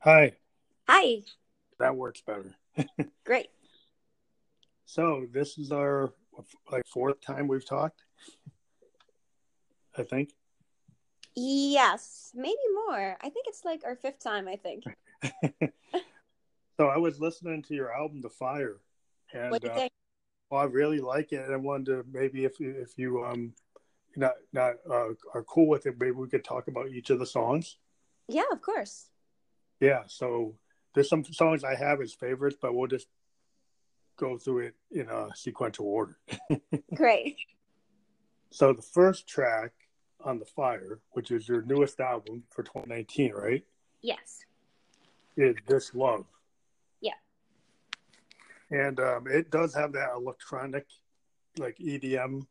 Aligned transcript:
Hi. 0.00 0.32
Hi. 0.88 1.22
That 1.78 1.94
works 1.94 2.22
better. 2.22 2.54
Great. 3.24 3.48
So 4.86 5.26
this 5.30 5.58
is 5.58 5.72
our 5.72 6.14
like 6.72 6.86
fourth 6.86 7.20
time 7.20 7.46
we've 7.48 7.66
talked. 7.66 8.00
I 9.98 10.02
think. 10.02 10.32
Yes, 11.36 12.30
maybe 12.34 12.56
more. 12.86 13.18
I 13.20 13.28
think 13.28 13.46
it's 13.46 13.62
like 13.66 13.82
our 13.84 13.94
fifth 13.94 14.20
time. 14.20 14.48
I 14.48 14.56
think. 14.56 14.84
so 16.78 16.86
I 16.86 16.96
was 16.96 17.20
listening 17.20 17.62
to 17.64 17.74
your 17.74 17.92
album, 17.92 18.22
The 18.22 18.30
Fire, 18.30 18.80
and 19.34 19.50
what 19.50 19.60
do 19.60 19.68
you 19.68 19.74
uh, 19.74 19.88
well, 20.50 20.62
I 20.62 20.64
really 20.64 21.00
like 21.00 21.32
it, 21.32 21.44
and 21.44 21.52
I 21.52 21.58
wanted 21.58 21.86
to 21.86 22.04
maybe 22.10 22.46
if 22.46 22.58
you 22.58 22.70
if 22.70 22.96
you 22.96 23.22
um 23.22 23.52
not 24.16 24.32
not 24.54 24.76
uh, 24.90 25.10
are 25.34 25.44
cool 25.46 25.68
with 25.68 25.84
it, 25.84 25.96
maybe 26.00 26.12
we 26.12 26.28
could 26.28 26.44
talk 26.44 26.68
about 26.68 26.88
each 26.88 27.10
of 27.10 27.18
the 27.18 27.26
songs. 27.26 27.76
Yeah, 28.28 28.44
of 28.50 28.62
course. 28.62 29.10
Yeah. 29.80 30.02
So 30.06 30.54
there's 30.94 31.08
some 31.08 31.24
songs 31.24 31.64
I 31.64 31.74
have 31.74 32.00
as 32.00 32.12
favorites, 32.12 32.56
but 32.60 32.74
we'll 32.74 32.88
just 32.88 33.08
go 34.16 34.36
through 34.36 34.58
it 34.58 34.74
in 34.90 35.08
a 35.08 35.28
sequential 35.34 35.86
order. 35.86 36.18
Great. 36.94 37.38
So 38.50 38.72
the 38.72 38.82
first 38.82 39.26
track 39.26 39.72
on 40.22 40.38
the 40.38 40.44
Fire, 40.44 41.00
which 41.12 41.30
is 41.30 41.48
your 41.48 41.62
newest 41.62 42.00
album 42.00 42.42
for 42.50 42.62
2019, 42.62 43.32
right? 43.32 43.64
Yes. 44.02 44.44
Is 45.36 45.56
This 45.66 45.94
Love. 45.94 46.26
Yeah. 47.00 47.12
And 48.70 49.00
um, 49.00 49.26
it 49.26 49.50
does 49.50 49.74
have 49.74 49.92
that 49.92 50.10
electronic, 50.14 50.86
like 51.58 51.78
EDM, 51.78 52.46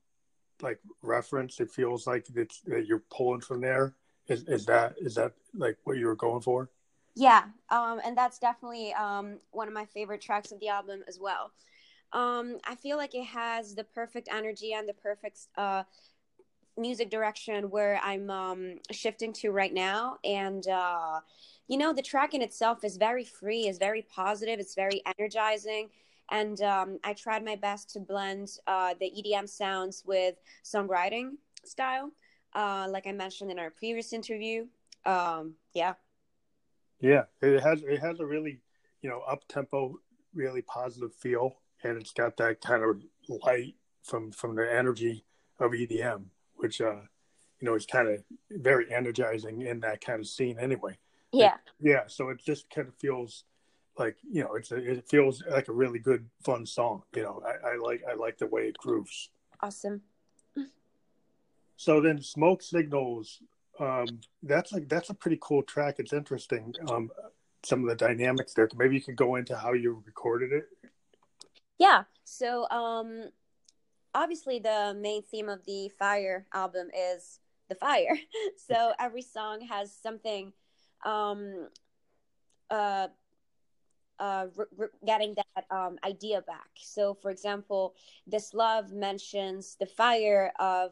like 0.62 0.80
reference. 1.02 1.60
It 1.60 1.70
feels 1.72 2.08
like 2.08 2.28
it's 2.34 2.62
that 2.62 2.86
you're 2.88 3.04
pulling 3.12 3.42
from 3.42 3.62
there. 3.62 3.96
Is 4.28 4.44
is 4.48 4.66
that 4.66 4.96
is 5.00 5.16
that 5.16 5.34
like 5.56 5.78
what 5.84 5.98
you 5.98 6.08
were 6.08 6.16
going 6.16 6.42
for? 6.42 6.70
Yeah, 7.20 7.44
um, 7.70 8.00
and 8.06 8.18
that's 8.18 8.40
definitely 8.40 8.94
um, 8.94 9.40
one 9.52 9.68
of 9.68 9.74
my 9.74 9.84
favorite 9.84 10.22
tracks 10.22 10.54
of 10.54 10.60
the 10.62 10.70
album 10.70 11.04
as 11.06 11.20
well. 11.20 11.52
Um, 12.14 12.60
I 12.66 12.76
feel 12.76 12.96
like 12.96 13.14
it 13.14 13.26
has 13.26 13.76
the 13.76 13.84
perfect 13.84 14.30
energy 14.32 14.72
and 14.72 14.88
the 14.88 14.94
perfect 14.94 15.40
uh, 15.58 15.84
music 16.78 17.10
direction 17.10 17.70
where 17.72 18.00
I'm 18.02 18.30
um, 18.30 18.76
shifting 18.92 19.34
to 19.34 19.52
right 19.52 19.74
now. 19.74 20.18
And, 20.24 20.66
uh, 20.68 21.20
you 21.68 21.78
know, 21.78 21.92
the 21.92 22.02
track 22.02 22.34
in 22.34 22.42
itself 22.42 22.86
is 22.86 22.96
very 22.96 23.26
free, 23.26 23.68
is 23.68 23.78
very 23.78 24.04
positive, 24.04 24.60
it's 24.60 24.76
very 24.76 25.02
energizing. 25.20 25.90
And 26.32 26.62
um, 26.62 27.00
I 27.04 27.14
tried 27.14 27.44
my 27.44 27.58
best 27.58 27.90
to 27.96 28.00
blend 28.00 28.50
uh, 28.66 28.94
the 28.98 29.08
EDM 29.08 29.48
sounds 29.48 30.04
with 30.06 30.36
songwriting 30.64 31.32
style, 31.66 32.12
uh, 32.56 32.88
like 32.90 33.08
I 33.08 33.12
mentioned 33.12 33.52
in 33.52 33.60
our 33.60 33.72
previous 33.72 34.14
interview. 34.14 34.68
Um, 35.06 35.56
yeah. 35.74 35.96
Yeah, 37.00 37.24
it 37.42 37.62
has 37.62 37.82
it 37.84 38.00
has 38.00 38.20
a 38.20 38.26
really, 38.26 38.60
you 39.02 39.10
know, 39.10 39.22
up 39.22 39.48
tempo, 39.48 40.00
really 40.34 40.62
positive 40.62 41.14
feel, 41.16 41.58
and 41.84 41.98
it's 41.98 42.12
got 42.12 42.38
that 42.38 42.62
kind 42.62 42.84
of 42.84 43.02
light 43.44 43.76
from 44.04 44.32
from 44.32 44.56
the 44.56 44.72
energy 44.72 45.24
of 45.60 45.72
EDM, 45.72 46.26
which 46.56 46.82
uh, 46.82 47.02
you 47.60 47.68
know, 47.68 47.76
is 47.76 47.86
kind 47.86 48.08
of 48.08 48.24
very 48.52 48.92
energizing 48.94 49.62
in 49.62 49.80
that 49.82 50.02
kind 50.02 50.20
of 50.20 50.28
scene 50.28 50.58
anyway. 50.60 50.98
Yeah. 51.32 51.58
yeah, 51.80 52.04
so 52.08 52.30
it 52.30 52.42
just 52.44 52.70
kind 52.70 52.88
of 52.88 52.96
feels 52.96 53.44
like 53.98 54.18
you 54.30 54.44
know, 54.44 54.56
it's 54.56 54.72
a, 54.72 54.78
it 54.78 55.08
feels 55.08 55.44
like 55.50 55.68
a 55.68 55.74
really 55.74 56.00
good, 56.00 56.26
fun 56.44 56.66
song. 56.66 57.04
You 57.16 57.24
know, 57.24 57.44
I, 57.46 57.72
I 57.72 57.78
like 57.78 58.02
I 58.10 58.16
like 58.16 58.38
the 58.38 58.48
way 58.48 58.64
it 58.64 58.78
grooves. 58.78 59.30
Awesome. 59.62 60.02
So 61.76 62.02
then, 62.02 62.22
smoke 62.22 62.62
signals 62.62 63.42
um, 63.80 64.20
that's 64.44 64.72
like 64.72 64.90
that's 64.90 65.10
a 65.10 65.14
pretty 65.14 65.38
cool 65.42 65.64
track. 65.64 65.96
It's 66.00 66.14
interesting. 66.14 66.74
Um, 66.90 67.10
some 67.64 67.84
of 67.84 67.90
the 67.90 67.96
dynamics 67.96 68.54
there. 68.54 68.70
Maybe 68.76 68.96
you 68.96 69.02
could 69.02 69.16
go 69.16 69.36
into 69.36 69.56
how 69.56 69.74
you 69.74 70.02
recorded 70.06 70.52
it. 70.52 70.66
Yeah. 71.78 72.04
So, 72.24 72.70
um, 72.70 73.30
obviously, 74.14 74.60
the 74.60 74.96
main 75.00 75.24
theme 75.24 75.50
of 75.50 75.66
the 75.66 75.90
Fire 75.98 76.46
album 76.54 76.90
is 76.96 77.40
the 77.70 77.76
fire. 77.76 78.18
so 78.68 78.94
every 79.00 79.22
song 79.22 79.62
has 79.62 79.94
something, 79.94 80.54
um, 81.06 81.70
uh, 82.70 83.08
uh, 84.20 84.48
re- 84.56 84.66
re- 84.76 84.88
getting 85.06 85.36
that 85.36 85.66
um, 85.72 85.98
idea 86.04 86.42
back. 86.42 86.70
So, 86.76 87.14
for 87.14 87.32
example, 87.32 87.96
this 88.28 88.54
love 88.54 88.92
mentions 88.92 89.76
the 89.80 89.86
fire 89.86 90.52
of 90.60 90.92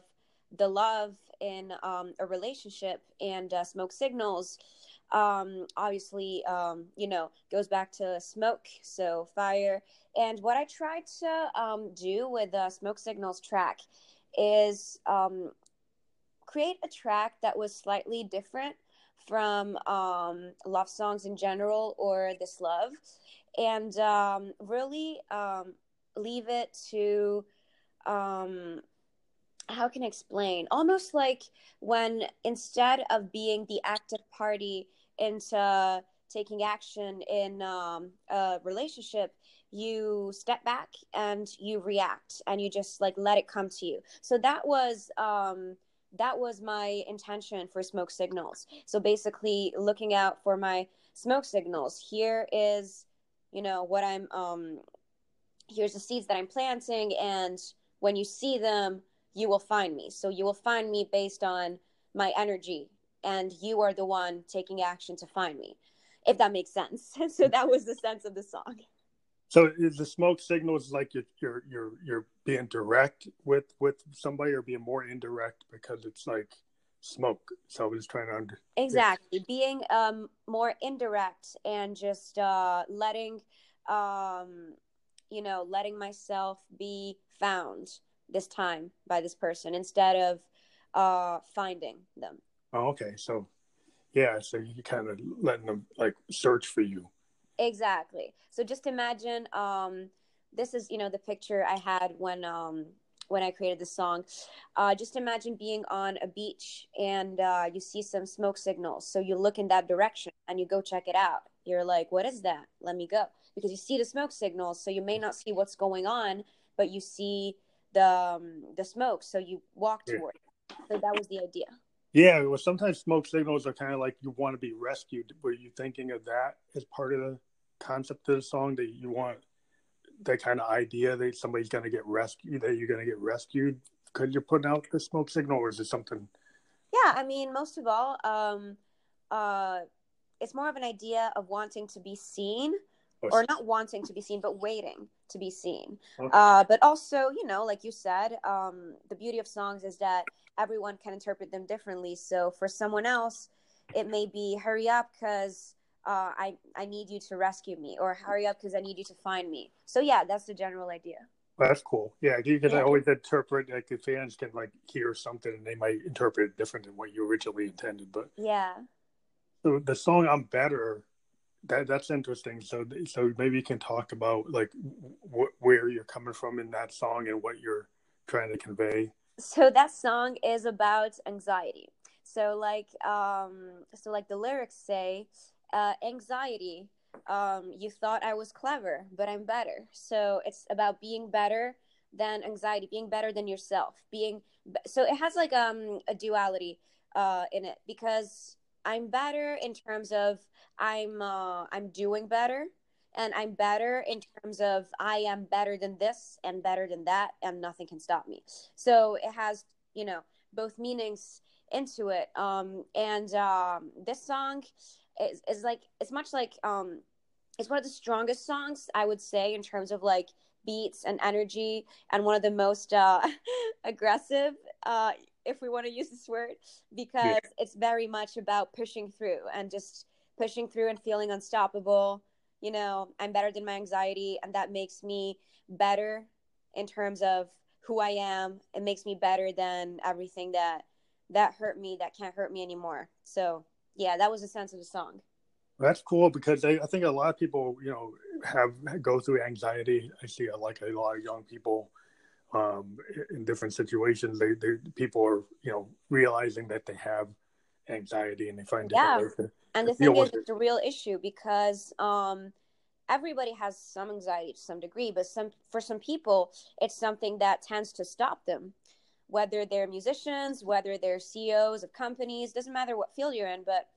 the 0.56 0.68
love 0.68 1.16
in 1.40 1.72
um, 1.82 2.14
a 2.20 2.26
relationship 2.26 3.02
and 3.20 3.52
uh, 3.52 3.64
smoke 3.64 3.92
signals 3.92 4.58
um, 5.12 5.66
obviously 5.76 6.44
um, 6.46 6.84
you 6.96 7.08
know 7.08 7.30
goes 7.50 7.68
back 7.68 7.90
to 7.92 8.20
smoke 8.20 8.66
so 8.82 9.28
fire. 9.34 9.82
And 10.16 10.40
what 10.40 10.56
i 10.56 10.64
tried 10.64 11.06
to 11.20 11.48
um, 11.60 11.90
do 11.94 12.28
with 12.28 12.52
the 12.52 12.70
smoke 12.70 12.98
signals 12.98 13.40
track 13.40 13.80
is 14.36 14.98
um, 15.06 15.52
create 16.46 16.76
a 16.84 16.88
track 16.88 17.34
that 17.42 17.56
was 17.56 17.74
slightly 17.74 18.24
different 18.24 18.76
from 19.26 19.76
um, 19.86 20.52
love 20.64 20.88
songs 20.88 21.24
in 21.24 21.36
general 21.36 21.94
or 21.98 22.32
this 22.40 22.60
love 22.60 22.92
and 23.58 23.98
um, 23.98 24.52
really 24.60 25.18
leave 26.16 26.48
it 26.48 26.76
to 26.90 27.44
um, 28.06 28.80
how 29.68 29.88
can 29.88 30.02
I 30.02 30.06
explain? 30.06 30.66
Almost 30.70 31.14
like 31.14 31.42
when 31.80 32.22
instead 32.44 33.00
of 33.10 33.32
being 33.32 33.66
the 33.68 33.80
active 33.84 34.20
party 34.30 34.88
into 35.18 36.02
taking 36.30 36.62
action 36.62 37.22
in 37.22 37.62
um, 37.62 38.10
a 38.30 38.58
relationship, 38.64 39.34
you 39.70 40.30
step 40.34 40.64
back 40.64 40.88
and 41.14 41.48
you 41.58 41.80
react 41.80 42.40
and 42.46 42.60
you 42.60 42.70
just 42.70 43.00
like 43.00 43.14
let 43.16 43.38
it 43.38 43.48
come 43.48 43.68
to 43.68 43.86
you. 43.86 44.00
So 44.22 44.38
that 44.38 44.66
was 44.66 45.10
um, 45.18 45.76
that 46.18 46.38
was 46.38 46.62
my 46.62 47.02
intention 47.08 47.68
for 47.70 47.82
smoke 47.82 48.10
signals. 48.10 48.66
So 48.86 48.98
basically, 48.98 49.74
looking 49.76 50.14
out 50.14 50.42
for 50.42 50.56
my 50.56 50.86
smoke 51.18 51.44
signals. 51.44 52.04
Here 52.08 52.46
is, 52.52 53.06
you 53.52 53.62
know, 53.62 53.84
what 53.84 54.04
I'm. 54.04 54.28
Um, 54.32 54.80
here's 55.68 55.92
the 55.92 56.00
seeds 56.00 56.26
that 56.28 56.36
I'm 56.36 56.46
planting, 56.46 57.14
and 57.20 57.58
when 58.00 58.16
you 58.16 58.24
see 58.24 58.58
them, 58.58 59.02
you 59.38 59.48
will 59.48 59.58
find 59.58 59.94
me. 59.94 60.10
So 60.10 60.28
you 60.28 60.44
will 60.44 60.54
find 60.54 60.90
me 60.90 61.08
based 61.10 61.44
on 61.44 61.78
my 62.14 62.32
energy, 62.36 62.90
and 63.22 63.52
you 63.62 63.80
are 63.80 63.94
the 63.94 64.04
one 64.04 64.42
taking 64.48 64.82
action 64.82 65.16
to 65.16 65.26
find 65.26 65.58
me, 65.58 65.76
if 66.26 66.38
that 66.38 66.52
makes 66.52 66.72
sense. 66.72 67.14
so 67.28 67.48
that 67.48 67.68
was 67.68 67.84
the 67.84 67.94
sense 67.94 68.24
of 68.24 68.34
the 68.34 68.42
song. 68.42 68.76
So 69.48 69.70
the 69.78 70.04
smoke 70.04 70.40
signals 70.40 70.92
like 70.92 71.14
you're 71.14 71.24
you're 71.40 71.62
you're 71.70 71.92
you're 72.04 72.26
being 72.44 72.66
direct 72.66 73.28
with 73.44 73.72
with 73.80 74.02
somebody, 74.12 74.52
or 74.52 74.62
being 74.62 74.82
more 74.82 75.04
indirect 75.04 75.64
because 75.72 76.04
it's 76.04 76.26
like 76.26 76.52
smoke. 77.00 77.48
So 77.68 77.84
I 77.84 77.86
was 77.86 78.06
trying 78.06 78.26
to 78.26 78.36
under 78.36 78.58
exactly 78.76 79.44
being 79.46 79.82
um 79.90 80.28
more 80.46 80.74
indirect 80.82 81.56
and 81.64 81.96
just 81.96 82.38
uh 82.38 82.84
letting 82.88 83.40
um 83.88 84.74
you 85.30 85.42
know 85.42 85.66
letting 85.68 85.98
myself 85.98 86.58
be 86.78 87.16
found 87.40 87.88
this 88.32 88.46
time 88.46 88.90
by 89.06 89.20
this 89.20 89.34
person 89.34 89.74
instead 89.74 90.16
of 90.16 90.40
uh 90.94 91.38
finding 91.54 91.98
them. 92.16 92.38
Oh 92.72 92.88
okay. 92.88 93.12
So 93.16 93.46
yeah 94.14 94.38
so 94.40 94.56
you 94.58 94.82
kind 94.82 95.08
of 95.08 95.18
letting 95.40 95.66
them 95.66 95.86
like 95.96 96.14
search 96.30 96.66
for 96.66 96.80
you. 96.80 97.08
Exactly. 97.58 98.34
So 98.50 98.62
just 98.62 98.86
imagine 98.86 99.48
um 99.52 100.10
this 100.52 100.74
is 100.74 100.90
you 100.90 100.98
know 100.98 101.10
the 101.10 101.18
picture 101.18 101.64
i 101.68 101.76
had 101.76 102.12
when 102.16 102.42
um 102.44 102.86
when 103.28 103.42
i 103.42 103.50
created 103.50 103.78
the 103.78 103.86
song. 103.86 104.24
Uh 104.76 104.94
just 104.94 105.16
imagine 105.16 105.56
being 105.56 105.84
on 105.90 106.18
a 106.22 106.26
beach 106.26 106.88
and 106.98 107.40
uh 107.40 107.64
you 107.72 107.80
see 107.80 108.02
some 108.02 108.26
smoke 108.26 108.58
signals. 108.58 109.06
So 109.10 109.20
you 109.20 109.36
look 109.36 109.58
in 109.58 109.68
that 109.68 109.88
direction 109.88 110.32
and 110.48 110.58
you 110.58 110.66
go 110.66 110.80
check 110.80 111.04
it 111.06 111.16
out. 111.16 111.42
You're 111.64 111.84
like 111.84 112.10
what 112.10 112.26
is 112.26 112.42
that? 112.42 112.64
Let 112.80 112.96
me 112.96 113.06
go. 113.06 113.24
Because 113.54 113.70
you 113.70 113.76
see 113.76 113.98
the 113.98 114.04
smoke 114.04 114.32
signals 114.32 114.82
so 114.82 114.90
you 114.90 115.02
may 115.02 115.18
not 115.18 115.34
see 115.34 115.52
what's 115.52 115.74
going 115.74 116.06
on 116.06 116.44
but 116.76 116.90
you 116.90 117.00
see 117.00 117.56
the 117.94 118.04
um, 118.04 118.64
the 118.76 118.84
smoke, 118.84 119.22
so 119.22 119.38
you 119.38 119.62
walk 119.74 120.04
toward 120.04 120.34
it. 120.34 120.76
So 120.88 120.98
that 120.98 121.14
was 121.16 121.26
the 121.28 121.40
idea. 121.40 121.66
Yeah, 122.12 122.42
well, 122.42 122.58
sometimes 122.58 122.98
smoke 122.98 123.26
signals 123.26 123.66
are 123.66 123.72
kind 123.72 123.92
of 123.92 124.00
like 124.00 124.16
you 124.20 124.34
want 124.36 124.54
to 124.54 124.58
be 124.58 124.72
rescued. 124.72 125.32
Were 125.42 125.52
you 125.52 125.70
thinking 125.76 126.10
of 126.10 126.24
that 126.24 126.56
as 126.74 126.84
part 126.84 127.12
of 127.12 127.20
the 127.20 127.38
concept 127.78 128.28
of 128.28 128.36
the 128.36 128.42
song 128.42 128.76
that 128.76 128.88
you 128.88 129.10
want 129.10 129.38
that 130.22 130.42
kind 130.42 130.60
of 130.60 130.68
idea 130.68 131.16
that 131.16 131.36
somebody's 131.36 131.68
going 131.68 131.84
to 131.84 131.90
get 131.90 132.04
rescued, 132.04 132.62
that 132.62 132.76
you're 132.76 132.88
going 132.88 133.00
to 133.00 133.06
get 133.06 133.18
rescued 133.18 133.78
because 134.12 134.32
you're 134.32 134.42
putting 134.42 134.68
out 134.68 134.86
the 134.90 134.98
smoke 134.98 135.30
signal, 135.30 135.58
or 135.58 135.68
is 135.68 135.78
it 135.78 135.84
something? 135.84 136.26
Yeah, 136.92 137.12
I 137.14 137.24
mean, 137.24 137.52
most 137.52 137.78
of 137.78 137.86
all, 137.86 138.16
um, 138.24 138.76
uh, 139.30 139.80
it's 140.40 140.54
more 140.54 140.68
of 140.68 140.76
an 140.76 140.84
idea 140.84 141.30
of 141.36 141.48
wanting 141.48 141.86
to 141.88 142.00
be 142.00 142.16
seen 142.16 142.72
or 143.20 143.44
not 143.48 143.64
wanting 143.64 144.04
to 144.04 144.12
be 144.12 144.20
seen, 144.20 144.40
but 144.40 144.58
waiting 144.58 145.08
to 145.28 145.38
be 145.38 145.50
seen. 145.50 145.98
Okay. 146.18 146.30
Uh, 146.32 146.64
but 146.68 146.78
also, 146.82 147.30
you 147.30 147.46
know, 147.46 147.64
like 147.64 147.84
you 147.84 147.92
said, 147.92 148.38
um, 148.44 148.96
the 149.08 149.14
beauty 149.14 149.38
of 149.38 149.46
songs 149.46 149.84
is 149.84 149.98
that 149.98 150.24
everyone 150.58 150.96
can 151.02 151.12
interpret 151.12 151.50
them 151.50 151.66
differently. 151.66 152.14
So 152.16 152.50
for 152.50 152.68
someone 152.68 153.06
else, 153.06 153.48
it 153.94 154.08
may 154.08 154.26
be 154.26 154.58
hurry 154.62 154.88
up 154.88 155.10
because 155.12 155.74
uh, 156.06 156.32
I 156.36 156.56
I 156.76 156.86
need 156.86 157.10
you 157.10 157.20
to 157.28 157.36
rescue 157.36 157.76
me, 157.76 157.98
or 158.00 158.14
hurry 158.14 158.46
up 158.46 158.58
because 158.58 158.74
I 158.74 158.80
need 158.80 158.98
you 158.98 159.04
to 159.04 159.14
find 159.14 159.50
me. 159.50 159.72
So 159.84 160.00
yeah, 160.00 160.24
that's 160.24 160.44
the 160.44 160.54
general 160.54 160.88
idea. 160.90 161.18
That's 161.58 161.82
cool. 161.82 162.14
Yeah, 162.20 162.36
because 162.42 162.72
Yeah. 162.72 162.78
I 162.78 162.82
always 162.82 163.08
interpret 163.08 163.68
like 163.68 163.88
the 163.88 163.98
fans 163.98 164.36
can 164.36 164.50
like 164.54 164.70
hear 164.90 165.12
something 165.12 165.52
and 165.52 165.66
they 165.66 165.74
might 165.74 165.98
interpret 166.06 166.50
it 166.50 166.56
different 166.56 166.86
than 166.86 166.96
what 166.96 167.12
you 167.12 167.28
originally 167.28 167.66
intended. 167.66 168.12
But 168.12 168.30
Yeah. 168.36 168.74
so 169.62 169.80
the 169.80 169.94
song 169.94 170.28
"I'm 170.28 170.44
Better," 170.44 171.02
that 171.64 171.86
that's 171.86 172.10
interesting. 172.10 172.60
So 172.60 172.84
so 173.06 173.32
maybe 173.38 173.56
you 173.56 173.62
can 173.62 173.78
talk 173.78 174.12
about 174.12 174.50
like 174.50 174.70
wh- 175.32 175.54
where 175.62 175.88
you're 175.88 176.04
coming 176.04 176.34
from 176.34 176.58
in 176.58 176.70
that 176.70 176.92
song 176.92 177.28
and 177.28 177.42
what 177.42 177.58
you're 177.60 177.88
trying 178.26 178.52
to 178.52 178.58
convey. 178.58 179.12
So 179.38 179.70
that 179.70 179.90
song 179.90 180.36
is 180.44 180.64
about 180.64 181.12
anxiety. 181.26 181.88
So 182.22 182.56
like 182.58 182.88
um 183.04 183.84
so 183.94 184.10
like 184.10 184.28
the 184.28 184.36
lyrics 184.36 184.74
say, 184.74 185.26
uh, 185.72 185.94
anxiety. 186.06 186.86
Um, 187.26 187.72
you 187.76 187.90
thought 187.90 188.22
I 188.22 188.34
was 188.34 188.52
clever, 188.52 189.06
but 189.16 189.28
I'm 189.28 189.44
better. 189.44 189.88
So 189.92 190.40
it's 190.44 190.66
about 190.70 191.00
being 191.00 191.30
better 191.30 191.74
than 192.12 192.44
anxiety, 192.44 192.86
being 192.90 193.08
better 193.08 193.32
than 193.32 193.48
yourself, 193.48 194.02
being 194.10 194.42
so 194.86 195.02
it 195.02 195.16
has 195.16 195.34
like 195.34 195.52
um 195.52 196.00
a 196.08 196.14
duality 196.14 196.78
uh 197.16 197.44
in 197.52 197.64
it 197.64 197.78
because 197.86 198.56
I'm 198.84 199.08
better 199.08 199.58
in 199.62 199.74
terms 199.74 200.12
of 200.12 200.38
I'm 200.78 201.20
uh 201.22 201.66
I'm 201.72 201.88
doing 201.90 202.28
better 202.28 202.66
and 203.16 203.32
I'm 203.34 203.52
better 203.52 204.04
in 204.06 204.20
terms 204.42 204.60
of 204.60 204.86
I 205.00 205.18
am 205.18 205.44
better 205.44 205.76
than 205.76 205.98
this 205.98 206.38
and 206.44 206.62
better 206.62 206.86
than 206.88 207.04
that 207.04 207.32
and 207.42 207.60
nothing 207.60 207.86
can 207.86 208.00
stop 208.00 208.28
me. 208.28 208.42
So 208.74 209.16
it 209.16 209.32
has, 209.34 209.64
you 209.94 210.04
know, 210.04 210.20
both 210.52 210.78
meanings 210.78 211.42
into 211.72 212.08
it. 212.08 212.28
Um 212.36 212.84
and 212.94 213.32
um 213.34 213.90
this 214.06 214.24
song 214.24 214.62
is, 215.20 215.42
is 215.48 215.62
like 215.62 215.80
it's 216.00 216.12
much 216.12 216.32
like 216.32 216.54
um 216.62 217.00
it's 217.58 217.68
one 217.68 217.78
of 217.78 217.84
the 217.84 217.90
strongest 217.90 218.46
songs 218.46 218.88
I 218.94 219.04
would 219.04 219.20
say 219.20 219.54
in 219.54 219.62
terms 219.62 219.90
of 219.90 220.02
like 220.02 220.28
beats 220.64 221.04
and 221.04 221.18
energy 221.22 221.86
and 222.12 222.24
one 222.24 222.36
of 222.36 222.42
the 222.42 222.50
most 222.50 222.92
uh 222.92 223.20
aggressive 223.84 224.54
uh 224.86 225.12
if 225.48 225.60
we 225.62 225.68
want 225.68 225.86
to 225.86 225.92
use 226.00 226.10
this 226.10 226.28
word 226.28 226.52
because 226.94 227.40
Yeah. 227.44 227.50
it's 227.58 227.74
very 227.74 228.06
much 228.06 228.36
about 228.36 228.72
pushing 228.72 229.10
through 229.10 229.40
and 229.54 229.70
just 229.70 230.06
pushing 230.36 230.68
through 230.68 230.88
and 230.90 231.00
feeling 231.00 231.30
unstoppable 231.30 232.22
you 232.60 232.70
know 232.70 233.08
i'm 233.18 233.32
better 233.32 233.50
than 233.52 233.64
my 233.64 233.72
anxiety 233.72 234.38
and 234.42 234.54
that 234.54 234.72
makes 234.72 235.02
me 235.02 235.38
better 235.68 236.24
in 236.74 236.86
terms 236.86 237.22
of 237.22 237.48
who 237.80 238.00
i 238.00 238.10
am 238.10 238.60
it 238.74 238.82
makes 238.82 239.04
me 239.04 239.14
better 239.20 239.50
than 239.52 239.98
everything 240.04 240.52
that 240.52 240.82
that 241.30 241.54
hurt 241.54 241.78
me 241.78 241.96
that 241.98 242.16
can't 242.16 242.34
hurt 242.34 242.52
me 242.52 242.62
anymore 242.62 243.08
so 243.24 243.64
yeah 243.96 244.16
that 244.16 244.30
was 244.30 244.40
the 244.42 244.48
sense 244.48 244.72
of 244.72 244.78
the 244.78 244.84
song 244.84 245.20
That's 245.78 246.02
cool 246.02 246.30
because 246.30 246.64
I, 246.64 246.78
I 246.82 246.86
think 246.86 247.04
a 247.04 247.10
lot 247.10 247.30
of 247.30 247.38
people, 247.38 247.76
you 247.82 247.90
know, 247.90 248.12
have 248.44 248.72
go 249.02 249.20
through 249.20 249.42
anxiety. 249.42 250.10
I 250.22 250.26
see 250.26 250.48
like 250.58 250.80
a 250.82 250.86
lot 250.90 251.16
of 251.16 251.22
young 251.22 251.44
people 251.44 251.90
um, 252.52 252.96
in 253.30 253.44
different 253.44 253.74
situations. 253.74 254.38
They, 254.38 254.52
they 254.54 254.76
people 254.94 255.24
are, 255.24 255.42
you 255.62 255.72
know, 255.72 255.88
realizing 256.10 256.68
that 256.68 256.86
they 256.86 256.94
have 256.94 257.28
anxiety 257.88 258.48
and 258.48 258.58
they 258.58 258.64
find 258.64 258.88
different 258.88 259.32
Yeah. 259.38 259.44
to 259.46 259.50
and 259.74 259.88
the 259.88 259.94
thing 259.94 260.16
is 260.16 260.28
it. 260.28 260.34
it's 260.34 260.50
a 260.50 260.54
real 260.54 260.78
issue 260.84 261.18
because 261.22 261.92
um 261.98 262.52
everybody 263.08 263.52
has 263.52 263.78
some 263.78 264.10
anxiety 264.10 264.52
to 264.52 264.58
some 264.60 264.78
degree 264.80 265.10
but 265.10 265.26
some 265.26 265.50
for 265.70 265.80
some 265.80 265.98
people 265.98 266.52
it's 266.82 266.94
something 266.94 267.38
that 267.38 267.62
tends 267.62 267.92
to 267.92 268.04
stop 268.04 268.44
them 268.44 268.72
whether 269.28 269.64
they're 269.64 269.86
musicians 269.86 270.62
whether 270.62 270.98
they're 270.98 271.18
ceos 271.18 271.82
of 271.82 271.92
companies 271.92 272.52
doesn't 272.52 272.72
matter 272.74 272.96
what 272.96 273.14
field 273.14 273.34
you're 273.34 273.48
in 273.48 273.64
but 273.64 273.88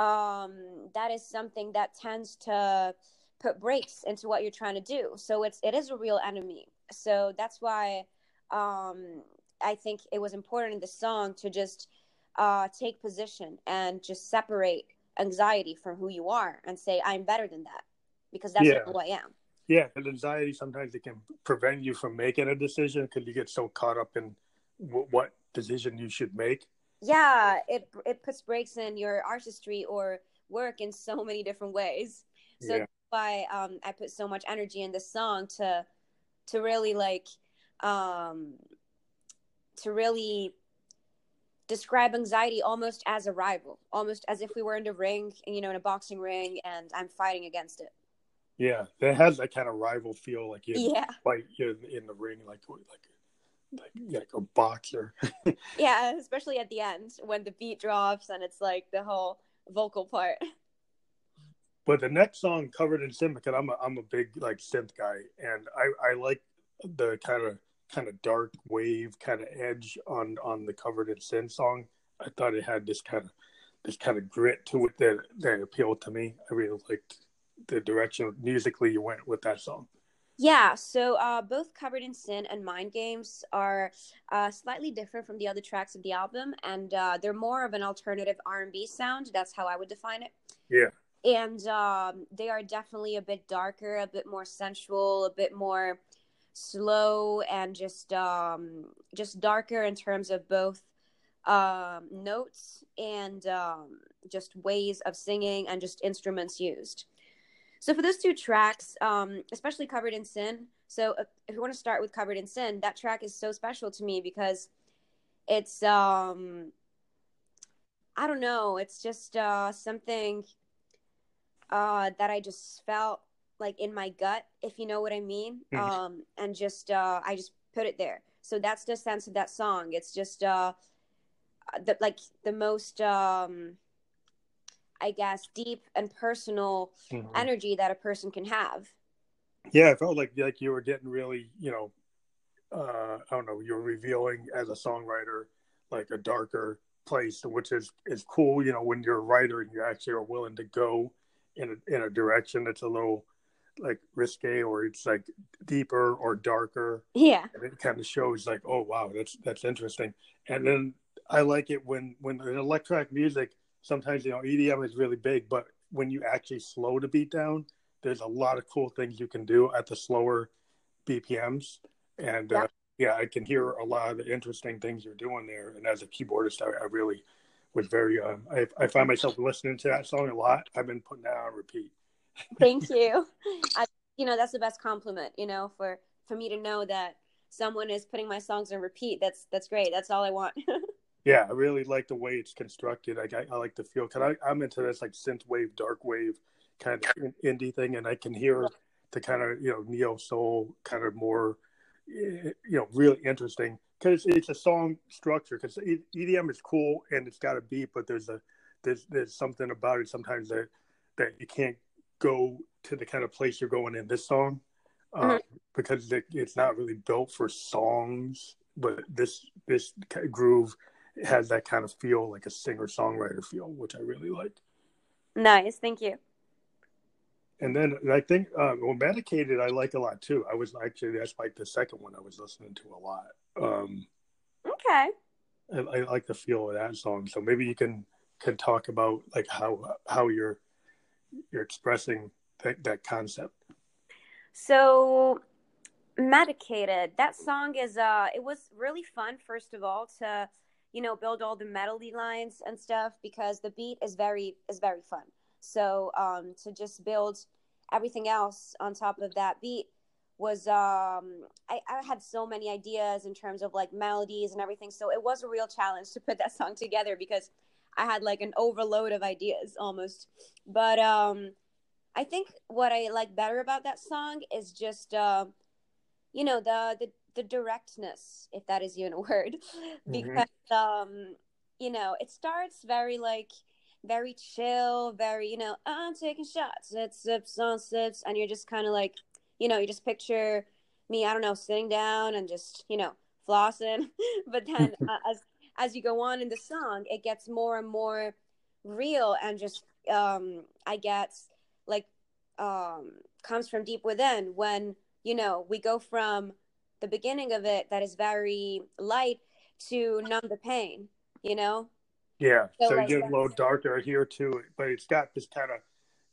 um 0.00 0.52
that 0.94 1.10
is 1.10 1.24
something 1.26 1.72
that 1.72 1.94
tends 1.94 2.36
to 2.36 2.94
put 3.40 3.60
brakes 3.60 4.04
into 4.06 4.28
what 4.28 4.42
you're 4.42 4.50
trying 4.50 4.74
to 4.74 4.80
do 4.80 5.12
so 5.16 5.42
it's 5.42 5.58
it 5.62 5.74
is 5.74 5.90
a 5.90 5.96
real 5.96 6.20
enemy 6.24 6.66
so 6.92 7.32
that's 7.36 7.60
why 7.60 8.04
um 8.50 9.22
i 9.62 9.74
think 9.74 10.00
it 10.12 10.20
was 10.20 10.34
important 10.34 10.74
in 10.74 10.80
the 10.80 10.86
song 10.86 11.34
to 11.34 11.50
just 11.50 11.88
uh 12.36 12.68
take 12.78 13.00
position 13.00 13.58
and 13.66 14.02
just 14.02 14.30
separate 14.30 14.84
anxiety 15.18 15.74
from 15.74 15.96
who 15.96 16.08
you 16.08 16.28
are 16.28 16.60
and 16.64 16.78
say 16.78 17.00
i'm 17.04 17.22
better 17.22 17.46
than 17.48 17.64
that 17.64 17.82
because 18.32 18.52
that's 18.52 18.68
Yeah. 18.68 18.80
who 18.84 18.98
i 18.98 19.04
am 19.04 19.34
Yeah, 19.68 19.86
and 19.96 20.06
anxiety 20.06 20.52
sometimes 20.52 20.94
it 20.94 21.02
can 21.02 21.22
prevent 21.44 21.82
you 21.82 21.94
from 21.94 22.16
making 22.16 22.48
a 22.48 22.54
decision 22.54 23.02
because 23.06 23.26
you 23.26 23.32
get 23.32 23.48
so 23.48 23.68
caught 23.68 23.96
up 23.96 24.16
in 24.16 24.36
w- 24.78 25.06
what 25.10 25.32
decision 25.54 25.96
you 25.96 26.08
should 26.10 26.34
make. 26.34 26.66
yeah 27.00 27.58
it 27.68 27.88
it 28.06 28.22
puts 28.22 28.42
brakes 28.42 28.76
in 28.76 28.96
your 28.96 29.22
artistry 29.22 29.84
or 29.84 30.20
work 30.48 30.80
in 30.80 30.92
so 30.92 31.24
many 31.24 31.42
different 31.42 31.72
ways 31.72 32.24
so 32.60 32.72
yeah, 32.74 32.78
that's 32.80 33.08
why 33.10 33.46
um 33.52 33.78
i 33.84 33.92
put 33.92 34.10
so 34.10 34.26
much 34.28 34.44
energy 34.48 34.82
in 34.82 34.92
this 34.92 35.10
song 35.10 35.46
to 35.46 35.84
to 36.48 36.60
really 36.60 36.94
like 36.94 37.26
um 37.82 38.54
to 39.76 39.92
really 39.92 40.52
describe 41.66 42.14
anxiety 42.14 42.62
almost 42.62 43.02
as 43.06 43.26
a 43.26 43.32
rival 43.32 43.78
almost 43.92 44.24
as 44.28 44.40
if 44.40 44.50
we 44.54 44.62
were 44.62 44.76
in 44.76 44.84
the 44.84 44.92
ring 44.92 45.32
you 45.46 45.60
know 45.60 45.70
in 45.70 45.76
a 45.76 45.80
boxing 45.80 46.18
ring 46.18 46.58
and 46.64 46.90
i'm 46.94 47.08
fighting 47.08 47.46
against 47.46 47.80
it. 47.80 47.88
Yeah, 48.56 48.84
it 49.00 49.14
has 49.14 49.38
that 49.38 49.52
kind 49.52 49.68
of 49.68 49.74
rival 49.74 50.14
feel, 50.14 50.48
like 50.48 50.68
you 50.68 50.92
yeah. 50.94 51.06
fight 51.24 51.44
in, 51.58 51.76
in 51.90 52.06
the 52.06 52.14
ring, 52.14 52.38
like 52.46 52.60
like 52.68 52.78
like 53.72 53.90
like 54.08 54.28
a 54.34 54.40
boxer. 54.40 55.14
yeah 55.78 56.16
especially 56.16 56.58
at 56.58 56.70
the 56.70 56.80
end 56.80 57.10
when 57.24 57.42
the 57.42 57.50
beat 57.52 57.80
drops 57.80 58.28
and 58.28 58.42
it's 58.42 58.60
like 58.60 58.84
the 58.92 59.02
whole 59.02 59.40
vocal 59.70 60.04
part 60.04 60.36
But 61.86 62.00
the 62.00 62.08
next 62.08 62.40
song, 62.40 62.70
"Covered 62.76 63.02
in 63.02 63.12
Sin," 63.12 63.34
because 63.34 63.54
I'm 63.54 63.68
a, 63.68 63.76
I'm 63.82 63.98
a 63.98 64.02
big 64.02 64.30
like 64.36 64.58
synth 64.58 64.96
guy, 64.96 65.16
and 65.38 65.66
I 65.76 66.10
I 66.10 66.14
like 66.14 66.42
the 66.82 67.18
kind 67.24 67.42
of 67.42 67.58
kind 67.92 68.08
of 68.08 68.20
dark 68.22 68.52
wave 68.68 69.18
kind 69.18 69.42
of 69.42 69.48
edge 69.54 69.98
on 70.06 70.36
on 70.42 70.66
the 70.66 70.72
"Covered 70.72 71.08
in 71.08 71.20
Sin" 71.20 71.48
song. 71.48 71.86
I 72.20 72.28
thought 72.36 72.54
it 72.54 72.64
had 72.64 72.86
this 72.86 73.02
kind 73.02 73.24
of 73.24 73.32
this 73.84 73.96
kind 73.96 74.16
of 74.16 74.30
grit 74.30 74.64
to 74.66 74.86
it 74.86 74.96
that 74.98 75.18
that 75.40 75.60
appealed 75.60 76.00
to 76.02 76.10
me. 76.10 76.36
I 76.50 76.54
really 76.54 76.80
liked 76.88 77.18
the 77.66 77.80
direction 77.80 78.34
musically 78.40 78.92
you 78.92 79.02
went 79.02 79.26
with 79.28 79.42
that 79.42 79.60
song. 79.60 79.86
Yeah, 80.36 80.74
so 80.74 81.14
uh, 81.16 81.42
both 81.42 81.72
Covered 81.74 82.02
in 82.02 82.12
Sin 82.12 82.44
and 82.46 82.64
Mind 82.64 82.92
Games 82.92 83.44
are 83.52 83.92
uh, 84.32 84.50
slightly 84.50 84.90
different 84.90 85.26
from 85.26 85.38
the 85.38 85.46
other 85.46 85.60
tracks 85.60 85.94
of 85.94 86.02
the 86.02 86.10
album, 86.10 86.54
and 86.64 86.92
uh, 86.92 87.18
they're 87.22 87.32
more 87.32 87.64
of 87.64 87.72
an 87.72 87.84
alternative 87.84 88.36
R&B 88.44 88.86
sound. 88.88 89.30
That's 89.32 89.52
how 89.54 89.68
I 89.68 89.76
would 89.76 89.88
define 89.88 90.24
it. 90.24 90.32
Yeah. 90.68 90.88
And 91.24 91.66
um, 91.66 92.26
they 92.30 92.50
are 92.50 92.62
definitely 92.62 93.16
a 93.16 93.22
bit 93.22 93.48
darker, 93.48 93.96
a 93.96 94.06
bit 94.06 94.26
more 94.26 94.44
sensual, 94.44 95.24
a 95.24 95.30
bit 95.30 95.54
more 95.54 96.00
slow, 96.52 97.40
and 97.42 97.74
just 97.74 98.12
um, 98.12 98.86
just 99.14 99.40
darker 99.40 99.84
in 99.84 99.94
terms 99.94 100.30
of 100.30 100.48
both 100.48 100.82
um, 101.46 102.08
notes 102.10 102.84
and 102.98 103.46
um, 103.46 104.00
just 104.30 104.54
ways 104.56 105.00
of 105.02 105.16
singing 105.16 105.66
and 105.68 105.80
just 105.80 106.02
instruments 106.02 106.60
used. 106.60 107.06
So 107.80 107.92
for 107.92 108.02
those 108.02 108.18
two 108.18 108.34
tracks, 108.34 108.96
um, 109.00 109.42
especially 109.52 109.86
Covered 109.86 110.14
in 110.14 110.24
Sin. 110.24 110.66
So 110.88 111.14
uh, 111.18 111.24
if 111.48 111.54
you 111.54 111.60
want 111.60 111.72
to 111.72 111.78
start 111.78 112.00
with 112.00 112.12
Covered 112.12 112.36
in 112.36 112.46
Sin, 112.46 112.80
that 112.80 112.96
track 112.96 113.22
is 113.22 113.34
so 113.34 113.52
special 113.52 113.90
to 113.90 114.04
me 114.04 114.20
because 114.22 114.68
it's 115.48 115.82
um 115.82 116.72
I 118.16 118.26
don't 118.26 118.40
know, 118.40 118.78
it's 118.78 119.02
just 119.02 119.36
uh 119.36 119.72
something 119.72 120.44
uh 121.74 122.10
that 122.18 122.30
I 122.30 122.40
just 122.40 122.86
felt 122.86 123.20
like 123.58 123.80
in 123.80 123.92
my 123.92 124.08
gut, 124.10 124.46
if 124.62 124.78
you 124.78 124.86
know 124.86 125.00
what 125.00 125.12
I 125.12 125.20
mean. 125.20 125.62
Mhm. 125.72 125.78
Um 125.78 126.22
and 126.38 126.54
just 126.54 126.90
uh 126.90 127.20
I 127.26 127.34
just 127.34 127.52
put 127.74 127.86
it 127.86 127.98
there. 127.98 128.22
So 128.40 128.58
that's 128.58 128.84
the 128.84 128.96
sense 128.96 129.26
of 129.26 129.34
that 129.34 129.50
song. 129.50 129.92
It's 129.92 130.14
just 130.14 130.42
uh 130.44 130.72
the 131.84 131.96
like 132.00 132.18
the 132.44 132.52
most 132.52 133.00
um 133.00 133.76
I 135.00 135.10
guess 135.10 135.48
deep 135.54 135.82
and 135.96 136.14
personal 136.14 136.92
Mhm. 137.10 137.28
energy 137.34 137.74
that 137.76 137.90
a 137.90 137.94
person 137.96 138.30
can 138.30 138.44
have. 138.46 138.94
Yeah, 139.72 139.90
it 139.90 139.98
felt 139.98 140.16
like 140.16 140.32
like 140.36 140.60
you 140.60 140.70
were 140.70 140.80
getting 140.80 141.08
really, 141.08 141.50
you 141.58 141.72
know, 141.72 141.90
uh, 142.70 143.18
I 143.30 143.34
don't 143.34 143.46
know, 143.46 143.60
you're 143.60 143.80
revealing 143.80 144.46
as 144.54 144.68
a 144.68 144.74
songwriter 144.74 145.44
like 145.90 146.10
a 146.10 146.18
darker 146.18 146.78
place, 147.06 147.44
which 147.44 147.72
is 147.72 147.90
is 148.06 148.22
cool. 148.24 148.64
You 148.64 148.72
know, 148.72 148.82
when 148.82 149.02
you're 149.02 149.18
a 149.18 149.20
writer 149.20 149.60
and 149.60 149.72
you 149.72 149.82
actually 149.82 150.14
are 150.14 150.22
willing 150.22 150.56
to 150.56 150.64
go 150.64 151.12
in 151.56 151.76
a, 151.88 151.94
in 151.94 152.02
a 152.02 152.10
direction 152.10 152.64
that's 152.64 152.82
a 152.82 152.88
little 152.88 153.24
like 153.80 153.98
risque 154.14 154.62
or 154.62 154.84
it's 154.84 155.04
like 155.04 155.24
deeper 155.64 156.14
or 156.14 156.36
darker, 156.36 157.04
Yeah. 157.14 157.44
and 157.54 157.64
it 157.64 157.78
kind 157.78 157.98
of 157.98 158.06
shows 158.06 158.46
like, 158.46 158.60
oh 158.64 158.82
wow, 158.82 159.10
that's 159.14 159.36
that's 159.44 159.64
interesting. 159.64 160.14
And 160.48 160.66
then 160.66 160.94
I 161.28 161.40
like 161.40 161.70
it 161.70 161.84
when 161.84 162.16
when 162.20 162.40
in 162.40 162.56
electronic 162.56 163.12
music, 163.12 163.52
sometimes 163.82 164.24
you 164.24 164.30
know 164.30 164.42
EDM 164.42 164.84
is 164.84 164.96
really 164.96 165.16
big, 165.16 165.48
but 165.48 165.66
when 165.90 166.10
you 166.10 166.22
actually 166.24 166.60
slow 166.60 167.00
the 167.00 167.08
beat 167.08 167.30
down, 167.30 167.66
there's 168.02 168.20
a 168.20 168.26
lot 168.26 168.58
of 168.58 168.68
cool 168.68 168.88
things 168.90 169.18
you 169.18 169.26
can 169.26 169.44
do 169.44 169.72
at 169.74 169.86
the 169.86 169.96
slower 169.96 170.50
BPMs. 171.06 171.78
And 172.18 172.52
uh, 172.52 172.68
yeah, 172.98 173.14
I 173.14 173.26
can 173.26 173.44
hear 173.44 173.70
a 173.70 173.84
lot 173.84 174.10
of 174.10 174.18
the 174.18 174.32
interesting 174.32 174.78
things 174.78 175.04
you're 175.04 175.14
doing 175.14 175.46
there. 175.46 175.70
And 175.76 175.86
as 175.86 176.02
a 176.02 176.06
keyboardist, 176.06 176.62
I, 176.62 176.66
I 176.66 176.86
really 176.90 177.22
was 177.74 177.86
very. 177.88 178.20
Um, 178.20 178.46
I, 178.50 178.66
I 178.78 178.86
find 178.86 179.08
myself 179.08 179.38
listening 179.38 179.78
to 179.78 179.88
that 179.88 180.06
song 180.06 180.28
a 180.28 180.34
lot. 180.34 180.68
I've 180.76 180.86
been 180.86 181.00
putting 181.00 181.24
that 181.24 181.36
on 181.36 181.54
repeat. 181.54 181.90
Thank 182.58 182.88
you. 182.90 183.26
I, 183.76 183.84
you 184.16 184.26
know, 184.26 184.36
that's 184.36 184.52
the 184.52 184.58
best 184.58 184.80
compliment. 184.80 185.32
You 185.36 185.46
know, 185.46 185.70
for 185.76 185.98
for 186.26 186.36
me 186.36 186.48
to 186.48 186.56
know 186.56 186.84
that 186.84 187.16
someone 187.50 187.90
is 187.90 188.04
putting 188.04 188.28
my 188.28 188.38
songs 188.38 188.72
on 188.72 188.80
repeat. 188.80 189.18
That's 189.20 189.46
that's 189.50 189.68
great. 189.68 189.90
That's 189.92 190.10
all 190.10 190.24
I 190.24 190.30
want. 190.30 190.54
yeah, 191.24 191.46
I 191.48 191.52
really 191.52 191.84
like 191.84 192.08
the 192.08 192.14
way 192.14 192.32
it's 192.32 192.52
constructed. 192.52 193.16
Like 193.16 193.34
I, 193.34 193.46
I 193.50 193.56
like 193.56 193.74
the 193.74 193.84
feel 193.84 194.06
because 194.06 194.36
I'm 194.46 194.62
into 194.62 194.82
this 194.82 195.02
like 195.02 195.12
synth 195.12 195.46
wave, 195.46 195.74
dark 195.76 196.04
wave 196.04 196.38
kind 196.80 197.04
of 197.04 197.32
indie 197.44 197.74
thing, 197.74 197.96
and 197.96 198.06
I 198.06 198.14
can 198.14 198.32
hear 198.32 198.68
the 199.12 199.20
kind 199.20 199.42
of 199.42 199.60
you 199.60 199.70
know 199.70 199.84
neo 199.86 200.16
soul 200.16 200.74
kind 200.84 201.04
of 201.04 201.14
more 201.14 201.56
you 202.06 202.52
know 202.68 202.88
really 202.92 203.20
interesting 203.24 203.78
because 204.04 204.26
it's 204.26 204.50
a 204.50 204.54
song 204.54 204.98
structure 205.08 205.58
because 205.60 205.78
EDM 206.14 206.50
is 206.50 206.60
cool 206.60 207.04
and 207.10 207.26
it's 207.26 207.38
got 207.38 207.56
a 207.56 207.62
beat, 207.62 207.88
but 207.94 208.06
there's 208.06 208.28
a 208.28 208.40
there's 208.82 209.06
there's 209.08 209.34
something 209.34 209.70
about 209.70 210.00
it 210.00 210.08
sometimes 210.08 210.50
that 210.50 210.68
that 211.16 211.32
you 211.38 211.46
can't 211.46 211.76
go 212.18 212.58
to 212.82 212.96
the 212.96 213.06
kind 213.06 213.24
of 213.24 213.32
place 213.32 213.60
you're 213.60 213.70
going 213.70 213.94
in 213.94 214.06
this 214.06 214.26
song 214.26 214.60
uh, 215.14 215.22
mm-hmm. 215.22 215.36
because 215.74 216.12
it, 216.12 216.24
it's 216.32 216.56
not 216.56 216.76
really 216.76 216.94
built 216.94 217.32
for 217.32 217.48
songs. 217.48 218.56
But 218.76 219.04
this 219.08 219.46
this 219.66 219.94
groove 220.30 220.76
has 221.24 221.48
that 221.48 221.64
kind 221.64 221.84
of 221.84 221.94
feel, 221.94 222.30
like 222.30 222.44
a 222.44 222.50
singer 222.50 222.86
songwriter 222.86 223.44
feel, 223.44 223.70
which 223.70 223.94
I 223.94 224.00
really 224.00 224.30
like. 224.30 224.60
Nice, 225.34 225.76
thank 225.76 226.02
you. 226.02 226.18
And 227.60 227.74
then 227.74 227.96
I 228.12 228.20
think 228.20 228.48
um, 228.58 228.80
well, 228.82 228.94
medicated 228.94 229.60
I 229.60 229.68
like 229.68 229.94
a 229.94 229.98
lot 229.98 230.20
too. 230.20 230.44
I 230.50 230.54
was 230.54 230.74
actually 230.84 231.18
that's 231.18 231.34
like 231.38 231.54
the 231.54 231.66
second 231.66 232.00
one 232.00 232.14
I 232.16 232.20
was 232.20 232.38
listening 232.38 232.74
to 232.74 232.94
a 232.94 232.98
lot. 232.98 233.26
Um, 233.60 234.06
okay. 234.66 235.10
I, 235.72 235.78
I 235.78 236.00
like 236.10 236.26
the 236.26 236.34
feel 236.34 236.68
of 236.68 236.74
that 236.74 236.96
song, 236.96 237.26
so 237.26 237.40
maybe 237.40 237.64
you 237.64 237.74
can 237.74 238.04
can 238.40 238.56
talk 238.56 238.88
about 238.88 239.22
like 239.34 239.46
how 239.48 239.80
how 240.08 240.28
you're 240.28 240.58
you're 241.52 241.62
expressing 241.62 242.30
that, 242.62 242.82
that 242.84 243.04
concept. 243.04 243.54
So 244.52 245.40
medicated 246.16 247.10
that 247.18 247.34
song 247.34 247.74
is 247.74 247.96
uh 247.96 248.28
it 248.34 248.42
was 248.42 248.70
really 248.76 249.02
fun 249.02 249.36
first 249.44 249.74
of 249.74 249.82
all 249.82 250.06
to 250.18 250.48
you 250.92 251.02
know 251.02 251.16
build 251.16 251.42
all 251.42 251.56
the 251.56 251.64
melody 251.64 252.12
lines 252.14 252.62
and 252.66 252.78
stuff 252.78 253.14
because 253.20 253.58
the 253.60 253.70
beat 253.70 253.98
is 254.00 254.14
very 254.14 254.54
is 254.70 254.78
very 254.78 255.02
fun 255.02 255.24
so 255.64 256.10
um 256.18 256.54
to 256.62 256.72
just 256.72 257.04
build 257.04 257.38
everything 257.92 258.28
else 258.28 258.74
on 258.80 258.94
top 258.94 259.18
of 259.20 259.34
that 259.34 259.60
beat 259.60 259.86
was 260.38 260.66
um 260.66 261.46
I, 261.68 261.80
I 261.88 262.02
had 262.06 262.22
so 262.22 262.46
many 262.46 262.70
ideas 262.70 263.24
in 263.24 263.34
terms 263.34 263.62
of 263.62 263.72
like 263.72 263.92
melodies 263.92 264.52
and 264.52 264.60
everything. 264.60 264.90
So 264.90 265.10
it 265.10 265.22
was 265.22 265.42
a 265.42 265.48
real 265.48 265.68
challenge 265.68 266.10
to 266.12 266.20
put 266.20 266.38
that 266.38 266.52
song 266.52 266.74
together 266.74 267.16
because 267.18 267.50
i 267.96 268.04
had 268.04 268.22
like 268.22 268.40
an 268.40 268.52
overload 268.56 269.12
of 269.12 269.22
ideas 269.22 269.76
almost. 269.78 270.28
But 270.66 270.98
um 270.98 271.52
I 272.16 272.24
think 272.24 272.48
what 272.68 272.92
I 272.92 273.10
like 273.10 273.34
better 273.34 273.60
about 273.60 273.82
that 273.84 273.98
song 273.98 274.42
is 274.56 274.72
just, 274.72 275.14
uh, 275.14 275.46
you 276.32 276.44
know, 276.44 276.60
the, 276.60 276.96
the 277.00 277.10
the 277.34 277.42
directness, 277.42 278.48
if 278.52 278.64
that 278.68 278.82
is 278.82 278.96
even 278.96 279.12
a 279.12 279.20
word, 279.20 279.56
mm-hmm. 280.08 280.12
because 280.12 280.48
um, 280.70 281.34
you 281.80 281.90
know, 281.90 282.16
it 282.20 282.30
starts 282.30 282.84
very 282.86 283.18
like 283.18 283.50
very 284.04 284.34
chill, 284.34 285.12
very 285.12 285.48
you 285.48 285.56
know, 285.56 285.76
I'm 285.86 286.14
taking 286.14 286.44
shots, 286.44 286.92
it's 286.92 287.22
sips 287.22 287.58
on 287.58 287.78
sips, 287.78 288.22
and 288.26 288.36
you're 288.36 288.48
just 288.48 288.68
kind 288.68 288.86
of 288.86 288.92
like, 288.92 289.14
you 289.58 289.68
know, 289.68 289.78
you 289.78 289.86
just 289.86 290.04
picture 290.04 290.66
me, 291.08 291.24
I 291.24 291.32
don't 291.32 291.42
know, 291.42 291.54
sitting 291.54 291.88
down 291.88 292.34
and 292.34 292.48
just 292.48 292.84
you 292.88 292.96
know 292.96 293.12
flossing, 293.48 294.08
but 294.50 294.64
then 294.66 294.94
uh, 295.08 295.30
as 295.30 295.40
as 295.78 295.94
you 295.94 296.02
go 296.02 296.20
on 296.20 296.40
in 296.40 296.48
the 296.48 296.56
song, 296.56 297.04
it 297.06 297.22
gets 297.22 297.48
more 297.48 297.78
and 297.78 297.88
more 297.88 298.34
real 298.84 299.36
and 299.42 299.58
just 299.58 299.84
um, 300.10 300.64
I 300.86 300.96
guess 300.96 301.48
like 301.86 302.06
um, 302.58 303.12
comes 303.42 303.68
from 303.68 303.84
deep 303.84 304.04
within 304.04 304.52
when 304.54 304.94
you 305.22 305.34
know 305.34 305.66
we 305.68 305.80
go 305.80 305.98
from 305.98 306.52
the 307.00 307.08
beginning 307.08 307.52
of 307.52 307.64
it 307.64 307.88
that 307.90 308.02
is 308.02 308.14
very 308.14 308.82
light 308.98 309.40
to 309.88 310.22
numb 310.22 310.48
the 310.48 310.56
pain 310.56 311.08
you 311.42 311.54
know 311.54 311.88
yeah 312.38 312.66
so, 312.80 312.88
so 312.88 312.94
like, 312.96 313.08
you 313.08 313.20
get 313.20 313.28
a 313.28 313.30
little 313.30 313.48
darker 313.48 313.98
here 313.98 314.24
too 314.24 314.60
but 314.76 314.88
it's 314.88 315.06
got 315.06 315.34
this 315.34 315.46
kind 315.46 315.70
of 315.70 315.78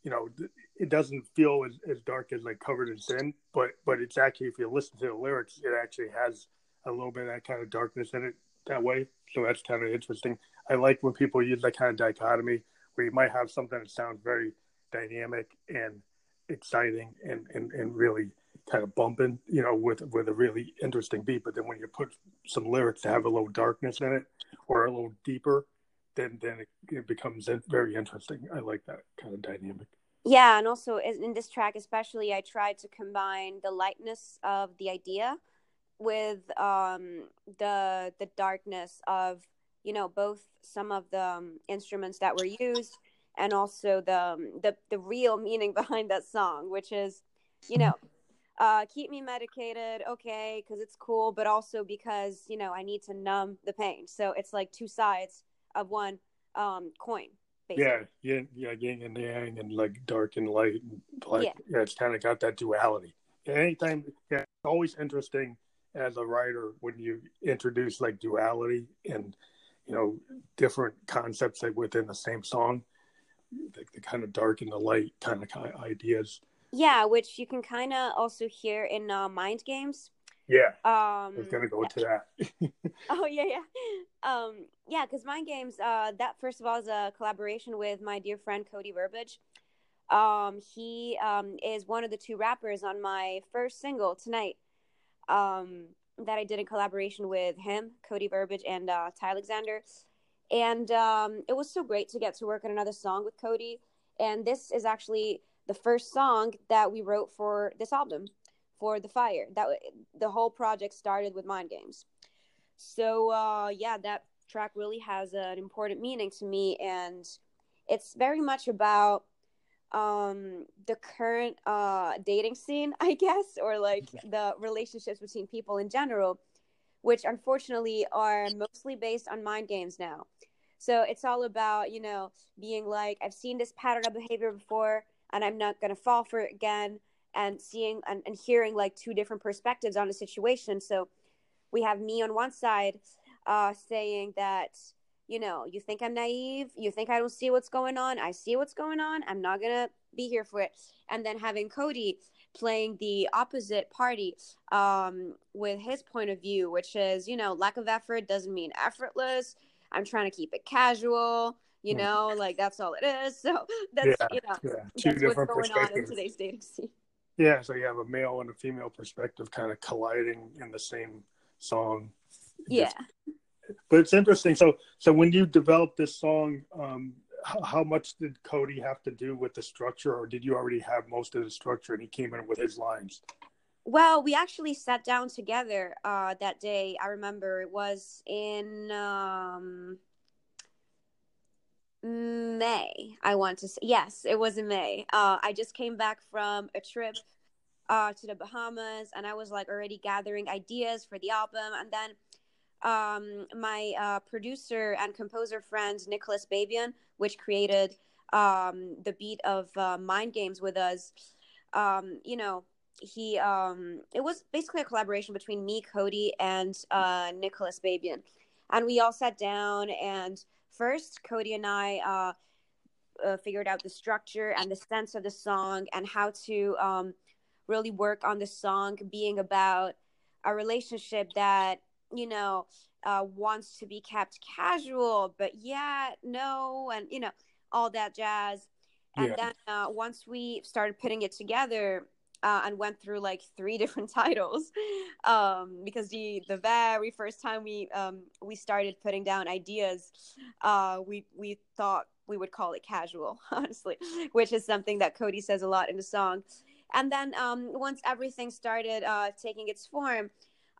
you 0.03 0.11
know 0.11 0.27
it 0.75 0.89
doesn't 0.89 1.23
feel 1.35 1.61
as, 1.65 1.77
as 1.89 2.01
dark 2.01 2.31
as 2.33 2.43
like 2.43 2.59
covered 2.59 2.89
in 2.89 2.97
sin 2.97 3.33
but 3.53 3.69
but 3.85 3.99
it's 3.99 4.17
actually 4.17 4.47
if 4.47 4.57
you 4.57 4.69
listen 4.69 4.97
to 4.99 5.07
the 5.07 5.13
lyrics 5.13 5.59
it 5.63 5.73
actually 5.81 6.09
has 6.09 6.47
a 6.85 6.91
little 6.91 7.11
bit 7.11 7.23
of 7.23 7.29
that 7.29 7.45
kind 7.45 7.61
of 7.61 7.69
darkness 7.69 8.09
in 8.13 8.23
it 8.23 8.33
that 8.67 8.81
way 8.81 9.07
so 9.33 9.43
that's 9.43 9.61
kind 9.61 9.83
of 9.83 9.91
interesting 9.91 10.37
i 10.69 10.73
like 10.73 10.97
when 11.01 11.13
people 11.13 11.41
use 11.41 11.61
that 11.61 11.77
kind 11.77 11.91
of 11.91 11.97
dichotomy 11.97 12.61
where 12.95 13.05
you 13.05 13.11
might 13.11 13.31
have 13.31 13.49
something 13.49 13.79
that 13.79 13.89
sounds 13.89 14.19
very 14.23 14.51
dynamic 14.91 15.57
and 15.69 16.01
exciting 16.49 17.13
and, 17.23 17.45
and, 17.53 17.71
and 17.71 17.95
really 17.95 18.29
kind 18.69 18.83
of 18.83 18.93
bumping, 18.95 19.39
you 19.47 19.61
know, 19.61 19.75
with 19.75 20.01
with 20.11 20.27
a 20.27 20.33
really 20.33 20.73
interesting 20.81 21.21
beat. 21.21 21.43
But 21.43 21.55
then 21.55 21.65
when 21.65 21.79
you 21.79 21.87
put 21.87 22.15
some 22.47 22.65
lyrics 22.65 23.01
to 23.01 23.09
have 23.09 23.25
a 23.25 23.29
little 23.29 23.47
darkness 23.47 23.99
in 24.01 24.13
it 24.13 24.25
or 24.67 24.85
a 24.85 24.91
little 24.91 25.13
deeper, 25.23 25.65
then 26.15 26.39
then 26.41 26.65
it, 26.91 27.07
becomes 27.07 27.49
very 27.69 27.95
interesting. 27.95 28.47
I 28.53 28.59
like 28.59 28.83
that 28.87 28.99
kind 29.21 29.33
of 29.33 29.41
dynamic. 29.41 29.87
Yeah, 30.23 30.59
and 30.59 30.67
also 30.67 30.97
in 30.97 31.33
this 31.33 31.49
track, 31.49 31.75
especially, 31.75 32.33
I 32.33 32.41
tried 32.41 32.77
to 32.79 32.87
combine 32.87 33.59
the 33.63 33.71
lightness 33.71 34.37
of 34.43 34.71
the 34.77 34.89
idea 34.89 35.37
with 35.97 36.39
um, 36.59 37.29
the 37.57 38.13
the 38.19 38.27
darkness 38.37 39.01
of 39.07 39.41
you 39.83 39.93
know 39.93 40.07
both 40.07 40.41
some 40.61 40.91
of 40.91 41.05
the 41.11 41.23
um, 41.23 41.59
instruments 41.67 42.19
that 42.19 42.35
were 42.35 42.45
used 42.45 42.97
and 43.37 43.53
also 43.53 44.01
the 44.01 44.19
um, 44.19 44.51
the 44.61 44.75
the 44.89 44.99
real 44.99 45.37
meaning 45.37 45.73
behind 45.81 46.11
that 46.11 46.25
song, 46.25 46.69
which 46.69 46.91
is, 46.91 47.21
you 47.67 47.77
know, 47.77 47.93
uh, 48.59 48.85
keep 48.93 49.09
me 49.09 49.21
medicated, 49.21 50.03
okay, 50.09 50.63
because 50.63 50.81
it's 50.81 50.95
cool, 50.95 51.31
but 51.31 51.47
also 51.47 51.83
because 51.83 52.43
you 52.47 52.57
know 52.57 52.73
I 52.73 52.83
need 52.83 53.01
to 53.03 53.13
numb 53.13 53.57
the 53.65 53.73
pain. 53.73 54.07
So 54.07 54.33
it's 54.37 54.53
like 54.53 54.71
two 54.71 54.87
sides 54.87 55.43
of 55.75 55.89
one 55.89 56.19
um, 56.55 56.91
coin. 56.99 57.27
Basically. 57.67 57.85
Yeah, 57.85 58.01
yeah, 58.21 58.41
yeah, 58.53 58.71
yin 58.71 59.01
and 59.01 59.17
yang, 59.17 59.57
and 59.57 59.71
like 59.71 60.05
dark 60.05 60.35
and 60.35 60.49
light, 60.49 60.81
and 60.81 61.01
like 61.25 61.45
yeah, 61.45 61.53
yeah 61.67 61.79
it's 61.79 61.93
kind 61.93 62.13
of 62.13 62.21
got 62.21 62.41
that 62.41 62.57
duality. 62.57 63.13
Anytime, 63.45 64.03
yeah, 64.29 64.39
it's 64.39 64.65
always 64.65 64.95
interesting 64.99 65.55
as 65.95 66.17
a 66.17 66.25
writer 66.25 66.71
when 66.81 66.97
you 66.97 67.21
introduce 67.41 68.01
like 68.01 68.19
duality 68.19 68.87
and 69.09 69.35
you 69.85 69.95
know 69.95 70.17
different 70.57 70.95
concepts 71.07 71.63
within 71.75 72.07
the 72.07 72.15
same 72.15 72.43
song 72.43 72.83
the, 73.73 73.83
the 73.93 74.01
kind 74.01 74.23
of 74.23 74.33
dark 74.33 74.61
and 74.61 74.71
the 74.71 74.77
light 74.77 75.13
kind 75.19 75.43
of 75.43 75.75
ideas. 75.83 76.41
Yeah, 76.71 77.05
which 77.05 77.37
you 77.37 77.45
can 77.45 77.61
kind 77.61 77.93
of 77.93 78.13
also 78.15 78.47
hear 78.47 78.85
in 78.85 79.11
uh, 79.11 79.27
Mind 79.27 79.63
Games. 79.65 80.11
Yeah. 80.51 80.67
Um, 80.83 81.33
I 81.33 81.33
was 81.37 81.47
gonna 81.47 81.67
go 81.67 81.83
yeah. 81.83 81.87
to 81.87 81.99
that. 81.99 82.71
oh 83.09 83.25
yeah, 83.25 83.45
yeah, 83.45 84.29
um, 84.29 84.65
yeah. 84.87 85.05
Because 85.05 85.25
Mind 85.25 85.47
Games, 85.47 85.79
uh, 85.79 86.11
that 86.19 86.35
first 86.39 86.59
of 86.59 86.65
all 86.65 86.79
is 86.79 86.87
a 86.87 87.13
collaboration 87.15 87.77
with 87.77 88.01
my 88.01 88.19
dear 88.19 88.37
friend 88.37 88.65
Cody 88.69 88.91
Verbiage. 88.91 89.39
Um, 90.09 90.59
he 90.75 91.17
um, 91.23 91.55
is 91.63 91.87
one 91.87 92.03
of 92.03 92.11
the 92.11 92.17
two 92.17 92.35
rappers 92.35 92.83
on 92.83 93.01
my 93.01 93.39
first 93.51 93.79
single 93.79 94.15
tonight. 94.15 94.57
Um, 95.29 95.85
that 96.17 96.37
I 96.37 96.43
did 96.43 96.59
in 96.59 96.65
collaboration 96.65 97.29
with 97.29 97.57
him, 97.57 97.91
Cody 98.07 98.27
Verbiage, 98.27 98.61
and 98.67 98.89
uh, 98.89 99.09
Ty 99.19 99.31
Alexander 99.31 99.81
and 100.51 100.91
um, 100.91 101.43
it 101.47 101.55
was 101.55 101.71
so 101.71 101.83
great 101.83 102.09
to 102.09 102.19
get 102.19 102.35
to 102.35 102.45
work 102.45 102.65
on 102.65 102.71
another 102.71 102.91
song 102.91 103.23
with 103.23 103.39
Cody. 103.39 103.79
And 104.19 104.45
this 104.45 104.71
is 104.71 104.83
actually 104.83 105.41
the 105.67 105.73
first 105.73 106.11
song 106.11 106.53
that 106.69 106.91
we 106.91 107.01
wrote 107.01 107.31
for 107.31 107.71
this 107.79 107.93
album, 107.93 108.25
for 108.81 108.99
the 108.99 109.07
Fire. 109.07 109.45
That 109.55 109.67
the 110.19 110.29
whole 110.29 110.49
project 110.49 110.93
started 110.93 111.33
with 111.33 111.45
Mind 111.45 111.69
Games. 111.69 112.05
So 112.77 113.31
uh, 113.31 113.69
yeah, 113.69 113.97
that 113.99 114.25
track 114.49 114.71
really 114.75 114.99
has 114.99 115.33
an 115.33 115.57
important 115.57 116.01
meaning 116.01 116.29
to 116.39 116.45
me, 116.45 116.75
and 116.77 117.25
it's 117.87 118.13
very 118.15 118.41
much 118.41 118.67
about 118.67 119.23
um 119.93 120.65
the 120.87 120.95
current 120.95 121.57
uh 121.65 122.13
dating 122.25 122.55
scene 122.55 122.93
i 123.01 123.13
guess 123.13 123.57
or 123.61 123.77
like 123.77 124.05
the 124.23 124.53
relationships 124.57 125.19
between 125.19 125.45
people 125.45 125.79
in 125.79 125.89
general 125.89 126.39
which 127.01 127.21
unfortunately 127.25 128.05
are 128.11 128.47
mostly 128.55 128.95
based 128.95 129.27
on 129.27 129.43
mind 129.43 129.67
games 129.67 129.99
now. 129.99 130.25
So 130.77 131.03
it's 131.03 131.25
all 131.25 131.43
about, 131.43 131.91
you 131.91 132.01
know, 132.01 132.31
being 132.59 132.85
like, 132.85 133.17
I've 133.23 133.33
seen 133.33 133.57
this 133.57 133.73
pattern 133.77 134.05
of 134.05 134.13
behavior 134.13 134.51
before 134.51 135.03
and 135.33 135.43
I'm 135.43 135.57
not 135.57 135.79
going 135.79 135.93
to 135.93 136.01
fall 136.01 136.23
for 136.23 136.39
it 136.39 136.53
again. 136.53 136.99
And 137.33 137.61
seeing 137.61 138.01
and, 138.07 138.21
and 138.25 138.35
hearing 138.35 138.75
like 138.75 138.95
two 138.95 139.13
different 139.13 139.41
perspectives 139.41 139.95
on 139.95 140.09
a 140.09 140.13
situation. 140.13 140.81
So 140.81 141.07
we 141.71 141.81
have 141.83 141.99
me 141.99 142.21
on 142.21 142.33
one 142.33 142.51
side 142.51 142.99
uh, 143.47 143.73
saying 143.87 144.33
that, 144.35 144.77
you 145.27 145.39
know, 145.39 145.65
you 145.65 145.79
think 145.79 146.01
I'm 146.01 146.13
naive, 146.13 146.71
you 146.75 146.91
think 146.91 147.09
I 147.09 147.19
don't 147.19 147.31
see 147.31 147.49
what's 147.49 147.69
going 147.69 147.97
on. 147.97 148.19
I 148.19 148.31
see 148.31 148.55
what's 148.55 148.73
going 148.73 148.99
on. 148.99 149.21
I'm 149.27 149.41
not 149.41 149.61
going 149.61 149.71
to 149.71 149.89
be 150.15 150.27
here 150.27 150.43
for 150.43 150.61
it. 150.61 150.71
And 151.09 151.25
then 151.25 151.39
having 151.39 151.69
Cody 151.69 152.17
playing 152.53 152.97
the 152.99 153.29
opposite 153.33 153.89
party 153.89 154.35
um, 154.71 155.35
with 155.53 155.79
his 155.79 156.03
point 156.03 156.29
of 156.29 156.41
view, 156.41 156.69
which 156.69 156.95
is, 156.95 157.27
you 157.27 157.37
know, 157.37 157.53
lack 157.53 157.77
of 157.77 157.87
effort 157.87 158.27
doesn't 158.27 158.53
mean 158.53 158.71
effortless. 158.83 159.55
I'm 159.91 160.05
trying 160.05 160.29
to 160.29 160.35
keep 160.35 160.53
it 160.53 160.65
casual. 160.65 161.55
You 161.83 161.95
know, 161.95 162.31
like 162.37 162.57
that's 162.57 162.79
all 162.79 162.93
it 162.93 163.03
is. 163.03 163.37
So 163.41 163.65
that's 163.93 164.07
Yeah, 164.07 164.27
you 164.31 164.39
know 164.47 164.55
yeah, 164.63 164.71
two 164.97 165.09
that's 165.09 165.23
what's 165.23 165.39
different 165.39 165.49
going 165.49 165.71
on 165.71 165.97
in 165.97 166.05
today's 166.05 166.35
dating 166.35 166.61
scene. 166.61 166.89
Yeah, 167.41 167.61
so 167.61 167.73
you 167.73 167.85
have 167.85 167.97
a 167.97 168.05
male 168.05 168.39
and 168.41 168.51
a 168.51 168.53
female 168.53 168.91
perspective 168.91 169.49
kind 169.49 169.71
of 169.71 169.81
colliding 169.81 170.51
in 170.61 170.69
the 170.69 170.77
same 170.77 171.23
song. 171.57 172.11
Yeah. 172.67 172.91
but 173.89 173.99
it's 173.99 174.13
interesting. 174.13 174.53
So, 174.53 174.77
so 174.99 175.11
when 175.11 175.31
you 175.31 175.47
developed 175.47 175.97
this 175.97 176.15
song, 176.15 176.61
um, 176.79 177.13
how, 177.43 177.61
how 177.63 177.83
much 177.83 178.15
did 178.19 178.41
Cody 178.43 178.79
have 178.79 179.01
to 179.01 179.11
do 179.11 179.35
with 179.35 179.55
the 179.55 179.63
structure, 179.63 180.13
or 180.13 180.27
did 180.27 180.45
you 180.45 180.53
already 180.53 180.77
have 180.81 181.09
most 181.09 181.33
of 181.33 181.43
the 181.43 181.49
structure 181.49 181.93
and 181.93 182.01
he 182.03 182.07
came 182.07 182.35
in 182.35 182.45
with 182.45 182.59
his 182.59 182.77
lines? 182.77 183.23
Well, 183.85 184.21
we 184.21 184.35
actually 184.35 184.75
sat 184.75 185.03
down 185.03 185.27
together 185.27 185.95
uh, 186.03 186.35
that 186.41 186.59
day. 186.59 186.95
I 187.01 187.07
remember 187.07 187.61
it 187.61 187.71
was 187.71 188.21
in 188.27 188.91
um, 188.91 189.97
May. 192.03 193.15
I 193.21 193.35
want 193.35 193.59
to 193.59 193.67
say 193.67 193.79
yes, 193.81 194.25
it 194.27 194.39
was 194.39 194.57
in 194.57 194.67
May. 194.67 195.05
Uh, 195.13 195.37
I 195.43 195.53
just 195.53 195.75
came 195.75 195.97
back 195.97 196.19
from 196.31 196.69
a 196.73 196.81
trip 196.81 197.15
uh, 197.89 198.13
to 198.13 198.27
the 198.27 198.35
Bahamas, 198.35 199.09
and 199.15 199.27
I 199.27 199.33
was 199.33 199.51
like 199.51 199.67
already 199.69 199.99
gathering 200.01 200.47
ideas 200.49 201.05
for 201.05 201.19
the 201.19 201.29
album. 201.29 201.71
And 201.79 201.91
then 201.91 202.09
um, 202.83 203.47
my 203.59 203.93
uh, 203.99 204.19
producer 204.21 204.95
and 204.99 205.13
composer 205.13 205.61
friend 205.61 205.99
Nicholas 206.07 206.47
Babian, 206.51 206.93
which 207.17 207.37
created 207.37 207.95
um, 208.33 208.95
the 209.05 209.13
beat 209.19 209.41
of 209.43 209.69
uh, 209.77 209.97
Mind 209.97 210.33
Games 210.33 210.61
with 210.61 210.77
us, 210.77 211.13
um, 211.73 212.19
you 212.23 212.37
know, 212.37 212.63
he 213.01 213.37
um, 213.39 214.01
it 214.13 214.21
was 214.21 214.43
basically 214.51 214.81
a 214.81 214.85
collaboration 214.85 215.33
between 215.33 215.65
me, 215.65 215.81
Cody, 215.81 216.33
and 216.39 216.77
uh, 216.91 217.31
Nicholas 217.35 217.79
Babian, 217.83 218.21
and 218.71 218.85
we 218.85 218.99
all 218.99 219.13
sat 219.13 219.37
down 219.37 219.89
and 219.89 220.43
first 220.77 221.23
Cody 221.23 221.53
and 221.53 221.65
I 221.65 221.97
uh, 221.99 222.33
uh, 223.27 223.37
figured 223.37 223.67
out 223.67 223.83
the 223.83 223.89
structure 223.89 224.53
and 224.57 224.71
the 224.71 224.75
sense 224.75 225.15
of 225.15 225.23
the 225.23 225.31
song 225.31 225.87
and 225.93 226.07
how 226.07 226.31
to 226.45 226.75
um, 226.79 227.13
really 227.67 227.91
work 227.91 228.23
on 228.23 228.39
the 228.39 228.47
song 228.47 228.97
being 229.11 229.39
about 229.39 229.93
a 230.43 230.53
relationship 230.53 231.33
that 231.35 231.81
you 232.13 232.27
know 232.27 232.65
uh, 233.05 233.23
wants 233.35 233.77
to 233.77 233.85
be 233.85 234.01
kept 234.01 234.39
casual, 234.55 235.33
but 235.37 235.51
yet 235.55 236.17
no, 236.23 236.91
and 236.93 237.07
you 237.09 237.19
know 237.19 237.31
all 237.71 237.89
that 237.89 238.15
jazz. 238.15 238.67
And 239.17 239.29
Yeah. 239.29 239.35
then 239.37 239.53
uh, 239.67 239.87
once 239.89 240.25
we 240.25 240.61
started 240.63 240.97
putting 240.97 241.21
it 241.21 241.31
together 241.33 242.05
uh, 242.43 242.61
and 242.65 242.77
went 242.77 242.99
through 242.99 243.19
like 243.19 243.41
three 243.55 243.77
different 243.83 244.11
titles, 244.11 244.71
um, 245.23 245.81
because 245.83 246.09
the 246.09 246.43
the 246.47 246.57
very 246.57 247.11
first 247.11 247.41
time 247.41 247.63
we 247.63 247.87
um, 247.93 248.19
we 248.41 248.55
started 248.55 248.95
putting 249.01 249.23
down 249.23 249.47
ideas, 249.47 250.11
uh, 250.61 250.99
we 251.05 251.25
we 251.35 251.57
thought 251.77 252.07
we 252.27 252.37
would 252.37 252.51
call 252.51 252.73
it 252.73 252.83
casual, 252.83 253.39
honestly, 253.51 253.97
which 254.31 254.53
is 254.53 254.65
something 254.65 254.99
that 254.99 255.15
Cody 255.15 255.41
says 255.41 255.61
a 255.61 255.67
lot 255.67 255.89
in 255.89 255.97
the 255.97 256.03
song. 256.03 256.43
And 256.93 257.11
then 257.11 257.33
um, 257.35 257.69
once 257.71 258.01
everything 258.05 258.51
started 258.51 259.03
uh, 259.03 259.31
taking 259.41 259.69
its 259.69 259.87
form, 259.87 260.29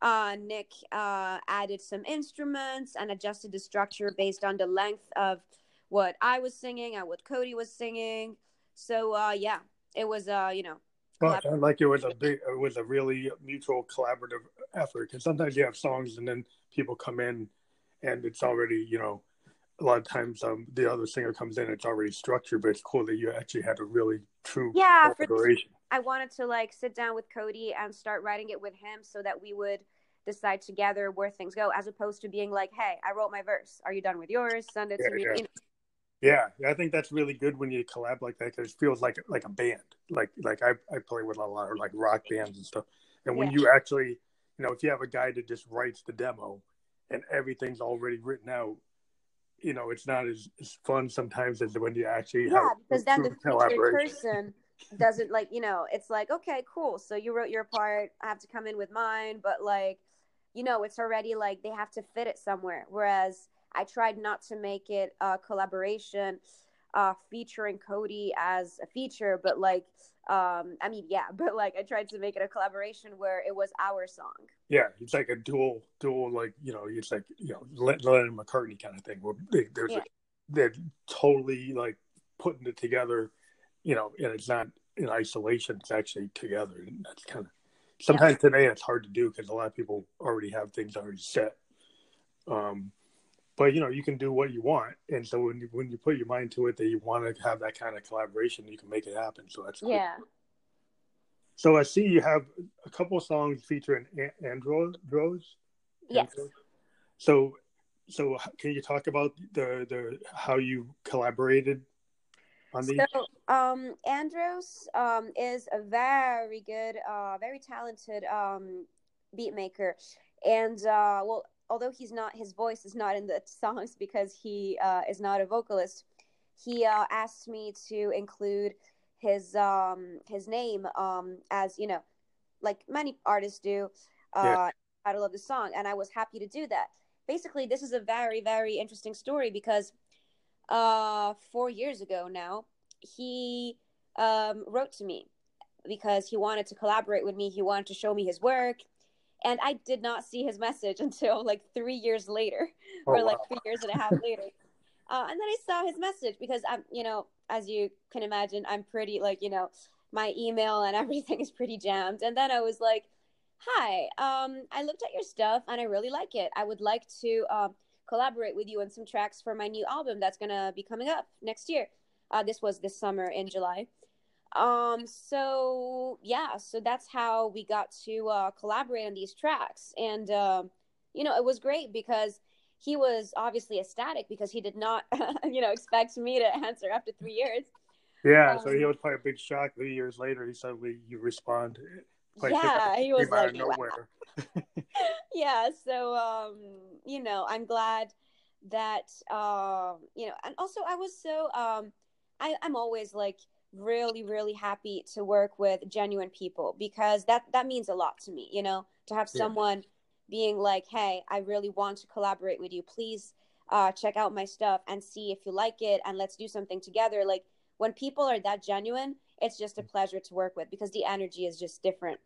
uh, 0.01 0.35
Nick 0.41 0.71
uh, 0.91 1.37
added 1.47 1.81
some 1.81 2.03
instruments 2.05 2.95
and 2.99 3.11
adjusted 3.11 3.51
the 3.51 3.59
structure 3.59 4.13
based 4.17 4.43
on 4.43 4.57
the 4.57 4.65
length 4.65 5.07
of 5.15 5.41
what 5.89 6.15
I 6.21 6.39
was 6.39 6.53
singing 6.53 6.95
and 6.95 7.07
what 7.07 7.23
Cody 7.23 7.53
was 7.53 7.71
singing. 7.71 8.35
So 8.73 9.13
uh, 9.13 9.33
yeah, 9.37 9.59
it 9.95 10.07
was 10.07 10.27
uh, 10.27 10.51
you 10.53 10.63
know 10.63 10.77
Well, 11.21 11.39
it 11.43 11.59
like 11.59 11.81
it 11.81 11.85
was 11.85 12.03
a 12.03 12.13
big, 12.13 12.39
it 12.47 12.59
was 12.59 12.77
a 12.77 12.83
really 12.83 13.31
mutual 13.43 13.85
collaborative 13.95 14.43
effort. 14.75 15.09
Because 15.09 15.23
sometimes 15.23 15.55
you 15.55 15.63
have 15.65 15.77
songs 15.77 16.17
and 16.17 16.27
then 16.27 16.45
people 16.73 16.95
come 16.95 17.19
in, 17.19 17.47
and 18.03 18.25
it's 18.25 18.43
already, 18.43 18.85
you 18.89 18.97
know, 18.97 19.21
a 19.79 19.83
lot 19.83 19.97
of 19.97 20.03
times 20.03 20.43
um, 20.43 20.67
the 20.73 20.91
other 20.91 21.05
singer 21.05 21.33
comes 21.33 21.57
in, 21.57 21.69
it's 21.69 21.85
already 21.85 22.11
structured. 22.11 22.61
But 22.61 22.69
it's 22.69 22.81
cool 22.81 23.05
that 23.05 23.17
you 23.17 23.31
actually 23.31 23.63
had 23.63 23.79
a 23.79 23.83
really 23.83 24.19
true 24.43 24.73
Yeah, 24.73 25.13
collaboration. 25.17 25.69
I 25.91 25.99
wanted 25.99 26.31
to 26.31 26.45
like 26.45 26.73
sit 26.73 26.95
down 26.95 27.15
with 27.15 27.25
Cody 27.33 27.73
and 27.77 27.93
start 27.93 28.23
writing 28.23 28.49
it 28.49 28.61
with 28.61 28.73
him 28.73 28.99
so 29.03 29.21
that 29.21 29.41
we 29.41 29.53
would 29.53 29.79
decide 30.25 30.61
together 30.61 31.11
where 31.11 31.29
things 31.29 31.55
go, 31.55 31.71
as 31.75 31.87
opposed 31.87 32.21
to 32.21 32.29
being 32.29 32.51
like, 32.51 32.71
"Hey, 32.73 32.97
I 33.03 33.11
wrote 33.13 33.31
my 33.31 33.41
verse. 33.41 33.81
Are 33.85 33.93
you 33.93 34.01
done 34.01 34.17
with 34.17 34.29
yours? 34.29 34.67
Send 34.71 34.91
it 34.91 35.01
Yeah, 35.01 35.09
to 35.09 35.15
me." 35.15 35.23
yeah. 35.23 35.35
You 35.35 35.43
know, 35.43 35.47
Yeah, 36.21 36.47
I 36.67 36.75
think 36.75 36.91
that's 36.91 37.11
really 37.11 37.33
good 37.33 37.57
when 37.57 37.71
you 37.71 37.83
collab 37.83 38.21
like 38.21 38.37
that 38.37 38.55
because 38.55 38.71
it 38.71 38.79
feels 38.79 39.01
like 39.01 39.17
like 39.27 39.43
a 39.45 39.49
band. 39.49 39.81
Like 40.09 40.29
like 40.43 40.61
I 40.61 40.71
I 40.93 40.99
play 40.99 41.23
with 41.23 41.37
a 41.37 41.45
lot 41.45 41.71
of 41.71 41.77
like 41.79 41.91
rock 41.93 42.23
bands 42.29 42.57
and 42.57 42.65
stuff, 42.65 42.85
and 43.25 43.35
when 43.35 43.47
Yeah. 43.47 43.59
you 43.61 43.71
actually, 43.73 44.19
you 44.57 44.65
know, 44.65 44.71
if 44.71 44.83
you 44.83 44.91
have 44.91 45.01
a 45.01 45.07
guy 45.07 45.31
that 45.31 45.47
just 45.47 45.65
writes 45.69 46.03
the 46.03 46.13
demo 46.13 46.61
and 47.09 47.23
everything's 47.31 47.81
already 47.81 48.19
written 48.19 48.49
out, 48.49 48.77
you 49.61 49.73
know, 49.73 49.89
it's 49.89 50.05
not 50.05 50.27
as, 50.27 50.47
as 50.59 50.77
fun 50.83 51.09
sometimes 51.09 51.61
as 51.61 51.77
when 51.77 51.95
you 51.95 52.05
actually 52.05 52.49
yeah, 52.49 52.61
have 52.61 52.77
because 52.87 53.03
then 53.03 53.23
the 53.23 53.29
featured 53.31 53.91
person 53.91 54.53
doesn't 54.99 55.31
like 55.31 55.47
you 55.51 55.61
know. 55.61 55.87
It's 55.91 56.11
like 56.11 56.29
okay, 56.29 56.63
cool. 56.71 56.99
So 56.99 57.15
you 57.15 57.35
wrote 57.35 57.49
your 57.49 57.63
part. 57.63 58.11
I 58.21 58.27
have 58.27 58.39
to 58.39 58.47
come 58.47 58.67
in 58.67 58.77
with 58.77 58.91
mine, 58.91 59.39
but 59.41 59.63
like, 59.63 59.97
you 60.53 60.63
know, 60.63 60.83
it's 60.83 60.99
already 60.99 61.33
like 61.33 61.63
they 61.63 61.69
have 61.69 61.91
to 61.91 62.03
fit 62.13 62.27
it 62.27 62.37
somewhere. 62.37 62.85
Whereas 62.89 63.49
I 63.73 63.83
tried 63.83 64.17
not 64.17 64.41
to 64.43 64.55
make 64.55 64.89
it 64.89 65.15
a 65.21 65.37
collaboration 65.37 66.39
uh, 66.93 67.13
featuring 67.29 67.77
Cody 67.77 68.33
as 68.37 68.79
a 68.83 68.87
feature, 68.87 69.39
but 69.41 69.59
like, 69.59 69.85
um, 70.29 70.77
I 70.81 70.89
mean, 70.89 71.05
yeah, 71.09 71.25
but 71.33 71.55
like 71.55 71.75
I 71.77 71.83
tried 71.83 72.09
to 72.09 72.19
make 72.19 72.35
it 72.35 72.41
a 72.41 72.47
collaboration 72.47 73.11
where 73.17 73.41
it 73.45 73.55
was 73.55 73.71
our 73.79 74.07
song. 74.07 74.33
Yeah, 74.69 74.87
it's 75.01 75.13
like 75.13 75.29
a 75.29 75.35
dual 75.35 75.81
dual 75.99 76.31
like 76.31 76.53
you 76.63 76.71
know 76.73 76.83
it's 76.87 77.11
like 77.11 77.23
you 77.37 77.53
know 77.53 77.65
Len- 77.73 77.99
Lennon 78.03 78.37
McCartney 78.37 78.81
kind 78.81 78.95
of 78.95 79.03
thing 79.03 79.17
where 79.21 79.35
they, 79.51 79.67
there's 79.73 79.91
Yeah. 79.91 79.99
a, 79.99 80.03
they're 80.49 80.73
totally 81.09 81.73
like 81.73 81.97
putting 82.39 82.65
it 82.67 82.77
together, 82.77 83.31
you 83.83 83.95
know, 83.95 84.11
and 84.17 84.27
it's 84.27 84.47
not 84.47 84.67
in 84.97 85.09
isolation; 85.09 85.77
it's 85.79 85.91
actually 85.91 86.29
together. 86.33 86.85
And 86.87 87.05
that's 87.05 87.25
kind 87.25 87.45
of 87.45 87.51
sometimes 88.01 88.37
today 88.39 88.65
it's 88.65 88.81
hard 88.81 89.03
to 89.03 89.09
do 89.09 89.29
because 89.29 89.49
a 89.49 89.53
lot 89.53 89.67
of 89.67 89.75
people 89.75 90.07
already 90.19 90.49
have 90.51 90.71
things 90.71 90.95
already 90.95 91.17
set. 91.17 91.55
Um, 92.49 92.91
but 93.57 93.73
you 93.73 93.79
know, 93.79 93.89
you 93.89 94.03
can 94.03 94.17
do 94.17 94.31
what 94.31 94.51
you 94.51 94.61
want, 94.61 94.95
and 95.09 95.27
so 95.27 95.41
when 95.41 95.59
you 95.59 95.69
when 95.71 95.89
you 95.89 95.97
put 95.97 96.17
your 96.17 96.27
mind 96.27 96.51
to 96.53 96.67
it 96.67 96.77
that 96.77 96.87
you 96.87 96.99
want 97.03 97.23
to 97.23 97.43
have 97.43 97.59
that 97.59 97.77
kind 97.77 97.97
of 97.97 98.03
collaboration, 98.03 98.67
you 98.67 98.77
can 98.77 98.89
make 98.89 99.07
it 99.07 99.15
happen. 99.15 99.45
So 99.49 99.63
that's 99.63 99.79
cool. 99.79 99.91
Yeah. 99.91 100.15
So 101.55 101.77
I 101.77 101.83
see 101.83 102.07
you 102.07 102.21
have 102.21 102.45
a 102.85 102.89
couple 102.89 103.17
of 103.17 103.23
songs 103.23 103.63
featuring 103.63 104.07
An- 104.17 104.31
Andros. 104.43 104.95
Yes. 106.09 106.29
So, 107.17 107.53
so 108.09 108.37
can 108.57 108.71
you 108.71 108.81
talk 108.81 109.07
about 109.07 109.33
the 109.53 109.85
the 109.87 110.17
how 110.33 110.57
you 110.57 110.95
collaborated 111.03 111.81
on 112.73 112.85
these? 112.85 112.99
So, 113.13 113.25
um, 113.47 113.93
Andros 114.07 114.87
um, 114.95 115.29
is 115.39 115.67
a 115.71 115.81
very 115.83 116.61
good, 116.61 116.95
uh, 117.07 117.37
very 117.37 117.59
talented 117.59 118.23
um, 118.23 118.85
beat 119.35 119.53
maker, 119.53 119.95
and 120.43 120.79
uh, 120.85 121.21
well, 121.23 121.43
although 121.71 121.91
he's 121.91 122.11
not, 122.11 122.35
his 122.35 122.53
voice 122.53 122.85
is 122.85 122.95
not 122.95 123.15
in 123.15 123.27
the 123.27 123.41
songs 123.63 123.95
because 123.97 124.35
he 124.43 124.77
uh, 124.83 125.03
is 125.09 125.21
not 125.21 125.41
a 125.41 125.45
vocalist. 125.45 126.05
He 126.63 126.85
uh, 126.85 127.05
asked 127.09 127.47
me 127.47 127.73
to 127.89 128.11
include 128.11 128.73
his 129.17 129.55
um, 129.55 130.19
his 130.29 130.47
name 130.47 130.87
um, 130.95 131.39
as 131.51 131.79
you 131.79 131.87
know, 131.87 132.01
like 132.61 132.79
many 132.89 133.17
artists 133.25 133.59
do, 133.59 133.89
uh, 134.35 134.55
Yeah. 134.57 134.71
title 135.05 135.23
of 135.25 135.31
the 135.31 135.39
song, 135.39 135.71
and 135.75 135.87
I 135.87 135.95
was 135.95 136.09
happy 136.11 136.39
to 136.39 136.47
do 136.47 136.67
that. 136.67 136.87
Basically, 137.27 137.65
this 137.67 137.81
is 137.83 137.93
a 137.93 137.99
very 137.99 138.41
very 138.41 138.75
interesting 138.77 139.13
story 139.15 139.49
because 139.51 139.93
uh 140.69 141.33
four 141.51 141.69
years 141.69 142.01
ago 142.01 142.27
now 142.31 142.65
he 143.01 143.77
um 144.17 144.63
wrote 144.67 144.91
to 144.93 145.03
me 145.03 145.27
because 145.87 146.27
he 146.29 146.37
wanted 146.37 146.65
to 146.67 146.75
collaborate 146.75 147.25
with 147.25 147.35
me 147.35 147.49
he 147.49 147.61
wanted 147.61 147.87
to 147.87 147.93
show 147.93 148.13
me 148.13 148.25
his 148.25 148.41
work 148.41 148.77
and 149.43 149.59
i 149.63 149.73
did 149.85 150.01
not 150.01 150.23
see 150.23 150.43
his 150.43 150.59
message 150.59 150.99
until 151.01 151.43
like 151.45 151.61
three 151.73 151.95
years 151.95 152.27
later 152.27 152.69
Oh, 153.07 153.11
or 153.11 153.23
like 153.23 153.37
wow. 153.37 153.47
three 153.47 153.59
years 153.65 153.83
and 153.83 153.91
a 153.91 153.95
half 153.95 154.15
later 154.23 154.43
uh, 155.09 155.27
and 155.29 155.39
then 155.39 155.47
i 155.47 155.55
saw 155.65 155.85
his 155.85 155.97
message 155.99 156.35
because 156.39 156.61
i'm 156.69 156.83
you 156.91 157.03
know 157.03 157.27
as 157.49 157.67
you 157.67 157.89
can 158.11 158.23
imagine 158.23 158.65
i'm 158.67 158.83
pretty 158.83 159.19
like 159.21 159.39
you 159.41 159.49
know 159.49 159.69
my 160.11 160.33
email 160.37 160.83
and 160.83 160.95
everything 161.03 161.39
is 161.39 161.51
pretty 161.51 161.77
jammed 161.77 162.21
and 162.21 162.35
then 162.37 162.51
i 162.51 162.61
was 162.61 162.79
like 162.79 163.05
hi 163.57 164.07
um 164.17 164.63
i 164.71 164.83
looked 164.83 165.03
at 165.03 165.13
your 165.13 165.23
stuff 165.23 165.63
and 165.67 165.79
i 165.79 165.83
really 165.83 166.09
like 166.09 166.33
it 166.35 166.49
i 166.55 166.63
would 166.63 166.81
like 166.81 167.03
to 167.21 167.45
um 167.49 167.73
collaborate 168.09 168.55
with 168.55 168.67
you 168.67 168.81
on 168.81 168.89
some 168.89 169.05
tracks 169.05 169.41
for 169.41 169.55
my 169.55 169.67
new 169.67 169.85
album 169.89 170.19
that's 170.19 170.37
gonna 170.37 170.73
be 170.75 170.83
coming 170.83 171.07
up 171.07 171.27
next 171.41 171.69
year. 171.69 171.87
Uh, 172.29 172.43
this 172.43 172.61
was 172.61 172.79
this 172.79 172.99
summer 172.99 173.25
in 173.25 173.47
July. 173.47 173.87
Um, 174.53 175.07
so 175.07 176.19
yeah, 176.21 176.57
so 176.57 176.79
that's 176.79 177.07
how 177.07 177.47
we 177.47 177.65
got 177.65 177.91
to 178.05 178.27
uh, 178.27 178.51
collaborate 178.51 179.07
on 179.07 179.13
these 179.13 179.33
tracks, 179.33 179.93
and 179.97 180.29
um, 180.29 180.69
you 181.13 181.23
know 181.23 181.35
it 181.35 181.43
was 181.43 181.59
great 181.59 181.93
because 181.93 182.39
he 182.79 182.95
was 182.95 183.33
obviously 183.37 183.79
ecstatic 183.79 184.27
because 184.27 184.51
he 184.51 184.59
did 184.59 184.75
not, 184.75 185.03
you 185.45 185.61
know, 185.61 185.71
expect 185.71 186.17
me 186.17 186.39
to 186.39 186.55
answer 186.65 186.87
after 186.91 187.11
three 187.11 187.33
years. 187.33 187.63
Yeah, 188.23 188.57
so 188.57 188.71
he 188.71 188.83
was 188.85 188.97
probably 188.97 189.15
a 189.15 189.23
big 189.23 189.39
shock. 189.39 189.75
Three 189.75 189.93
years 189.93 190.17
later, 190.17 190.45
he 190.45 190.53
suddenly 190.53 190.97
you 191.07 191.19
respond. 191.19 191.77
Yeah, 192.41 192.95
he 192.95 193.13
was 193.13 193.29
like, 193.29 193.53
wow. 193.53 193.69
nowhere. 193.69 194.07
yeah 195.33 195.69
so 195.85 196.15
um 196.15 196.55
you 197.05 197.21
know 197.21 197.45
i'm 197.49 197.65
glad 197.65 198.13
that 198.69 199.09
um 199.31 199.97
you 200.15 200.27
know 200.27 200.33
and 200.43 200.55
also 200.57 200.81
i 200.87 200.95
was 200.95 201.17
so 201.17 201.49
um 201.53 201.91
I, 202.39 202.55
i'm 202.61 202.75
always 202.75 203.13
like 203.13 203.39
really 203.75 204.23
really 204.23 204.53
happy 204.53 205.03
to 205.13 205.23
work 205.23 205.57
with 205.57 205.79
genuine 205.87 206.29
people 206.29 206.75
because 206.77 207.25
that 207.25 207.43
that 207.53 207.65
means 207.65 207.87
a 207.87 207.93
lot 207.93 208.17
to 208.17 208.31
me 208.31 208.49
you 208.51 208.61
know 208.61 208.85
to 209.07 209.15
have 209.15 209.29
Yeah. 209.33 209.39
someone 209.39 209.83
being 210.29 210.57
like 210.57 210.85
hey 210.89 211.21
i 211.29 211.37
really 211.39 211.69
want 211.69 211.97
to 211.97 212.07
collaborate 212.07 212.59
with 212.59 212.73
you. 212.73 212.83
Please 212.83 213.33
uh, 213.69 213.91
check 213.91 214.17
out 214.17 214.33
my 214.35 214.43
stuff 214.43 214.81
and 214.87 215.01
see 215.01 215.31
if 215.31 215.39
you 215.45 215.51
like 215.53 215.81
it 215.81 216.01
and 216.05 216.17
let's 216.17 216.35
do 216.35 216.45
something 216.47 216.81
together. 216.81 217.23
Like 217.25 217.45
when 217.77 217.93
people 217.93 218.25
are 218.25 218.39
that 218.41 218.61
genuine 218.63 219.15
it's 219.41 219.57
just 219.57 219.77
a 219.77 219.83
pleasure 219.83 220.19
to 220.19 220.33
work 220.33 220.55
with 220.55 220.69
because 220.69 220.91
the 220.91 221.05
energy 221.05 221.45
is 221.45 221.57
just 221.57 221.81
different. 221.81 222.19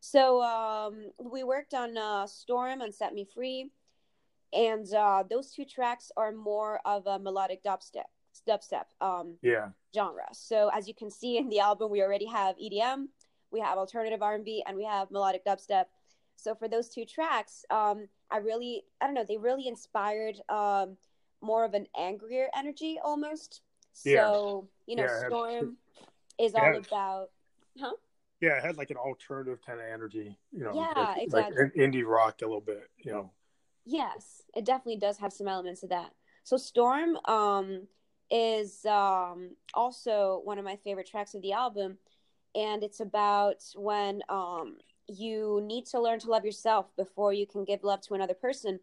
So 0.00 0.42
um, 0.42 1.10
we 1.18 1.44
worked 1.44 1.74
on 1.74 1.96
uh, 1.96 2.26
storm 2.26 2.80
and 2.80 2.94
set 2.94 3.14
me 3.14 3.26
free 3.34 3.70
and 4.52 4.92
uh, 4.94 5.24
those 5.28 5.52
two 5.52 5.64
tracks 5.64 6.10
are 6.16 6.32
more 6.32 6.80
of 6.84 7.06
a 7.06 7.18
melodic 7.18 7.62
dubstep 7.62 8.08
dubstep 8.46 8.84
um, 9.00 9.34
Yeah. 9.42 9.68
genre. 9.94 10.26
So 10.32 10.70
as 10.72 10.88
you 10.88 10.94
can 10.94 11.10
see 11.10 11.38
in 11.38 11.48
the 11.48 11.60
album, 11.60 11.90
we 11.90 12.02
already 12.02 12.26
have 12.26 12.56
EDM, 12.56 13.06
we 13.50 13.60
have 13.60 13.78
alternative 13.78 14.22
R&B, 14.22 14.62
and 14.66 14.76
we 14.76 14.84
have 14.84 15.10
melodic 15.10 15.44
dubstep. 15.44 15.86
So 16.36 16.54
for 16.54 16.68
those 16.68 16.88
two 16.88 17.04
tracks, 17.04 17.64
um, 17.70 18.08
I 18.30 18.38
really, 18.38 18.84
I 19.00 19.06
don't 19.06 19.14
know, 19.14 19.24
they 19.26 19.38
really 19.38 19.68
inspired 19.68 20.36
um, 20.48 20.96
more 21.40 21.64
of 21.64 21.74
an 21.74 21.86
angrier 21.98 22.48
energy 22.56 22.98
almost. 23.02 23.62
Yeah. 24.04 24.30
So 24.32 24.68
you 24.86 24.96
know, 24.96 25.04
Yeah, 25.04 25.28
Storm 25.28 25.76
is 26.38 26.54
all 26.54 26.72
Yeah. 26.72 26.78
about, 26.78 27.30
huh? 27.80 27.92
Yeah, 28.40 28.58
it 28.58 28.64
had 28.64 28.76
like 28.76 28.90
an 28.90 28.98
alternative 28.98 29.60
kind 29.66 29.80
of 29.80 29.86
energy, 29.86 30.38
you 30.52 30.62
know, 30.64 30.74
Yeah, 30.74 30.92
like, 31.14 31.22
exactly. 31.22 31.64
like 31.64 31.74
indie 31.74 32.04
rock 32.06 32.42
a 32.42 32.44
little 32.44 32.60
bit, 32.60 32.90
you 32.98 33.12
know. 33.12 33.30
Yes, 33.86 34.42
it 34.54 34.64
definitely 34.64 34.98
does 34.98 35.16
have 35.18 35.32
some 35.32 35.48
elements 35.48 35.82
of 35.82 35.88
that. 35.88 36.12
So 36.44 36.56
Storm 36.56 37.16
um 37.24 37.88
is 38.30 38.84
um 38.86 39.50
also 39.74 40.40
one 40.44 40.58
of 40.58 40.64
my 40.64 40.76
favorite 40.76 41.08
tracks 41.08 41.34
of 41.34 41.42
the 41.42 41.52
album 41.52 41.98
and 42.54 42.82
it's 42.82 43.00
about 43.00 43.62
when 43.76 44.22
um 44.28 44.76
you 45.06 45.60
need 45.64 45.86
to 45.86 46.00
learn 46.00 46.18
to 46.18 46.30
love 46.30 46.44
yourself 46.44 46.86
before 46.96 47.32
you 47.32 47.46
can 47.46 47.64
give 47.64 47.84
love 47.84 48.00
to 48.00 48.14
another 48.14 48.34
person 48.34 48.80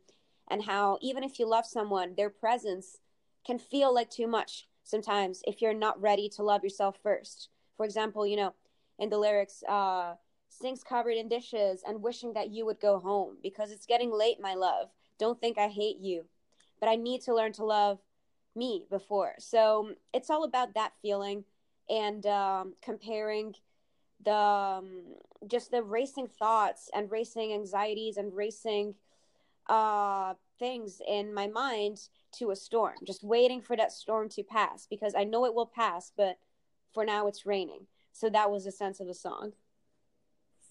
and 0.50 0.64
how 0.64 0.98
even 1.02 1.24
if 1.24 1.40
you 1.40 1.46
love 1.46 1.66
someone 1.66 2.14
their 2.16 2.30
presence 2.30 3.00
can 3.46 3.60
feel 3.60 3.94
like 3.94 4.10
too 4.10 4.28
much 4.28 4.68
sometimes 4.84 5.42
if 5.48 5.62
you're 5.62 5.74
not 5.74 6.00
ready 6.02 6.30
to 6.30 6.44
love 6.44 6.64
yourself 6.64 6.98
first. 7.02 7.50
For 7.78 7.86
example, 7.86 8.28
you 8.28 8.36
know, 8.36 8.54
in 9.00 9.10
the 9.10 9.18
lyrics 9.18 9.64
uh 9.68 10.16
sinks 10.50 10.84
covered 10.84 11.18
in 11.18 11.28
dishes 11.28 11.82
and 11.88 12.04
wishing 12.04 12.34
that 12.34 12.52
you 12.52 12.66
would 12.66 12.80
go 12.80 13.00
home 13.00 13.38
because 13.42 13.72
it's 13.72 13.88
getting 13.88 14.12
late, 14.12 14.40
my 14.40 14.54
love. 14.54 14.90
Don't 15.18 15.40
think 15.40 15.58
I 15.58 15.68
hate 15.68 15.98
you, 16.00 16.26
but 16.80 16.90
I 16.90 16.96
need 16.96 17.22
to 17.22 17.34
learn 17.34 17.54
to 17.54 17.66
love 17.66 18.00
me 18.56 18.86
before. 18.90 19.34
So 19.40 19.92
it's 20.14 20.30
all 20.30 20.44
about 20.44 20.74
that 20.76 20.94
feeling 21.02 21.44
and 21.90 22.26
um, 22.26 22.74
comparing 22.82 23.56
the 24.24 24.34
um, 24.34 25.04
just 25.48 25.72
the 25.72 25.84
racing 25.84 26.28
thoughts 26.28 26.90
and 26.94 27.12
racing 27.12 27.54
anxieties 27.54 28.18
and 28.18 28.34
racing 28.34 28.96
uh, 29.68 30.34
things 30.60 31.02
in 31.08 31.34
my 31.34 31.48
mind 31.48 32.00
to 32.34 32.52
a 32.52 32.56
storm, 32.56 32.96
just 33.06 33.24
waiting 33.24 33.62
for 33.62 33.76
that 33.76 33.92
storm 33.92 34.30
to 34.30 34.44
pass 34.44 34.88
because 34.90 35.14
I 35.16 35.24
know 35.24 35.46
it 35.46 35.54
will 35.54 35.66
pass, 35.66 36.12
but 36.16 36.38
for 36.94 37.06
now 37.06 37.28
it's 37.28 37.46
raining. 37.46 37.86
So 38.12 38.30
that 38.30 38.50
was 38.50 38.66
the 38.66 38.72
sense 38.72 39.00
of 39.00 39.08
the 39.08 39.14
song. 39.14 39.54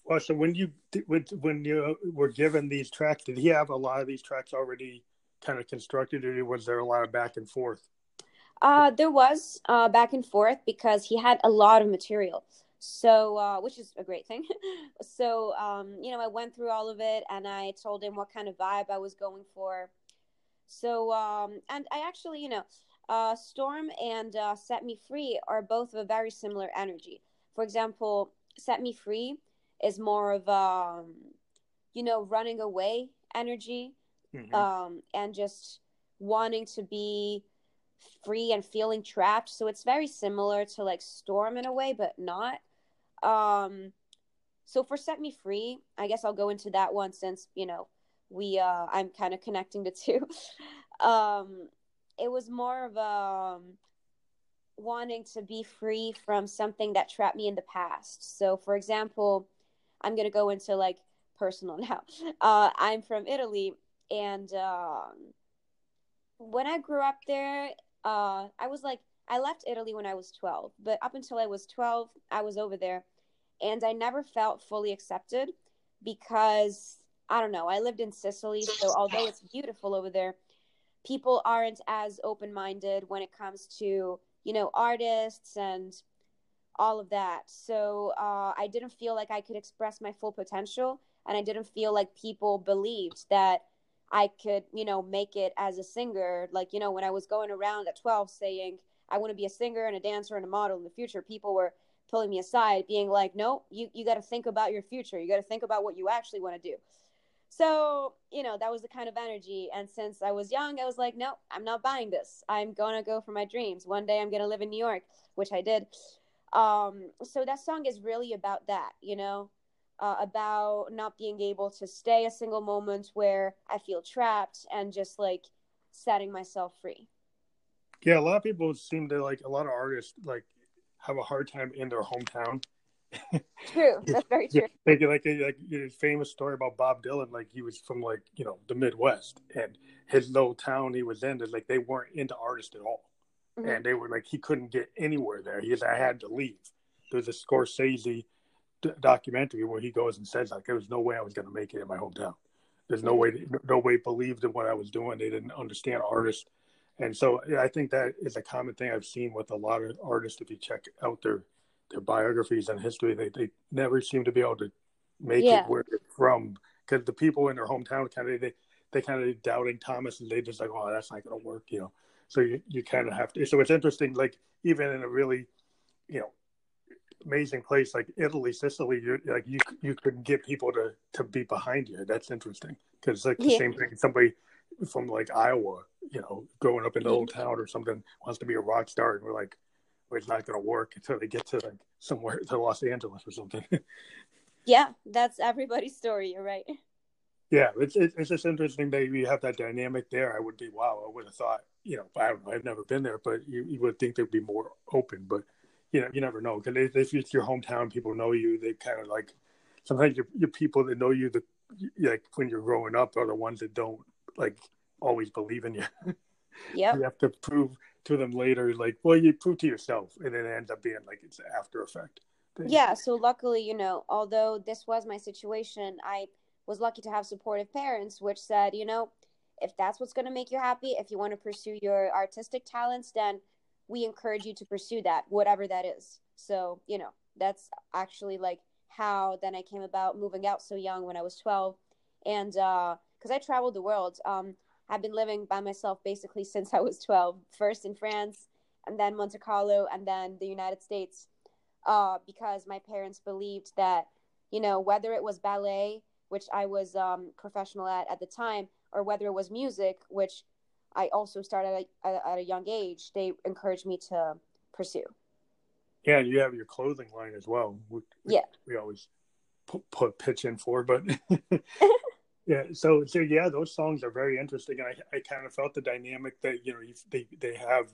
Well, 0.05 0.19
so 0.19 0.33
when 0.33 0.53
you 0.53 0.71
when 1.07 1.25
when 1.39 1.63
you 1.63 1.97
were 2.13 2.27
given 2.27 2.67
these 2.67 2.89
tracks, 2.89 3.23
did 3.23 3.37
he 3.37 3.47
have 3.47 3.69
a 3.69 3.75
lot 3.75 4.01
of 4.01 4.07
these 4.07 4.21
tracks 4.21 4.53
already 4.53 5.03
kind 5.43 5.59
of 5.59 5.67
constructed, 5.67 6.25
or 6.25 6.45
was 6.45 6.65
there 6.65 6.79
a 6.79 6.85
lot 6.85 7.03
of 7.03 7.11
back 7.11 7.37
and 7.37 7.49
forth? 7.49 7.87
Uh, 8.61 8.91
there 8.91 9.11
was 9.11 9.59
uh, 9.67 9.89
back 9.89 10.13
and 10.13 10.25
forth 10.25 10.59
because 10.65 11.05
he 11.05 11.17
had 11.17 11.39
a 11.43 11.49
lot 11.49 11.81
of 11.81 11.87
material. 11.89 12.45
So, 12.79 13.37
uh, 13.37 13.61
which 13.61 13.79
is 13.79 13.93
a 13.97 14.03
great 14.03 14.27
thing. 14.27 14.43
so, 15.01 15.53
um, 15.53 15.95
you 16.01 16.11
know, 16.11 16.19
I 16.19 16.27
went 16.27 16.53
through 16.53 16.69
all 16.69 16.89
of 16.89 16.99
it 16.99 17.23
and 17.29 17.47
I 17.47 17.73
told 17.81 18.03
him 18.03 18.15
what 18.15 18.33
kind 18.33 18.49
of 18.49 18.57
vibe 18.57 18.89
I 18.89 18.97
was 18.97 19.13
going 19.13 19.43
for. 19.53 19.89
So, 20.67 21.13
um, 21.13 21.61
and 21.69 21.85
I 21.93 22.05
actually, 22.05 22.41
you 22.41 22.49
know, 22.49 22.63
uh, 23.07 23.35
Storm 23.35 23.89
and 24.01 24.35
uh, 24.35 24.55
Set 24.55 24.83
Me 24.83 24.99
Free 25.07 25.39
are 25.47 25.61
both 25.61 25.93
of 25.93 25.99
a 25.99 26.05
very 26.05 26.29
similar 26.29 26.69
energy. 26.75 27.21
For 27.55 27.63
example, 27.63 28.33
Set 28.57 28.81
Me 28.81 28.91
Free 28.91 29.37
is 29.81 29.99
more 29.99 30.33
of, 30.33 30.49
um, 30.49 31.13
you 31.93 32.03
know, 32.03 32.23
running 32.23 32.59
away 32.59 33.09
energy 33.33 33.93
Mhm. 34.33 34.53
um, 34.53 35.03
and 35.13 35.33
just 35.33 35.79
wanting 36.19 36.65
to 36.65 36.83
be 36.83 37.43
free 38.23 38.51
and 38.51 38.65
feeling 38.65 39.03
trapped. 39.03 39.49
So 39.49 39.67
it's 39.67 39.83
very 39.83 40.07
similar 40.07 40.65
to 40.65 40.83
like 40.83 41.01
Storm 41.01 41.57
in 41.57 41.65
a 41.65 41.73
way, 41.73 41.93
but 41.93 42.17
not. 42.17 42.59
Um, 43.21 43.93
so 44.65 44.83
for 44.83 44.97
Set 44.97 45.19
Me 45.19 45.31
Free, 45.43 45.79
I 45.97 46.07
guess 46.07 46.23
I'll 46.25 46.33
go 46.33 46.49
into 46.49 46.69
that 46.71 46.93
one 46.93 47.13
since 47.13 47.47
you 47.55 47.65
know 47.65 47.87
we 48.29 48.59
uh, 48.59 48.85
I'm 48.91 49.09
kind 49.09 49.33
of 49.33 49.41
connecting 49.41 49.83
the 49.83 49.91
two. 49.91 50.27
um, 51.05 51.69
it 52.19 52.31
was 52.31 52.49
more 52.49 52.85
of 52.85 52.97
um 52.97 53.77
wanting 54.77 55.23
to 55.23 55.41
be 55.41 55.63
free 55.63 56.13
from 56.25 56.47
something 56.47 56.93
that 56.93 57.09
trapped 57.09 57.35
me 57.35 57.47
in 57.47 57.55
the 57.55 57.61
past. 57.61 58.37
So 58.37 58.57
for 58.57 58.75
example, 58.75 59.47
I'm 60.01 60.15
gonna 60.15 60.29
go 60.29 60.49
into 60.49 60.75
like 60.75 60.97
personal 61.37 61.77
now. 61.89 62.01
Uh, 62.41 62.69
I'm 62.77 63.01
from 63.01 63.27
Italy 63.27 63.73
and 64.13 64.53
um, 64.53 65.33
when 66.37 66.67
I 66.67 66.77
grew 66.77 67.01
up 67.01 67.17
there, 67.27 67.69
uh, 68.03 68.47
I 68.59 68.67
was 68.67 68.83
like, 68.83 68.99
I 69.27 69.39
left 69.39 69.63
Italy 69.67 69.93
when 69.93 70.05
I 70.05 70.13
was 70.13 70.31
12, 70.31 70.71
but 70.83 70.99
up 71.01 71.15
until 71.15 71.39
I 71.39 71.47
was 71.47 71.65
12, 71.65 72.09
I 72.29 72.41
was 72.41 72.57
over 72.57 72.77
there, 72.77 73.05
and 73.61 73.83
I 73.83 73.93
never 73.93 74.21
felt 74.21 74.61
fully 74.61 74.91
accepted 74.91 75.49
because 76.03 76.99
I 77.29 77.41
don't 77.41 77.51
know. 77.51 77.67
I 77.67 77.79
lived 77.79 78.01
in 78.01 78.11
Sicily, 78.11 78.63
so 78.63 78.93
although 78.95 79.25
it's 79.25 79.41
beautiful 79.41 79.95
over 79.95 80.09
there, 80.09 80.35
people 81.05 81.41
aren't 81.45 81.81
as 81.87 82.19
open 82.23 82.53
minded 82.53 83.05
when 83.07 83.21
it 83.21 83.35
comes 83.35 83.65
to 83.79 84.19
you 84.43 84.53
know 84.53 84.69
artists 84.73 85.55
and 85.55 85.95
all 86.77 86.99
of 86.99 87.09
that. 87.09 87.43
So 87.45 88.13
uh, 88.19 88.53
I 88.57 88.67
didn't 88.71 88.91
feel 88.91 89.15
like 89.15 89.31
I 89.31 89.41
could 89.41 89.55
express 89.55 90.01
my 90.01 90.11
full 90.11 90.33
potential, 90.33 90.99
and 91.27 91.37
I 91.37 91.41
didn't 91.41 91.67
feel 91.67 91.93
like 91.93 92.15
people 92.15 92.57
believed 92.57 93.25
that 93.29 93.61
I 94.13 94.29
could, 94.41 94.63
you 94.71 94.85
know, 94.85 95.01
make 95.01 95.35
it 95.35 95.53
as 95.57 95.79
a 95.79 95.83
singer. 95.83 96.47
Like, 96.51 96.71
you 96.71 96.79
know, 96.79 96.91
when 96.91 97.03
I 97.03 97.09
was 97.09 97.25
going 97.25 97.49
around 97.49 97.87
at 97.87 97.99
12 97.99 98.29
saying, 98.29 98.77
I 99.09 99.17
want 99.17 99.31
to 99.31 99.35
be 99.35 99.45
a 99.45 99.49
singer 99.49 99.85
and 99.85 99.95
a 99.95 99.99
dancer 99.99 100.35
and 100.35 100.45
a 100.45 100.47
model 100.47 100.77
in 100.77 100.83
the 100.83 100.89
future, 100.91 101.23
people 101.23 101.55
were 101.55 101.73
pulling 102.09 102.29
me 102.29 102.37
aside, 102.37 102.85
being 102.87 103.09
like, 103.09 103.35
no, 103.35 103.63
you, 103.71 103.89
you 103.93 104.05
got 104.05 104.15
to 104.15 104.21
think 104.21 104.45
about 104.45 104.71
your 104.71 104.83
future. 104.83 105.19
You 105.19 105.27
got 105.27 105.37
to 105.37 105.41
think 105.41 105.63
about 105.63 105.83
what 105.83 105.97
you 105.97 106.09
actually 106.09 106.41
want 106.41 106.61
to 106.61 106.69
do. 106.69 106.75
So, 107.49 108.13
you 108.31 108.43
know, 108.43 108.55
that 108.59 108.71
was 108.71 108.83
the 108.83 108.87
kind 108.87 109.09
of 109.09 109.17
energy. 109.17 109.69
And 109.75 109.89
since 109.89 110.21
I 110.21 110.31
was 110.31 110.51
young, 110.51 110.79
I 110.79 110.85
was 110.85 110.99
like, 110.99 111.17
no, 111.17 111.33
I'm 111.49 111.63
not 111.63 111.81
buying 111.81 112.11
this. 112.11 112.43
I'm 112.47 112.73
going 112.73 112.95
to 112.95 113.03
go 113.03 113.19
for 113.19 113.31
my 113.31 113.45
dreams. 113.45 113.87
One 113.87 114.05
day 114.05 114.21
I'm 114.21 114.29
going 114.29 114.41
to 114.41 114.47
live 114.47 114.61
in 114.61 114.69
New 114.69 114.77
York, 114.77 115.03
which 115.35 115.51
I 115.51 115.61
did. 115.61 115.87
Um, 116.53 117.09
so 117.23 117.43
that 117.45 117.59
song 117.59 117.87
is 117.87 117.99
really 117.99 118.33
about 118.33 118.67
that, 118.67 118.91
you 119.01 119.15
know, 119.15 119.49
uh, 119.99 120.15
about 120.19 120.87
not 120.91 121.17
being 121.17 121.39
able 121.41 121.69
to 121.71 121.87
stay 121.87 122.25
a 122.25 122.31
single 122.31 122.61
moment 122.61 123.11
where 123.13 123.55
I 123.69 123.77
feel 123.77 124.01
trapped 124.01 124.65
and 124.73 124.91
just 124.91 125.19
like 125.19 125.45
setting 125.91 126.31
myself 126.31 126.73
free. 126.81 127.07
Yeah, 128.03 128.19
a 128.19 128.21
lot 128.21 128.37
of 128.37 128.43
people 128.43 128.73
seem 128.73 129.07
to 129.09 129.23
like 129.23 129.41
a 129.45 129.49
lot 129.49 129.65
of 129.65 129.71
artists 129.71 130.13
like 130.23 130.43
have 130.97 131.17
a 131.17 131.21
hard 131.21 131.47
time 131.49 131.71
in 131.75 131.89
their 131.89 132.01
hometown. 132.01 132.61
True, 133.71 134.03
that's 134.05 134.27
very 134.27 134.47
true. 134.47 134.61
Yeah, 134.85 135.07
like 135.07 135.25
like 135.25 135.57
like 135.71 135.91
famous 135.91 136.31
story 136.31 136.53
about 136.55 136.75
Bob 136.77 137.03
Dylan. 137.03 137.31
Like 137.31 137.47
he 137.51 137.61
was 137.61 137.77
from 137.79 138.01
like 138.01 138.21
you 138.35 138.43
know 138.43 138.57
the 138.67 138.75
Midwest, 138.75 139.41
and 139.55 139.77
his 140.07 140.29
little 140.29 140.53
town 140.53 140.93
he 140.93 141.03
was 141.03 141.23
in, 141.23 141.41
is 141.41 141.51
like 141.51 141.67
they 141.67 141.77
weren't 141.77 142.13
into 142.15 142.35
artists 142.35 142.75
at 142.75 142.81
all, 142.81 143.09
Mhm. 143.57 143.75
and 143.75 143.85
they 143.85 143.93
were 143.93 144.09
like 144.09 144.25
he 144.25 144.37
couldn't 144.37 144.71
get 144.71 144.91
anywhere 144.97 145.41
there. 145.41 145.61
He 145.61 145.75
said 145.75 145.89
I 145.89 145.97
had 145.97 146.19
to 146.21 146.27
leave. 146.27 146.57
There's 147.11 147.27
a 147.27 147.31
Scorsese 147.31 148.25
d- 148.83 148.91
documentary 148.99 149.63
where 149.63 149.81
he 149.81 149.89
goes 149.91 150.17
and 150.17 150.27
says 150.27 150.51
like 150.51 150.65
there 150.65 150.75
was 150.75 150.89
no 150.89 150.99
way 150.99 151.15
I 151.15 151.21
was 151.21 151.33
going 151.33 151.47
to 151.47 151.53
make 151.53 151.73
it 151.73 151.81
in 151.81 151.87
my 151.87 151.97
hometown. 151.97 152.35
There's 152.87 153.03
no 153.03 153.15
way 153.15 153.45
nobody 153.63 153.97
believed 153.97 154.43
in 154.43 154.51
what 154.51 154.67
I 154.67 154.73
was 154.73 154.91
doing. 154.91 155.17
They 155.17 155.31
didn't 155.31 155.53
understand 155.53 156.03
artists, 156.07 156.45
and 156.99 157.15
so 157.15 157.39
yeah, 157.49 157.61
I 157.61 157.67
think 157.69 157.89
that 157.91 158.13
is 158.21 158.35
a 158.35 158.41
common 158.41 158.75
thing 158.75 158.91
I've 158.91 159.05
seen 159.05 159.33
with 159.33 159.49
a 159.51 159.55
lot 159.55 159.81
of 159.81 159.97
artists. 160.03 160.41
If 160.41 160.51
you 160.51 160.57
check 160.57 160.83
out 161.01 161.21
their 161.23 161.43
their 161.89 162.01
biographies 162.01 162.69
and 162.69 162.79
history, 162.79 163.15
they 163.15 163.29
they 163.29 163.49
never 163.71 164.01
seem 164.01 164.23
to 164.25 164.31
be 164.31 164.41
able 164.41 164.57
to 164.57 164.71
make 165.19 165.45
Yeah. 165.45 165.61
it 165.63 165.67
where 165.69 165.83
they're 165.89 165.99
from 166.15 166.55
because 166.85 167.05
the 167.05 167.13
people 167.13 167.47
in 167.47 167.55
their 167.55 167.67
hometown 167.67 168.13
kind 168.13 168.29
of 168.29 168.41
they 168.41 168.53
they 168.91 169.01
kind 169.01 169.23
of 169.27 169.41
doubting 169.41 169.79
Thomas 169.79 170.19
and 170.19 170.29
they 170.29 170.41
just 170.41 170.59
like 170.59 170.69
oh 170.71 170.91
that's 170.91 171.11
not 171.11 171.23
going 171.23 171.39
to 171.39 171.47
work 171.47 171.63
you 171.69 171.79
know. 171.79 171.91
So 172.27 172.41
you 172.41 172.61
you 172.67 172.83
kind 172.83 173.07
of 173.07 173.13
have 173.13 173.31
to. 173.33 173.45
So 173.45 173.59
it's 173.61 173.71
interesting 173.71 174.13
like 174.13 174.37
even 174.63 174.89
in 174.89 175.01
a 175.03 175.07
really 175.07 175.47
you 176.09 176.19
know 176.19 176.31
amazing 177.25 177.61
place 177.61 177.93
like 177.93 178.07
Italy, 178.17 178.53
Sicily, 178.53 179.01
you 179.01 179.19
like 179.25 179.45
you 179.47 179.59
you 179.81 179.95
could 179.95 180.23
get 180.23 180.45
people 180.45 180.71
to 180.71 180.93
to 181.13 181.23
be 181.23 181.43
behind 181.43 181.89
you. 181.89 182.05
That's 182.05 182.31
interesting 182.31 182.75
because 182.99 183.19
it's 183.19 183.25
like 183.25 183.37
the 183.37 183.49
Yeah. 183.49 183.57
same 183.57 183.73
thing. 183.73 183.95
Somebody 183.95 184.33
from 184.87 185.07
like 185.07 185.29
Iowa, 185.35 185.83
you 186.11 186.21
know, 186.21 186.47
growing 186.59 186.85
up 186.85 186.97
in 186.97 187.03
the 187.03 187.09
old 187.09 187.29
mm-hmm. 187.29 187.41
town 187.41 187.59
or 187.59 187.67
something, 187.67 188.03
wants 188.25 188.39
to 188.39 188.45
be 188.45 188.55
a 188.55 188.59
rock 188.59 188.89
star, 188.89 189.15
and 189.15 189.23
we're 189.23 189.33
like, 189.33 189.55
well, 190.09 190.17
it's 190.17 190.27
not 190.27 190.45
going 190.45 190.59
to 190.59 190.67
work 190.67 190.93
until 190.95 191.19
they 191.19 191.27
get 191.27 191.45
to 191.47 191.57
like 191.63 191.79
somewhere 191.99 192.39
to 192.39 192.57
Los 192.57 192.83
Angeles 192.83 193.23
or 193.27 193.31
something. 193.31 193.63
yeah, 194.65 194.89
that's 195.05 195.39
everybody's 195.39 195.95
story. 195.95 196.31
You're 196.31 196.43
right. 196.43 196.65
Yeah, 197.49 197.69
it's 197.79 197.95
it's 197.95 198.29
just 198.29 198.45
interesting 198.45 198.89
that 198.91 199.05
you 199.05 199.27
have 199.27 199.41
that 199.41 199.57
dynamic 199.57 200.09
there. 200.09 200.35
I 200.35 200.39
would 200.39 200.57
be 200.57 200.69
wow. 200.69 201.03
I 201.05 201.11
would 201.13 201.25
have 201.25 201.35
thought, 201.35 201.61
you 201.83 201.97
know, 201.97 202.05
I 202.15 202.29
don't 202.29 202.45
know. 202.45 202.51
I've 202.51 202.63
never 202.63 202.83
been 202.83 203.03
there, 203.03 203.19
but 203.23 203.47
you, 203.47 203.63
you 203.63 203.79
would 203.81 203.99
think 203.99 204.15
they'd 204.15 204.31
be 204.31 204.39
more 204.39 204.71
open. 204.91 205.25
But 205.27 205.43
you 205.93 206.01
know, 206.01 206.09
you 206.11 206.19
never 206.19 206.41
know 206.41 206.59
because 206.59 206.75
if 206.95 207.13
it's 207.13 207.33
your 207.33 207.43
hometown, 207.43 207.93
people 207.93 208.13
know 208.15 208.33
you. 208.33 208.59
They 208.59 208.73
kind 208.73 208.99
of 208.99 209.07
like 209.07 209.33
sometimes 209.85 210.17
your 210.17 210.27
your 210.35 210.49
people 210.49 210.83
that 210.85 210.97
know 210.97 211.11
you, 211.11 211.29
the 211.29 211.43
like 211.99 212.23
when 212.35 212.49
you're 212.49 212.61
growing 212.61 212.95
up, 212.95 213.15
are 213.15 213.27
the 213.27 213.35
ones 213.35 213.61
that 213.61 213.73
don't 213.73 213.99
like 214.35 214.57
always 214.99 215.29
believe 215.29 215.63
in 215.63 215.75
you. 215.75 215.85
Yeah, 216.75 216.95
you 216.95 217.01
have 217.01 217.17
to 217.17 217.29
prove 217.29 217.75
to 218.05 218.15
them 218.15 218.31
later, 218.31 218.75
like, 218.75 218.97
well, 219.01 219.17
you 219.17 219.33
prove 219.33 219.57
to 219.57 219.67
yourself, 219.67 220.13
and 220.23 220.35
it 220.35 220.45
ends 220.45 220.69
up 220.69 220.83
being 220.83 220.97
like 221.07 221.21
it's 221.23 221.39
an 221.39 221.45
after 221.57 221.81
effect. 221.81 222.19
Thing. 222.55 222.69
Yeah. 222.69 222.93
So 222.93 223.15
luckily, 223.15 223.67
you 223.67 223.75
know, 223.75 224.05
although 224.07 224.61
this 224.63 224.85
was 224.85 225.07
my 225.07 225.17
situation, 225.17 225.97
I 226.03 226.27
was 226.67 226.79
lucky 226.79 227.01
to 227.01 227.09
have 227.09 227.25
supportive 227.25 227.73
parents, 227.73 228.21
which 228.21 228.37
said, 228.37 228.75
you 228.75 228.85
know, 228.85 229.09
if 229.61 229.75
that's 229.77 229.99
what's 229.99 230.13
going 230.13 230.27
to 230.27 230.31
make 230.31 230.51
you 230.51 230.59
happy, 230.59 230.91
if 230.91 231.09
you 231.09 231.17
want 231.17 231.31
to 231.31 231.37
pursue 231.37 231.79
your 231.81 232.13
artistic 232.13 232.65
talents, 232.65 233.11
then 233.11 233.39
we 233.93 234.03
encourage 234.05 234.43
you 234.43 234.55
to 234.55 234.65
pursue 234.65 235.03
that, 235.03 235.23
whatever 235.29 235.67
that 235.67 235.85
is. 235.85 236.19
So, 236.35 236.81
you 236.87 236.97
know, 236.97 237.11
that's 237.37 237.69
actually 237.93 238.39
like 238.39 238.59
how 238.89 239.37
then 239.41 239.55
I 239.55 239.61
came 239.61 239.83
about 239.83 240.19
moving 240.19 240.47
out 240.47 240.63
so 240.63 240.75
young 240.75 241.03
when 241.03 241.15
I 241.15 241.21
was 241.21 241.37
12. 241.37 241.75
And 242.25 242.51
because 242.51 243.31
uh, 243.31 243.35
I 243.35 243.37
traveled 243.37 243.75
the 243.75 243.83
world, 243.83 244.17
um, 244.25 244.55
I've 244.89 245.03
been 245.03 245.13
living 245.13 245.45
by 245.47 245.59
myself 245.59 245.99
basically 246.03 246.43
since 246.43 246.73
I 246.73 246.79
was 246.79 246.97
12, 246.99 247.37
first 247.55 247.85
in 247.85 247.93
France, 247.93 248.47
and 248.87 248.99
then 248.99 249.15
Monte 249.15 249.37
Carlo, 249.37 249.85
and 249.93 250.07
then 250.07 250.37
the 250.39 250.47
United 250.47 250.81
States, 250.81 251.27
uh, 251.85 252.17
because 252.25 252.65
my 252.65 252.79
parents 252.79 253.21
believed 253.23 253.73
that, 253.77 254.05
you 254.49 254.59
know, 254.59 254.79
whether 254.79 255.13
it 255.13 255.23
was 255.23 255.37
ballet, 255.37 256.01
which 256.29 256.45
I 256.51 256.65
was 256.65 256.95
um, 256.95 257.31
professional 257.37 257.87
at 257.87 258.09
at 258.09 258.19
the 258.19 258.25
time, 258.25 258.67
or 258.91 259.03
whether 259.03 259.27
it 259.27 259.33
was 259.33 259.51
music, 259.51 259.99
which 260.09 260.43
I 260.95 261.09
also 261.13 261.41
started 261.41 261.87
at 262.03 262.11
a, 262.11 262.27
at 262.27 262.37
a 262.37 262.43
young 262.43 262.67
age, 262.67 263.11
they 263.13 263.33
encouraged 263.45 263.85
me 263.85 263.97
to 264.09 264.35
pursue. 264.73 265.05
Yeah, 266.05 266.19
you 266.19 266.39
have 266.39 266.53
your 266.53 266.65
clothing 266.65 267.09
line 267.15 267.33
as 267.35 267.47
well. 267.47 267.79
We, 267.89 268.01
yeah, 268.25 268.41
we 268.67 268.75
always 268.75 269.07
put, 269.67 269.89
put 269.91 270.19
pitch 270.19 270.45
in 270.45 270.57
for, 270.57 270.83
but 270.83 271.03
yeah. 272.45 272.63
So, 272.73 273.05
so 273.05 273.19
yeah, 273.19 273.49
those 273.49 273.73
songs 273.73 274.03
are 274.03 274.11
very 274.11 274.37
interesting, 274.37 274.79
and 274.79 274.89
I, 274.89 275.17
I 275.17 275.19
kind 275.21 275.45
of 275.45 275.53
felt 275.53 275.73
the 275.73 275.81
dynamic 275.81 276.41
that 276.41 276.65
you 276.65 276.73
know 276.73 276.79
they 277.09 277.27
they 277.39 277.55
have 277.55 277.87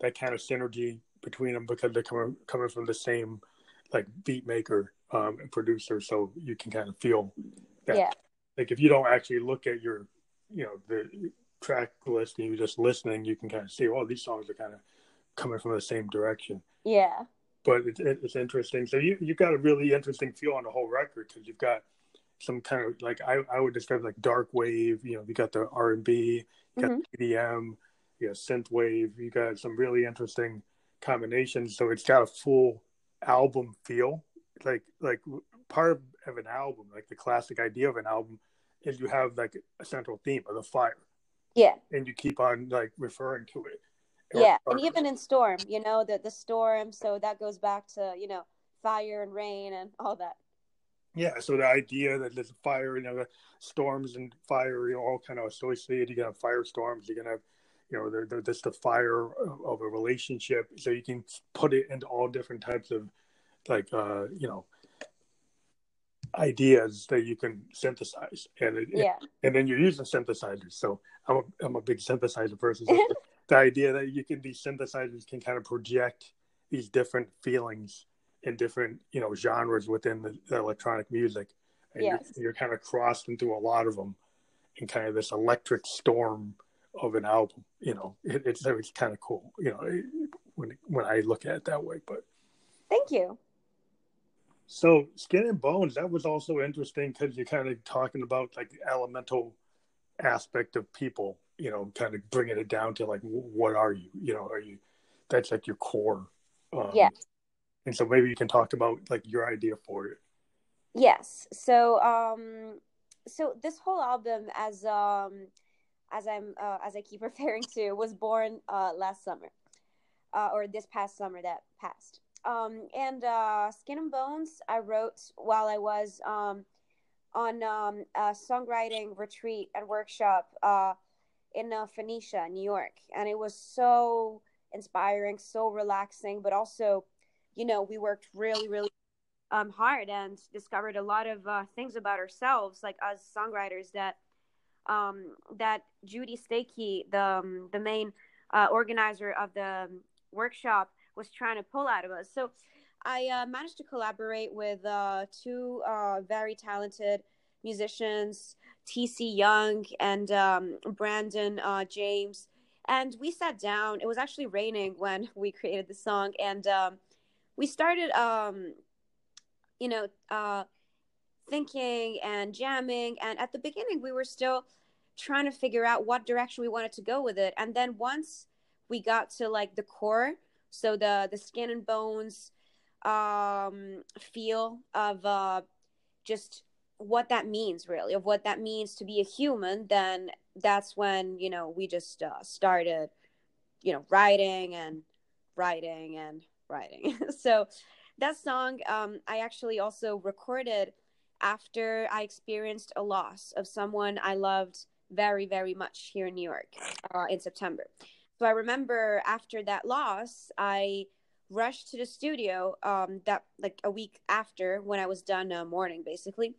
that 0.00 0.18
kind 0.18 0.34
of 0.34 0.40
synergy 0.40 0.98
between 1.22 1.54
them 1.54 1.66
because 1.66 1.92
they're 1.92 2.02
coming 2.02 2.36
coming 2.46 2.68
from 2.68 2.84
the 2.84 2.94
same 2.94 3.40
like 3.92 4.06
beat 4.24 4.46
maker 4.46 4.92
um, 5.12 5.38
and 5.40 5.50
producer, 5.50 6.00
so 6.00 6.32
you 6.36 6.56
can 6.56 6.70
kind 6.70 6.88
of 6.88 6.96
feel 6.98 7.32
that. 7.86 7.96
Yeah. 7.96 8.10
Like 8.58 8.70
if 8.70 8.80
you 8.80 8.88
don't 8.88 9.06
actually 9.06 9.40
look 9.40 9.66
at 9.66 9.82
your, 9.82 10.06
you 10.50 10.64
know, 10.64 10.80
the 10.88 11.30
track 11.60 11.92
list 12.06 12.38
and 12.38 12.48
you're 12.48 12.56
just 12.56 12.78
listening, 12.78 13.24
you 13.24 13.36
can 13.36 13.48
kind 13.48 13.64
of 13.64 13.70
see, 13.70 13.88
oh, 13.88 14.04
these 14.04 14.22
songs 14.22 14.48
are 14.50 14.54
kind 14.54 14.74
of 14.74 14.80
coming 15.36 15.58
from 15.58 15.74
the 15.74 15.80
same 15.80 16.06
direction. 16.08 16.62
Yeah. 16.84 17.24
But 17.64 17.82
it, 17.86 18.00
it, 18.00 18.20
it's 18.22 18.36
interesting. 18.36 18.86
So 18.86 18.96
you 18.96 19.18
you 19.20 19.34
got 19.34 19.52
a 19.52 19.58
really 19.58 19.92
interesting 19.92 20.32
feel 20.32 20.52
on 20.52 20.64
the 20.64 20.70
whole 20.70 20.88
record 20.88 21.28
because 21.28 21.46
you've 21.46 21.58
got 21.58 21.82
some 22.38 22.60
kind 22.60 22.86
of 22.86 23.02
like 23.02 23.20
I, 23.26 23.38
I 23.52 23.60
would 23.60 23.74
describe 23.74 24.04
like 24.04 24.20
dark 24.20 24.48
wave. 24.52 25.04
You 25.04 25.16
know, 25.16 25.24
you 25.26 25.34
got 25.34 25.52
the 25.52 25.68
R 25.72 25.92
and 25.92 26.04
B, 26.04 26.44
you 26.76 26.82
got 26.82 26.92
mm-hmm. 26.92 27.22
EDM, 27.22 27.76
you 28.20 28.28
got 28.28 28.36
synth 28.36 28.70
wave. 28.70 29.18
You 29.18 29.30
got 29.30 29.58
some 29.58 29.76
really 29.76 30.04
interesting 30.04 30.62
combinations. 31.00 31.76
So 31.76 31.90
it's 31.90 32.04
got 32.04 32.22
a 32.22 32.26
full 32.26 32.82
album 33.26 33.74
feel. 33.84 34.24
Like 34.64 34.82
like 35.00 35.20
part 35.68 35.92
of, 35.92 36.00
of 36.26 36.38
an 36.38 36.46
album, 36.46 36.86
like 36.94 37.08
the 37.08 37.16
classic 37.16 37.58
idea 37.58 37.88
of 37.88 37.96
an 37.96 38.06
album, 38.06 38.38
is 38.82 39.00
you 39.00 39.08
have 39.08 39.36
like 39.36 39.56
a 39.80 39.84
central 39.84 40.20
theme 40.24 40.44
of 40.48 40.54
the 40.54 40.62
fire. 40.62 40.96
Yeah. 41.56 41.74
And 41.90 42.06
you 42.06 42.14
keep 42.14 42.38
on 42.38 42.68
like 42.68 42.92
referring 42.96 43.46
to 43.54 43.64
it. 43.64 43.80
Yeah, 44.34 44.58
and 44.66 44.80
even 44.80 45.06
in 45.06 45.16
storm, 45.16 45.58
you 45.68 45.80
know, 45.80 46.04
the 46.04 46.20
the 46.22 46.30
storm, 46.30 46.92
so 46.92 47.18
that 47.20 47.38
goes 47.38 47.58
back 47.58 47.86
to, 47.94 48.12
you 48.18 48.26
know, 48.26 48.42
fire 48.82 49.22
and 49.22 49.32
rain 49.32 49.72
and 49.72 49.90
all 49.98 50.16
that. 50.16 50.36
Yeah, 51.14 51.38
so 51.38 51.56
the 51.56 51.64
idea 51.64 52.18
that 52.18 52.34
there's 52.34 52.52
fire, 52.62 52.98
you 52.98 53.04
know, 53.04 53.14
the 53.14 53.28
storms 53.60 54.16
and 54.16 54.34
fire, 54.46 54.88
you 54.88 54.96
know, 54.96 55.00
all 55.00 55.18
kind 55.26 55.38
of 55.38 55.46
associated. 55.46 56.10
You 56.10 56.16
can 56.16 56.24
have 56.24 56.38
firestorms. 56.38 57.08
You 57.08 57.14
can 57.14 57.24
have, 57.24 57.40
you 57.88 57.96
know, 57.96 58.10
they're, 58.10 58.26
they're 58.26 58.42
just 58.42 58.64
the 58.64 58.72
fire 58.72 59.28
of 59.64 59.80
a 59.80 59.86
relationship. 59.86 60.68
So 60.76 60.90
you 60.90 61.02
can 61.02 61.24
put 61.54 61.72
it 61.72 61.86
into 61.88 62.06
all 62.06 62.28
different 62.28 62.62
types 62.62 62.90
of, 62.90 63.08
like, 63.66 63.88
uh, 63.94 64.24
you 64.36 64.46
know, 64.46 64.66
ideas 66.38 67.06
that 67.08 67.24
you 67.24 67.36
can 67.36 67.62
synthesize. 67.72 68.48
And 68.60 68.76
it, 68.78 68.88
yeah. 68.92 69.14
and 69.42 69.54
then 69.54 69.66
you're 69.66 69.78
using 69.78 70.04
synthesizers. 70.04 70.72
So 70.72 71.00
i'm 71.28 71.36
a, 71.36 71.64
I'm 71.64 71.76
a 71.76 71.80
big 71.80 71.98
synthesizer 71.98 72.58
person. 72.58 72.86
So 72.86 73.06
the 73.48 73.56
idea 73.56 73.92
that 73.92 74.12
you 74.12 74.24
can 74.24 74.40
these 74.40 74.62
synthesizers 74.62 75.26
can 75.26 75.40
kind 75.40 75.58
of 75.58 75.64
project 75.64 76.32
these 76.70 76.88
different 76.88 77.28
feelings 77.42 78.06
in 78.42 78.56
different 78.56 78.98
you 79.12 79.20
know 79.20 79.34
genres 79.34 79.88
within 79.88 80.22
the, 80.22 80.38
the 80.48 80.56
electronic 80.56 81.10
music. 81.10 81.48
And 81.94 82.04
yes. 82.04 82.32
you're, 82.36 82.44
you're, 82.44 82.52
kind 82.52 82.74
of 82.74 82.82
crossing 82.82 83.38
through 83.38 83.56
a 83.56 83.58
lot 83.58 83.86
of 83.86 83.96
them 83.96 84.16
in 84.76 84.86
kind 84.86 85.06
of 85.06 85.14
this 85.14 85.32
electric 85.32 85.86
storm 85.86 86.54
of 87.00 87.14
an 87.14 87.24
album 87.24 87.64
you 87.80 87.94
know. 87.94 88.16
It, 88.24 88.42
it's 88.46 88.64
it's 88.66 88.90
kind 88.90 89.12
of 89.12 89.20
cool 89.20 89.52
you 89.58 89.70
know 89.70 90.02
when 90.54 90.76
when 90.84 91.04
i 91.04 91.20
look 91.20 91.46
at 91.46 91.56
it 91.56 91.64
that 91.66 91.84
way 91.84 92.00
but 92.06 92.24
thank 92.88 93.10
you 93.10 93.38
so 94.66 95.06
skin 95.14 95.46
and 95.46 95.60
bones, 95.60 95.94
that 95.94 96.10
was 96.10 96.24
also 96.24 96.60
interesting 96.60 97.12
because 97.12 97.36
you're 97.36 97.46
kind 97.46 97.68
of 97.68 97.82
talking 97.84 98.22
about 98.22 98.56
like 98.56 98.70
the 98.70 98.80
elemental 98.90 99.54
aspect 100.22 100.76
of 100.76 100.92
people, 100.92 101.38
you 101.58 101.70
know, 101.70 101.90
kind 101.94 102.14
of 102.14 102.28
bringing 102.30 102.58
it 102.58 102.68
down 102.68 102.94
to 102.94 103.06
like, 103.06 103.20
what 103.22 103.76
are 103.76 103.92
you? 103.92 104.08
You 104.20 104.34
know, 104.34 104.46
are 104.46 104.60
you? 104.60 104.78
That's 105.28 105.50
like 105.50 105.66
your 105.66 105.76
core. 105.76 106.26
Um, 106.72 106.90
yeah. 106.94 107.10
And 107.86 107.96
so 107.96 108.04
maybe 108.04 108.28
you 108.28 108.34
can 108.34 108.48
talk 108.48 108.72
about 108.72 108.98
like 109.08 109.22
your 109.24 109.50
idea 109.50 109.76
for 109.86 110.06
it. 110.06 110.18
Yes. 110.94 111.46
So, 111.52 112.00
um, 112.00 112.80
so 113.28 113.54
this 113.62 113.78
whole 113.78 114.02
album, 114.02 114.46
as 114.56 114.84
um, 114.84 115.46
as 116.12 116.26
I'm 116.26 116.54
uh, 116.60 116.78
as 116.84 116.96
I 116.96 117.02
keep 117.02 117.22
referring 117.22 117.62
to, 117.74 117.92
was 117.92 118.14
born 118.14 118.60
uh, 118.68 118.92
last 118.96 119.24
summer, 119.24 119.50
uh, 120.32 120.50
or 120.52 120.66
this 120.66 120.86
past 120.86 121.16
summer 121.16 121.40
that 121.42 121.58
passed. 121.80 122.20
Um, 122.46 122.88
and 122.96 123.24
uh, 123.24 123.70
Skin 123.72 123.98
and 123.98 124.10
Bones, 124.10 124.60
I 124.68 124.78
wrote 124.78 125.20
while 125.36 125.66
I 125.66 125.78
was 125.78 126.20
um, 126.24 126.64
on 127.34 127.62
um, 127.62 128.04
a 128.14 128.32
songwriting 128.32 129.18
retreat 129.18 129.68
and 129.74 129.88
workshop 129.88 130.48
uh, 130.62 130.94
in 131.54 131.72
uh, 131.72 131.86
Phoenicia, 131.86 132.46
New 132.48 132.62
York. 132.62 132.92
And 133.14 133.28
it 133.28 133.38
was 133.38 133.54
so 133.54 134.42
inspiring, 134.72 135.38
so 135.38 135.68
relaxing, 135.68 136.40
but 136.40 136.52
also, 136.52 137.04
you 137.56 137.64
know, 137.64 137.82
we 137.82 137.98
worked 137.98 138.28
really, 138.32 138.68
really 138.68 138.90
um, 139.50 139.70
hard 139.70 140.08
and 140.08 140.38
discovered 140.52 140.96
a 140.96 141.02
lot 141.02 141.26
of 141.26 141.46
uh, 141.46 141.64
things 141.74 141.96
about 141.96 142.18
ourselves, 142.18 142.82
like 142.82 142.96
as 143.02 143.20
songwriters, 143.36 143.90
that 143.92 144.16
um, 144.88 145.34
that 145.58 145.82
Judy 146.04 146.36
Stakee, 146.36 147.06
the, 147.10 147.20
um, 147.20 147.68
the 147.72 147.80
main 147.80 148.12
uh, 148.54 148.68
organizer 148.70 149.32
of 149.32 149.52
the 149.52 149.88
workshop, 150.30 150.92
was 151.16 151.30
trying 151.30 151.56
to 151.56 151.62
pull 151.62 151.86
out 151.88 152.04
of 152.04 152.10
us. 152.10 152.28
So 152.32 152.50
I 153.04 153.28
uh, 153.28 153.46
managed 153.46 153.76
to 153.78 153.84
collaborate 153.84 154.52
with 154.52 154.84
uh, 154.84 155.26
two 155.30 155.82
uh, 155.86 156.20
very 156.26 156.54
talented 156.54 157.22
musicians, 157.62 158.56
TC 158.86 159.36
Young 159.36 159.84
and 160.00 160.30
um, 160.30 160.78
Brandon 160.92 161.58
uh, 161.60 161.84
James. 161.84 162.48
And 162.88 163.16
we 163.20 163.30
sat 163.30 163.58
down. 163.58 164.00
It 164.00 164.06
was 164.06 164.18
actually 164.18 164.46
raining 164.46 164.94
when 164.98 165.28
we 165.34 165.52
created 165.52 165.88
the 165.88 165.94
song. 165.94 166.32
And 166.42 166.66
um, 166.66 166.98
we 167.56 167.66
started, 167.66 168.10
um, 168.10 168.74
you 169.78 169.88
know, 169.88 170.08
uh, 170.30 170.64
thinking 171.50 172.18
and 172.24 172.54
jamming. 172.54 173.16
And 173.22 173.38
at 173.38 173.52
the 173.52 173.58
beginning, 173.58 174.00
we 174.02 174.12
were 174.12 174.24
still 174.24 174.64
trying 175.16 175.46
to 175.46 175.52
figure 175.52 175.84
out 175.84 176.06
what 176.06 176.26
direction 176.26 176.62
we 176.62 176.68
wanted 176.68 176.92
to 176.92 177.02
go 177.02 177.22
with 177.22 177.38
it. 177.38 177.54
And 177.56 177.74
then 177.74 177.96
once 177.98 178.46
we 178.88 179.00
got 179.00 179.30
to 179.38 179.48
like 179.48 179.74
the 179.74 179.82
core, 179.82 180.34
so 180.76 180.96
the 180.96 181.28
the 181.30 181.38
skin 181.38 181.70
and 181.70 181.84
bones 181.84 182.52
um, 183.04 184.02
feel 184.18 184.80
of 184.94 185.24
uh, 185.24 185.62
just 186.24 186.62
what 186.98 187.28
that 187.28 187.46
means, 187.46 187.88
really, 187.88 188.14
of 188.14 188.24
what 188.24 188.44
that 188.44 188.60
means 188.60 188.94
to 188.96 189.04
be 189.04 189.20
a 189.20 189.24
human, 189.24 189.86
then 189.88 190.30
that's 190.56 190.96
when 190.96 191.38
you 191.38 191.50
know 191.50 191.72
we 191.76 191.86
just 191.86 192.22
uh, 192.22 192.42
started, 192.42 193.10
you 193.82 193.92
know, 193.92 194.04
writing 194.10 194.74
and 194.74 195.02
writing 195.56 196.16
and 196.16 196.44
writing. 196.68 197.16
so 197.38 197.66
that 198.18 198.36
song 198.36 198.78
um, 198.88 199.20
I 199.26 199.38
actually 199.40 199.78
also 199.78 200.16
recorded 200.16 200.92
after 201.40 202.08
I 202.10 202.22
experienced 202.22 202.92
a 202.96 203.02
loss 203.02 203.52
of 203.56 203.66
someone 203.66 204.18
I 204.22 204.34
loved 204.34 204.86
very, 205.10 205.46
very 205.46 205.74
much 205.74 206.10
here 206.12 206.26
in 206.26 206.34
New 206.34 206.42
York 206.42 206.68
uh, 207.14 207.26
in 207.28 207.40
September. 207.40 207.84
So 208.38 208.44
I 208.44 208.50
remember 208.50 209.22
after 209.24 209.62
that 209.64 209.86
loss, 209.86 210.50
I 210.58 211.06
rushed 211.48 211.90
to 211.90 211.98
the 211.98 212.06
studio 212.06 212.74
um, 212.82 213.20
that 213.24 213.44
like 213.58 213.80
a 213.84 213.90
week 213.90 214.20
after 214.28 214.82
when 214.82 215.00
I 215.00 215.06
was 215.06 215.22
done 215.22 215.52
uh, 215.52 215.64
mourning, 215.64 216.02
basically, 216.04 216.54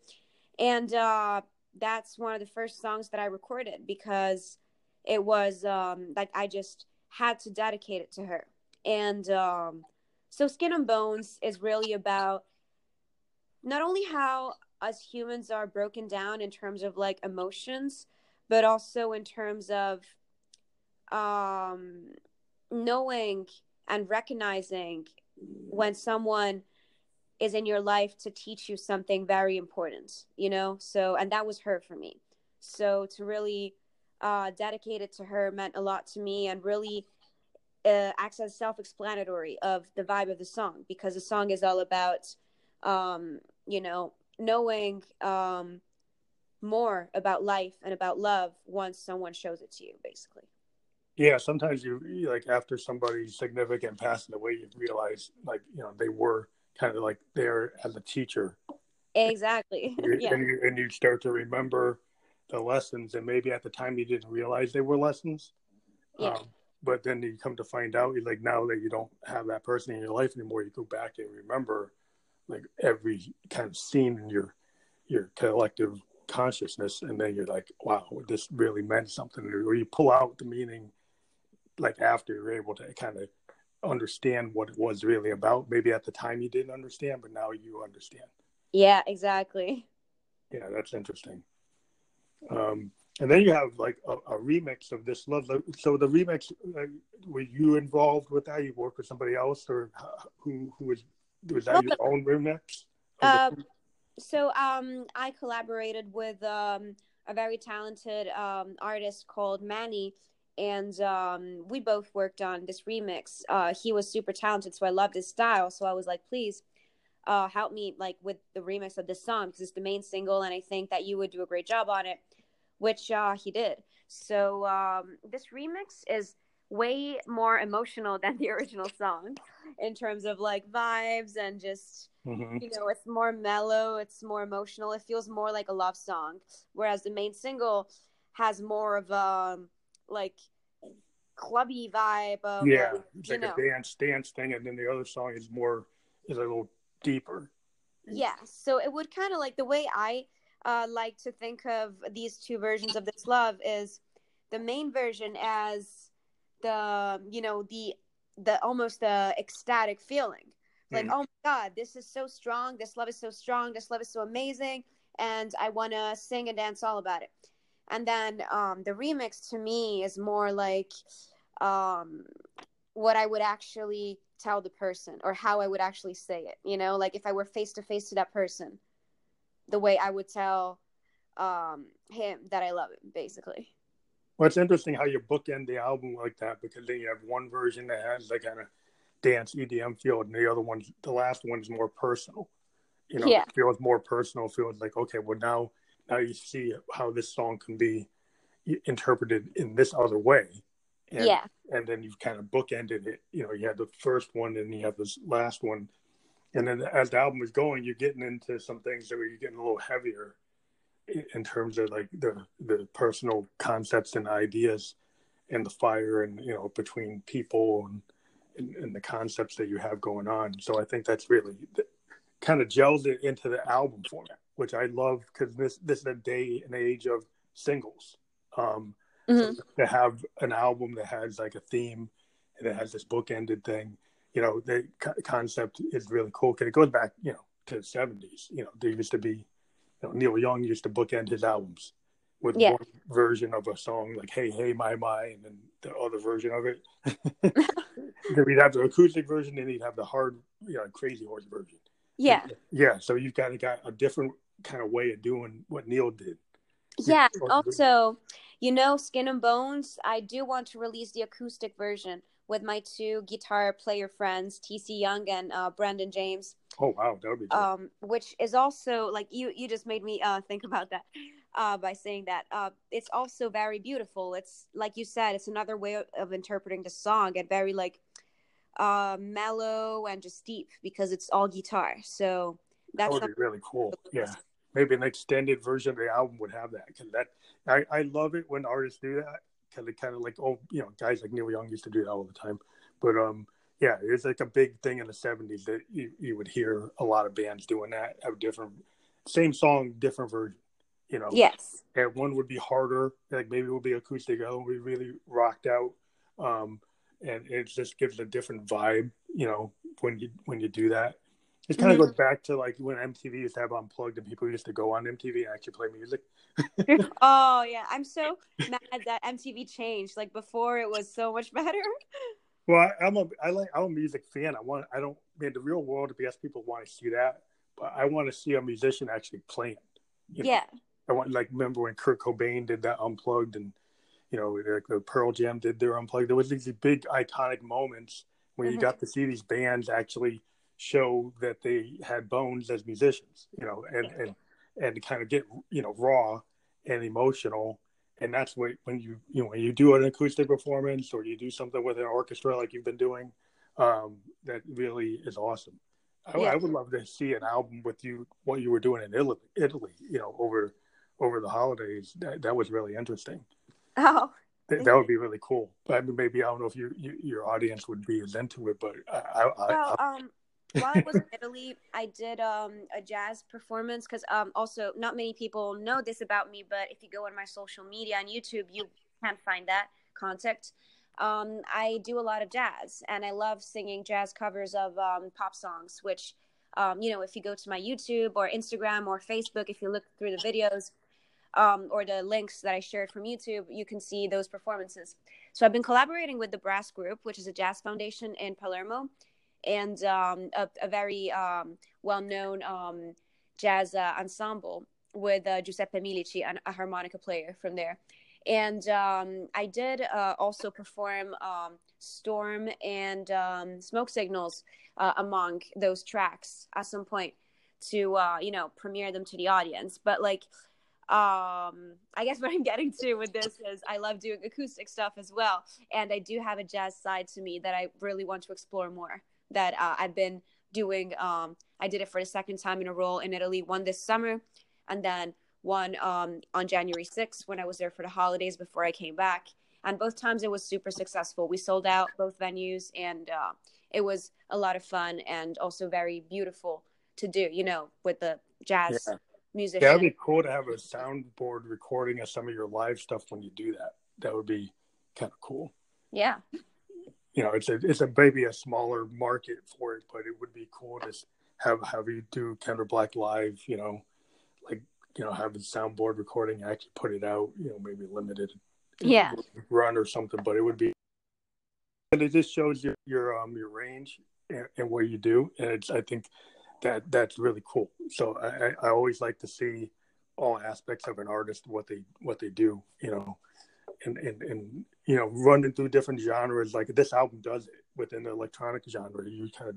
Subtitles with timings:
[0.58, 1.42] and uh,
[1.80, 4.58] that's one of the first songs that I recorded because
[5.06, 8.48] it was um, like I just had to dedicate it to her,
[8.84, 9.84] and um,
[10.30, 12.46] so Skin and Bones is really about
[13.64, 18.08] not only how us humans are broken down in terms of like emotions,
[18.50, 20.02] but also in terms of
[21.12, 22.12] um,
[22.72, 23.48] knowing
[23.88, 25.08] and recognizing
[25.70, 26.64] when someone
[27.40, 30.78] is in your life to teach you something very important, you know?
[30.80, 32.20] So, and that was her for me.
[32.60, 33.76] So, to really
[34.22, 37.06] uh, dedicate it to her meant a lot to me and really
[37.86, 41.64] uh, acts as self explanatory of the vibe of the song because the song is
[41.64, 42.36] all about,
[42.84, 45.82] um, you know, knowing um,
[46.62, 50.44] more about life and about love once someone shows it to you, basically.
[51.18, 52.00] Yeah, sometimes you
[52.30, 56.48] like after somebody significant passing away, you realize like you know they were
[56.80, 58.58] kind of like there as a teacher.
[59.16, 59.96] Exactly.
[60.20, 60.34] yeah.
[60.34, 62.00] And you, and you start to remember
[62.50, 65.54] the lessons, and maybe at the time you didn't realize they were lessons.
[66.20, 66.30] Yeah.
[66.30, 66.46] Um,
[66.84, 69.96] but then you come to find out, like now that you don't have that person
[69.96, 71.94] in your life anymore, you go back and remember
[72.48, 74.54] like every kind of scene in your
[75.08, 79.44] your collective consciousness, and then you're like, wow, this really meant something.
[79.46, 80.92] Or you pull out the meaning
[81.80, 83.30] like after you're able to kind of
[83.84, 85.70] understand what it was really about.
[85.70, 88.26] Maybe at the time you didn't understand, but now you understand.
[88.74, 89.88] Yeah, exactly.
[90.52, 91.44] Yeah, that's interesting.
[92.50, 95.50] Um, and then you have like a, a, remix of this love.
[95.78, 96.52] So the remix,
[97.26, 98.64] were you involved with that?
[98.64, 99.90] You worked with somebody else, or
[100.38, 101.04] who who was
[101.52, 102.86] was that your own remix?
[103.22, 103.52] Uh,
[104.20, 106.96] so um, I collaborated with um,
[107.28, 110.14] a very talented um, artist called Manny,
[110.58, 113.42] and um, we both worked on this remix.
[113.48, 115.70] Uh, he was super talented, so I loved his style.
[115.70, 116.64] So I was like, please
[117.28, 120.42] uh, help me like with the remix of this song because it's the main single,
[120.42, 122.18] and I think that you would do a great job on it,
[122.80, 123.78] which uh, he did.
[124.08, 126.36] So um, this remix is
[126.70, 129.36] way more emotional than the original song
[129.80, 132.58] in terms of like vibes and just mm-hmm.
[132.62, 136.40] you know it's more mellow it's more emotional it feels more like a love song
[136.74, 137.88] whereas the main single
[138.34, 139.70] has more of a um,
[140.10, 140.36] like
[141.36, 143.54] clubby vibe of yeah, like, it's like know.
[143.58, 145.86] a dance dance thing, and then the other song is more
[146.28, 146.70] is a little
[147.04, 147.50] deeper.
[148.10, 150.26] Yeah, so it would kind of like the way I
[150.66, 154.00] uh, like to think of these two versions of this love is
[154.52, 156.10] the main version as
[156.62, 157.94] the you know the
[158.38, 160.46] the almost the ecstatic feeling
[160.92, 161.12] like mm.
[161.12, 164.10] oh my god this is so strong this love is so strong this love is
[164.10, 164.84] so amazing
[165.20, 167.30] and i want to sing and dance all about it
[167.90, 170.92] and then um, the remix to me is more like
[171.62, 172.24] um,
[172.94, 176.56] what I would actually tell the person or how I would actually say it.
[176.64, 178.78] You know, like if I were face to face to that person,
[179.70, 180.80] the way I would tell
[181.38, 183.70] um, him that I love him, basically.
[184.38, 187.50] Well, it's interesting how you bookend the album like that because then you have one
[187.50, 188.68] version that has that kind of
[189.22, 192.50] dance EDM feel, and the other one's the last one's more personal.
[193.10, 193.46] You know, yeah.
[193.56, 194.48] feels more personal.
[194.48, 195.72] Feels like okay, well now
[196.10, 198.08] now you see how this song can be
[198.86, 200.48] interpreted in this other way.
[201.12, 201.46] And, yeah.
[201.72, 203.22] And then you've kind of bookended it.
[203.32, 205.90] You know, you had the first one and you have this last one.
[206.54, 209.58] And then as the album is going, you're getting into some things that you're getting
[209.58, 210.36] a little heavier
[211.34, 214.96] in terms of like the the personal concepts and ideas
[215.50, 218.02] and the fire and you know between people and,
[218.58, 220.54] and, and the concepts that you have going on.
[220.60, 221.56] So I think that's really
[222.42, 226.06] kind of gels it into the album format which I love because this this is
[226.06, 228.18] a day and age of singles.
[228.58, 228.94] Um,
[229.30, 229.54] mm-hmm.
[229.54, 232.10] so to have an album that has like a theme
[232.60, 233.98] and it has this bookended thing,
[234.34, 237.78] you know, the co- concept is really cool because it goes back, you know, to
[237.78, 238.48] the seventies.
[238.52, 241.94] You know, there used to be, you know, Neil Young used to bookend his albums
[242.42, 242.72] with yeah.
[242.72, 246.52] one version of a song like "Hey Hey My My" and then the other version
[246.52, 246.82] of it.
[247.42, 251.46] then we'd have the acoustic version, and he'd have the hard, you know, crazy horse
[251.46, 251.78] version.
[252.18, 252.98] Yeah, yeah.
[253.00, 254.34] So you've kind of got a different
[254.64, 256.38] kind of way of doing what Neil did.
[257.00, 257.28] Yeah.
[257.50, 258.18] Also,
[258.60, 260.00] you know, Skin and Bones.
[260.04, 265.00] I do want to release the acoustic version with my two guitar player friends, TC
[265.00, 266.56] Young and uh, Brandon James.
[266.80, 267.48] Oh wow, that would be.
[267.50, 269.52] Um, which is also like you.
[269.56, 271.04] You just made me uh, think about that
[271.56, 272.46] uh, by saying that.
[272.52, 274.34] Uh, it's also very beautiful.
[274.34, 275.36] It's like you said.
[275.36, 278.00] It's another way of interpreting the song and very like
[278.80, 281.98] uh, mellow and just deep because it's all guitar.
[282.04, 282.58] So
[282.94, 283.94] that's that would be really cool.
[284.12, 284.34] Yeah
[284.78, 286.88] maybe an extended version of the album would have that.
[286.88, 287.28] Because that
[287.68, 289.40] I, I love it when artists do that.
[289.70, 292.04] Because it kind of like oh you know guys like Neil Young used to do
[292.04, 292.60] that all the time,
[293.02, 293.48] but um
[293.80, 297.04] yeah it's like a big thing in the '70s that you, you would hear a
[297.04, 298.72] lot of bands doing that have different
[299.28, 300.56] same song different version
[301.10, 301.30] you know?
[301.32, 301.84] Yes.
[301.96, 305.14] And one would be harder like maybe it would be acoustic other would be really
[305.28, 305.92] rocked out.
[306.40, 306.80] Um
[307.22, 309.72] and it just gives a different vibe you know
[310.02, 311.16] when you when you do that
[311.70, 312.06] it kind of mm-hmm.
[312.06, 314.94] goes back to like when MTV used to have unplugged and people used to go
[314.94, 316.22] on MTV and actually play music.
[317.22, 318.38] oh yeah, I'm so
[318.70, 320.16] mad that MTV changed.
[320.16, 321.82] Like before, it was so much better.
[322.70, 324.54] Well, I, am a I like I'm a music fan.
[324.54, 326.12] I want I don't in the real world.
[326.20, 327.44] Yes, people want to see that,
[327.78, 329.78] but I want to see a musician actually playing.
[330.34, 330.50] You know?
[330.50, 330.64] Yeah.
[331.08, 333.72] I want like remember when Kurt Cobain did that unplugged and
[334.32, 336.28] you know like the Pearl Jam did their unplugged.
[336.28, 338.26] There was these big iconic moments
[338.58, 338.76] when mm-hmm.
[338.76, 340.42] you got to see these bands actually
[340.78, 344.36] show that they had bones as musicians, you know, and and
[344.82, 346.40] and kind of get you know raw
[346.86, 347.80] and emotional.
[348.20, 351.38] And that's what when you you know when you do an acoustic performance or you
[351.38, 353.32] do something with an orchestra like you've been doing,
[353.78, 355.80] um, that really is awesome.
[356.26, 356.52] I, yeah.
[356.52, 359.38] I, would love to see an album with you what you were doing in Italy,
[359.56, 360.74] Italy you know, over
[361.20, 362.14] over the holidays.
[362.20, 363.44] That, that was really interesting.
[364.00, 364.30] Oh,
[364.70, 365.72] that, that would be really cool.
[365.88, 368.36] But I mean, maybe I don't know if you, you, your audience would be as
[368.36, 370.30] into it, but I, I, well, I, um,
[370.74, 375.16] while I was in Italy, I did um, a jazz performance because um, also not
[375.16, 378.26] many people know this about me, but if you go on my social media on
[378.26, 378.88] YouTube, you
[379.24, 380.74] can find that contact.
[381.20, 385.32] Um, I do a lot of jazz, and I love singing jazz covers of um,
[385.36, 386.00] pop songs.
[386.04, 386.34] Which,
[386.76, 389.90] um, you know, if you go to my YouTube or Instagram or Facebook, if you
[389.90, 390.92] look through the videos
[391.56, 395.16] um, or the links that I shared from YouTube, you can see those performances.
[395.54, 399.10] So I've been collaborating with the Brass Group, which is a jazz foundation in Palermo
[399.68, 403.14] and um, a, a, very um, well-known um,
[403.58, 407.98] jazz uh, ensemble with uh, Giuseppe Milici, a harmonica player from there.
[408.46, 414.64] And um, I did uh, also perform um, Storm and um, Smoke Signals
[414.96, 417.34] uh, among those tracks at some point
[417.90, 420.00] to, uh, you know, premiere them to the audience.
[420.04, 420.44] But like,
[421.10, 425.14] um i guess what i'm getting to with this is i love doing acoustic stuff
[425.18, 425.64] as well
[425.94, 428.90] and i do have a jazz side to me that i really want to explore
[428.90, 430.42] more that uh, I've been
[430.74, 431.14] doing.
[431.18, 434.02] Um, I did it for the second time in a row in Italy, one this
[434.02, 434.42] summer,
[434.90, 438.86] and then one um, on January 6th when I was there for the holidays before
[438.86, 439.48] I came back.
[439.84, 441.48] And both times it was super successful.
[441.48, 443.54] We sold out both venues, and uh,
[443.92, 446.84] it was a lot of fun and also very beautiful
[447.18, 449.16] to do, you know, with the jazz yeah.
[449.54, 449.84] musician.
[449.84, 453.24] Yeah, that'd be cool to have a soundboard recording of some of your live stuff
[453.30, 453.94] when you do that.
[454.20, 454.74] That would be
[455.16, 455.74] kind of cool.
[456.12, 456.36] Yeah
[457.38, 460.56] you know, it's a it's a maybe a smaller market for it, but it would
[460.56, 461.14] be cool to
[461.60, 464.02] have have you do Kendra Black live, you know,
[464.68, 464.82] like
[465.16, 468.52] you know, have a soundboard recording, actually put it out, you know, maybe limited,
[469.02, 469.34] yeah,
[469.70, 470.40] run or something.
[470.44, 470.94] But it would be,
[472.12, 474.20] and it just shows your your um your range
[474.50, 476.26] and, and what you do, and it's I think
[476.82, 477.92] that that's really cool.
[478.10, 479.92] So I I always like to see
[480.38, 483.38] all aspects of an artist what they what they do, you know,
[484.06, 488.24] and and and you know running through different genres like this album does it within
[488.24, 489.24] the electronic genre.
[489.28, 489.76] You're kind of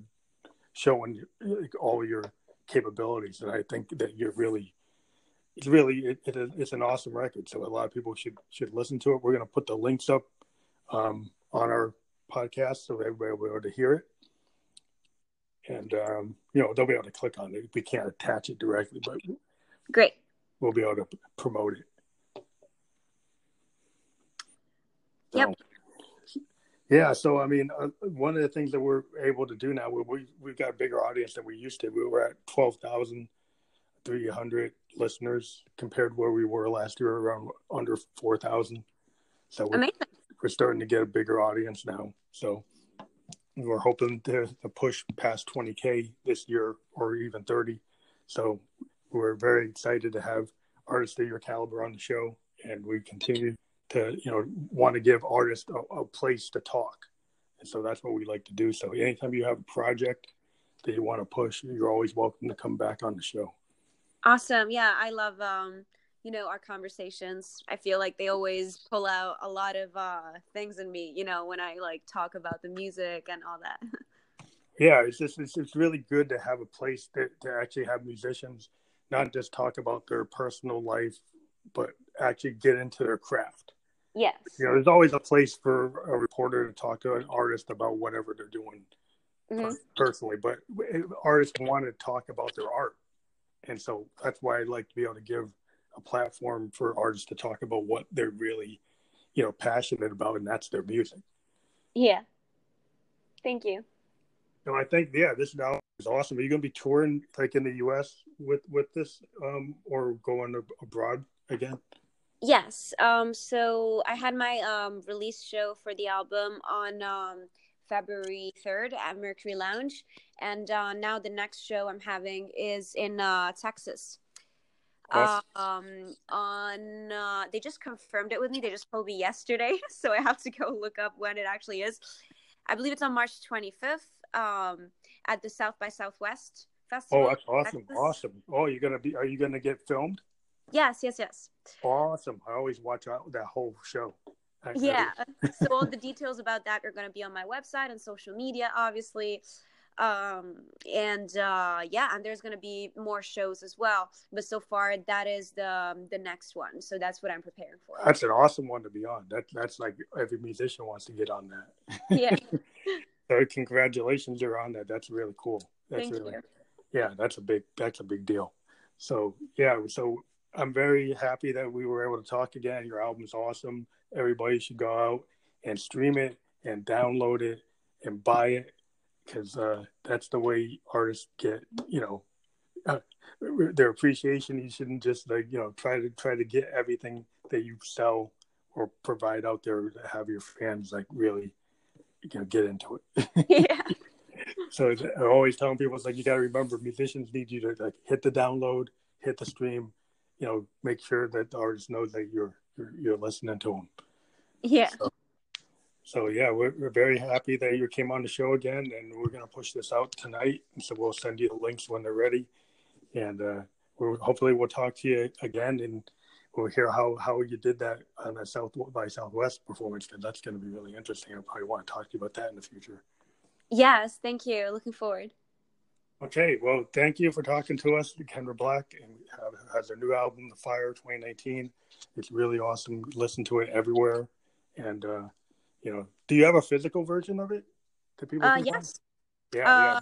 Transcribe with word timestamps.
showing 0.75 1.23
like, 1.41 1.73
all 1.81 2.05
your 2.05 2.23
capabilities 2.69 3.41
and 3.41 3.51
i 3.51 3.63
think 3.69 3.89
that 3.99 4.17
you're 4.17 4.33
really 4.37 4.73
it's 5.57 5.67
really 5.67 5.99
it, 5.99 6.21
it, 6.27 6.51
it's 6.57 6.73
an 6.73 6.83
awesome 6.83 7.17
record 7.17 7.49
so 7.49 7.65
a 7.65 7.67
lot 7.67 7.85
of 7.85 7.93
people 7.93 8.15
should 8.15 8.37
should 8.51 8.73
listen 8.73 8.99
to 9.01 9.13
it. 9.13 9.23
We're 9.23 9.33
going 9.33 9.45
to 9.45 9.53
put 9.53 9.67
the 9.67 9.77
links 9.77 10.09
up 10.09 10.23
um, 10.93 11.31
on 11.53 11.71
our 11.71 11.93
podcast 12.33 12.87
so 12.87 13.01
everybody 13.01 13.33
will 13.33 13.49
be 13.49 13.51
able 13.51 13.63
to 13.63 13.71
hear 13.71 13.95
it. 13.95 14.05
And 15.69 15.93
um, 15.95 16.37
you 16.55 16.63
know 16.63 16.73
they'll 16.73 16.87
be 16.87 16.95
able 16.95 17.05
to 17.05 17.11
click 17.11 17.39
on 17.39 17.53
it. 17.53 17.69
We 17.75 17.83
can't 17.83 18.07
attach 18.07 18.49
it 18.49 18.61
directly 18.61 19.01
but 19.05 19.19
great. 19.91 20.13
we'll 20.61 20.73
be 20.73 20.83
able 20.83 21.05
to 21.05 21.09
promote 21.37 21.77
it 21.77 21.85
So, 25.33 25.39
yep. 25.39 25.49
Yeah, 26.91 27.13
so 27.13 27.41
I 27.41 27.47
mean, 27.47 27.71
uh, 27.79 27.89
one 28.01 28.35
of 28.35 28.43
the 28.43 28.49
things 28.49 28.73
that 28.73 28.81
we're 28.81 29.05
able 29.23 29.47
to 29.47 29.55
do 29.55 29.73
now, 29.73 29.89
we, 29.89 30.03
we 30.03 30.27
we've 30.41 30.57
got 30.57 30.71
a 30.71 30.73
bigger 30.73 30.99
audience 31.05 31.35
than 31.35 31.45
we 31.45 31.57
used 31.57 31.81
to. 31.81 31.89
We 31.89 32.05
were 32.05 32.27
at 32.27 32.47
twelve 32.47 32.77
thousand 32.77 33.29
three 34.05 34.29
hundred 34.29 34.73
listeners 34.97 35.63
compared 35.79 36.13
to 36.13 36.17
where 36.17 36.33
we 36.33 36.45
were 36.45 36.69
last 36.69 36.99
year, 36.99 37.11
around 37.11 37.49
under 37.71 37.97
four 38.21 38.37
thousand. 38.37 38.83
So 39.51 39.69
we're, 39.69 39.89
we're 40.43 40.49
starting 40.49 40.81
to 40.81 40.87
get 40.87 41.03
a 41.03 41.07
bigger 41.07 41.41
audience 41.41 41.87
now. 41.87 42.13
So 42.33 42.65
we're 43.57 43.79
hoping 43.79 44.21
to, 44.23 44.49
to 44.63 44.69
push 44.69 45.05
past 45.17 45.47
twenty 45.47 45.75
k 45.75 46.11
this 46.25 46.49
year 46.49 46.75
or 46.93 47.15
even 47.15 47.45
thirty. 47.45 47.79
So 48.27 48.61
we're 49.13 49.35
very 49.35 49.69
excited 49.69 50.13
to 50.15 50.21
have 50.21 50.49
artists 50.89 51.19
of 51.21 51.27
your 51.29 51.39
caliber 51.39 51.85
on 51.85 51.93
the 51.93 51.99
show, 51.99 52.37
and 52.65 52.85
we 52.85 52.99
continue 53.01 53.55
to 53.91 54.17
you 54.25 54.31
know 54.31 54.45
want 54.71 54.95
to 54.95 55.01
give 55.01 55.25
artists 55.25 55.69
a, 55.69 55.95
a, 55.95 56.05
place 56.05 56.49
to 56.51 56.61
talk. 56.61 56.97
And 57.59 57.69
so 57.69 57.83
that's 57.83 58.03
what 58.03 58.15
we 58.15 58.25
like 58.25 58.45
to 58.47 58.55
do. 58.55 58.73
So 58.73 58.93
anytime 58.93 59.35
you 59.35 59.45
have 59.45 59.59
a 59.59 59.73
project 59.73 60.29
that 60.85 60.95
you 60.95 61.03
want 61.03 61.21
to 61.21 61.27
push 61.27 61.63
you're 61.63 61.91
always 61.91 62.17
welcome 62.17 62.49
to 62.49 62.55
come 62.55 62.77
back 62.77 63.03
on 63.03 63.15
the 63.15 63.23
show. 63.23 63.55
Awesome. 64.25 64.71
Yeah 64.71 64.95
i 64.97 65.11
love 65.11 65.41
um 65.41 65.85
you 66.23 66.31
know 66.31 66.49
our 66.49 66.59
conversations. 66.59 67.63
I 67.69 67.77
feel 67.77 67.99
like 67.99 68.17
they 68.17 68.29
always 68.29 68.79
pull 68.91 69.07
out 69.07 69.37
a 69.43 69.49
lot 69.49 69.77
of 69.77 69.95
uh 69.97 70.39
things 70.55 70.79
in 70.79 70.91
me 70.91 71.13
you 71.15 71.25
know 71.25 71.45
when 71.45 71.61
i 71.61 71.77
like 71.81 72.03
talk 72.07 72.35
about 72.35 72.63
the 72.63 72.69
music 72.69 73.29
and 73.31 73.43
all 73.45 73.59
that. 73.63 73.81
Yeah 74.79 75.03
it's 75.03 75.19
just 75.19 75.39
it's, 75.39 75.59
it's 75.59 75.77
really 75.77 76.07
good 76.09 76.31
to 76.31 76.39
have 76.39 76.63
a 76.63 76.65
place 76.65 77.11
that 77.15 77.39
to 77.43 77.53
actually 77.61 77.85
have 77.85 78.07
musicians 78.07 78.71
not 79.11 79.31
just 79.31 79.53
talk 79.53 79.77
about 79.77 80.07
their 80.09 80.25
personal 80.25 80.83
life 80.83 81.19
but 81.75 81.91
actually 82.19 82.53
get 82.53 82.77
into 82.77 83.05
their 83.05 83.19
craft 83.19 83.73
Yes. 84.15 84.37
You 84.59 84.67
know, 84.67 84.75
there's 84.75 84.89
always 84.89 85.13
a 85.13 85.21
place 85.21 85.57
for 85.57 86.03
a 86.07 86.19
reporter 86.19 86.67
to 86.67 86.73
talk 86.73 87.01
to 87.03 87.15
an 87.15 87.27
artist 87.29 87.71
about 87.71 87.99
whatever 87.99 88.35
they're 88.37 88.49
doing 88.49 88.83
mm-hmm. 89.51 89.75
personally, 89.97 90.37
but 90.37 90.59
artists 91.25 91.59
want 91.61 91.85
to 91.85 91.93
talk 91.93 92.29
about 92.29 92.55
their 92.57 92.71
art. 92.71 92.97
and 93.65 93.81
so 93.81 94.07
that's 94.23 94.41
why 94.43 94.61
I'd 94.61 94.69
like 94.69 94.89
to 94.89 94.95
be 94.95 95.03
able 95.03 95.15
to 95.15 95.21
give 95.21 95.53
a 95.97 96.01
platform 96.01 96.71
for 96.73 96.99
artists 96.99 97.27
to 97.27 97.35
talk 97.35 97.63
about 97.63 97.85
what 97.85 98.07
they're 98.13 98.31
really, 98.31 98.81
you 99.35 99.43
know, 99.43 99.53
passionate 99.53 100.13
about, 100.13 100.37
and 100.37 100.47
that's 100.47 100.69
their 100.69 100.83
music. 100.83 101.21
Yeah. 101.95 102.21
Thank 103.43 103.65
you. 103.65 103.85
No, 104.67 104.75
I 104.75 104.85
think 104.85 105.11
yeah, 105.15 105.33
this 105.37 105.55
now 105.55 105.81
is 105.99 106.07
awesome. 106.07 106.39
Are 106.39 106.43
you 106.43 106.49
going 106.49 106.61
to 106.61 106.69
be 106.69 106.73
touring 106.73 107.25
like 107.39 107.55
in 107.55 107.65
the 107.65 107.73
U.S. 107.77 108.23
with 108.39 108.61
with 108.71 108.93
this, 108.93 109.23
um, 109.43 109.75
or 109.85 110.15
going 110.23 110.55
abroad 110.83 111.25
again? 111.49 111.79
Yes. 112.43 112.95
Um. 112.99 113.35
So 113.35 114.03
I 114.07 114.15
had 114.15 114.35
my 114.35 114.59
um 114.61 115.03
release 115.07 115.43
show 115.43 115.75
for 115.83 115.95
the 115.95 116.07
album 116.07 116.61
on 116.69 117.03
um 117.03 117.49
February 117.91 118.55
third 118.63 118.95
at 118.95 119.21
Mercury 119.21 119.55
Lounge, 119.55 120.05
and 120.41 120.71
uh, 120.71 120.93
now 120.95 121.19
the 121.19 121.29
next 121.29 121.61
show 121.61 121.89
I'm 121.89 122.01
having 122.01 122.51
is 122.57 122.95
in 122.95 123.21
uh, 123.21 123.53
Texas. 123.61 124.19
Um, 125.13 126.15
on 126.29 127.13
uh, 127.13 127.45
they 127.53 127.59
just 127.59 127.81
confirmed 127.81 128.33
it 128.33 128.41
with 128.41 128.53
me. 128.53 128.61
They 128.61 128.71
just 128.71 128.91
told 128.91 129.07
me 129.07 129.19
yesterday, 129.19 129.77
so 129.91 130.13
I 130.13 130.23
have 130.23 130.41
to 130.43 130.51
go 130.51 130.77
look 130.81 130.99
up 130.99 131.15
when 131.19 131.37
it 131.37 131.47
actually 131.47 131.83
is. 131.83 131.99
I 132.67 132.77
believe 132.77 132.93
it's 132.93 133.03
on 133.03 133.13
March 133.13 133.33
25th 133.51 134.07
um, 134.35 134.91
at 135.27 135.43
the 135.43 135.51
South 135.51 135.75
by 135.81 135.89
Southwest 135.89 136.69
festival. 136.89 137.25
Oh, 137.25 137.29
that's 137.29 137.43
awesome! 137.49 137.81
Texas. 137.81 137.97
Awesome. 137.99 138.43
Oh, 138.53 138.67
you're 138.67 138.81
gonna 138.81 139.01
be? 139.01 139.17
Are 139.17 139.27
you 139.27 139.37
gonna 139.37 139.61
get 139.61 139.81
filmed? 139.89 140.21
Yes, 140.73 141.01
yes, 141.03 141.17
yes. 141.19 141.51
Awesome. 141.83 142.41
I 142.49 142.53
always 142.53 142.81
watch 142.81 143.09
out 143.09 143.31
that 143.33 143.47
whole 143.47 143.77
show. 143.85 144.15
yeah. 144.75 145.11
so 145.53 145.67
all 145.71 145.87
the 145.87 145.97
details 145.97 146.39
about 146.39 146.65
that 146.65 146.85
are 146.85 146.93
going 146.93 147.07
to 147.07 147.13
be 147.13 147.23
on 147.23 147.33
my 147.33 147.45
website 147.45 147.91
and 147.91 148.01
social 148.01 148.35
media, 148.35 148.71
obviously. 148.77 149.43
Um 149.99 150.63
and 150.91 151.37
uh 151.37 151.81
yeah 151.91 152.09
and 152.15 152.25
there's 152.25 152.41
gonna 152.41 152.57
be 152.57 152.91
more 152.97 153.23
shows 153.23 153.63
as 153.63 153.77
well. 153.77 154.09
But 154.33 154.45
so 154.45 154.59
far 154.59 154.95
that 155.07 155.27
is 155.27 155.51
the 155.51 155.69
um, 155.69 156.07
the 156.11 156.17
next 156.17 156.57
one. 156.57 156.81
So 156.81 156.97
that's 156.99 157.23
what 157.23 157.31
i'm 157.31 157.43
preparing 157.43 157.75
for. 157.87 157.97
That's 158.03 158.23
an 158.23 158.31
awesome 158.31 158.67
one 158.67 158.83
to 158.85 158.89
be 158.89 159.05
on. 159.05 159.27
That 159.29 159.45
that's 159.53 159.79
like 159.79 159.97
every 160.19 160.39
musician 160.39 160.87
wants 160.87 161.05
to 161.07 161.13
get 161.13 161.29
on 161.29 161.51
that. 161.51 162.01
Yeah. 162.11 162.37
So 163.29 163.45
congratulations 163.49 164.41
you're 164.41 164.59
on 164.59 164.73
that. 164.73 164.89
That's 164.89 165.09
really 165.09 165.35
cool. 165.37 165.63
That's 165.89 166.03
Thank 166.03 166.15
really 166.15 166.33
you. 166.33 166.43
yeah 166.93 167.11
that's 167.17 167.37
a 167.37 167.41
big 167.41 167.65
that's 167.77 168.01
a 168.01 168.05
big 168.05 168.25
deal. 168.25 168.55
So 168.97 169.37
yeah 169.59 169.77
so 169.87 170.17
i'm 170.55 170.73
very 170.73 171.13
happy 171.15 171.53
that 171.53 171.73
we 171.73 171.87
were 171.87 172.05
able 172.05 172.21
to 172.23 172.29
talk 172.29 172.57
again 172.57 172.87
your 172.87 173.03
album's 173.03 173.35
awesome 173.35 173.87
everybody 174.15 174.59
should 174.59 174.77
go 174.77 174.93
out 174.93 175.23
and 175.65 175.79
stream 175.79 176.17
it 176.17 176.39
and 176.65 176.85
download 176.85 177.43
it 177.43 177.61
and 178.05 178.23
buy 178.23 178.49
it 178.49 178.73
because 179.25 179.57
uh, 179.57 179.85
that's 180.05 180.29
the 180.29 180.39
way 180.39 180.81
artists 180.93 181.29
get, 181.39 181.61
you 181.89 182.01
know, 182.01 182.23
uh, 182.87 182.99
their 183.41 183.91
appreciation. 183.91 184.59
You 184.59 184.71
shouldn't 184.71 185.03
just 185.03 185.31
like 185.31 185.49
you 185.51 185.59
know 185.59 185.73
try 185.77 186.01
to 186.01 186.11
try 186.11 186.35
to 186.35 186.45
get 186.45 186.71
everything 186.75 187.25
that 187.51 187.65
you 187.65 187.77
sell 187.83 188.33
or 188.75 188.91
provide 189.03 189.45
out 189.45 189.63
there 189.63 189.91
to 189.91 190.09
have 190.13 190.29
your 190.29 190.41
fans 190.41 190.93
like 190.93 191.07
really, 191.11 191.51
you 192.23 192.41
know, 192.41 192.45
get 192.45 192.65
into 192.65 193.01
it. 193.17 193.29
yeah. 193.49 193.83
so 194.71 194.95
I'm 195.17 195.27
always 195.31 195.57
telling 195.57 195.77
people 195.77 195.97
it's 195.97 196.05
like 196.05 196.17
you 196.17 196.25
got 196.25 196.35
to 196.35 196.41
remember 196.41 196.79
musicians 196.79 197.33
need 197.35 197.51
you 197.51 197.61
to 197.61 197.75
like 197.83 197.95
hit 198.05 198.23
the 198.23 198.31
download, 198.31 198.89
hit 199.19 199.37
the 199.37 199.45
stream, 199.45 199.93
you 200.41 200.47
know, 200.47 200.67
make 200.83 200.99
sure 200.99 201.29
that 201.29 201.51
the 201.51 201.59
artist 201.59 201.91
knows 201.91 202.11
that 202.13 202.31
you're 202.33 202.55
you're, 202.77 202.93
you're 203.01 203.17
listening 203.17 203.59
to 203.61 203.73
them. 203.73 203.89
Yeah. 204.63 204.89
So, 204.99 205.09
so 206.03 206.29
yeah, 206.29 206.51
we're, 206.51 206.75
we're 206.77 206.91
very 206.91 207.19
happy 207.19 207.57
that 207.59 207.77
you 207.79 207.87
came 207.87 208.11
on 208.11 208.23
the 208.23 208.29
show 208.29 208.55
again, 208.55 208.91
and 208.99 209.13
we're 209.15 209.29
going 209.29 209.43
to 209.43 209.47
push 209.47 209.73
this 209.73 209.93
out 209.93 210.11
tonight. 210.13 210.63
So 210.81 210.97
we'll 210.99 211.13
send 211.13 211.39
you 211.39 211.49
the 211.49 211.55
links 211.55 211.89
when 211.89 212.03
they're 212.03 212.15
ready, 212.15 212.47
and 213.15 213.41
uh, 213.41 213.61
we'll, 213.99 214.17
hopefully 214.17 214.55
we'll 214.55 214.69
talk 214.69 214.97
to 214.97 215.09
you 215.09 215.31
again, 215.43 215.79
and 215.81 216.03
we'll 216.57 216.67
hear 216.67 216.91
how 216.91 217.17
how 217.17 217.43
you 217.43 217.59
did 217.59 217.79
that 217.81 218.01
on 218.25 218.35
the 218.35 218.47
South 218.47 218.73
by 218.93 219.09
Southwest 219.09 219.65
performance. 219.67 220.07
Because 220.07 220.23
that's 220.23 220.41
going 220.41 220.59
to 220.59 220.65
be 220.65 220.73
really 220.73 220.97
interesting. 220.97 221.37
I 221.37 221.41
probably 221.47 221.65
want 221.65 221.87
to 221.87 221.93
talk 221.93 222.11
to 222.11 222.15
you 222.15 222.19
about 222.19 222.35
that 222.35 222.51
in 222.51 222.57
the 222.57 222.63
future. 222.63 223.05
Yes, 223.71 224.19
thank 224.21 224.47
you. 224.47 224.71
Looking 224.73 224.93
forward. 224.93 225.31
Okay, 226.23 226.59
well, 226.63 226.85
thank 226.93 227.19
you 227.19 227.33
for 227.33 227.43
talking 227.43 227.77
to 227.79 227.97
us, 227.97 228.15
Kendra 228.25 228.57
Black, 228.57 228.95
and 229.03 229.13
has 229.75 229.89
her 229.89 229.97
new 229.97 230.15
album, 230.15 230.49
The 230.51 230.57
Fire 230.57 230.93
2019. 230.93 231.71
It's 232.17 232.31
really 232.31 232.59
awesome. 232.59 233.03
Listen 233.15 233.45
to 233.45 233.61
it 233.61 233.69
everywhere, 233.71 234.29
and. 234.77 235.05
uh 235.05 235.23
you 235.83 235.93
know, 235.93 236.07
do 236.29 236.35
you 236.35 236.45
have 236.45 236.55
a 236.55 236.63
physical 236.63 237.05
version 237.05 237.41
of 237.41 237.53
it 237.53 237.65
that 238.19 238.29
people? 238.29 238.49
Uh, 238.49 238.59
yes. 238.59 239.01
Yeah, 239.55 239.63
uh, 239.63 239.83
yeah. 239.85 240.01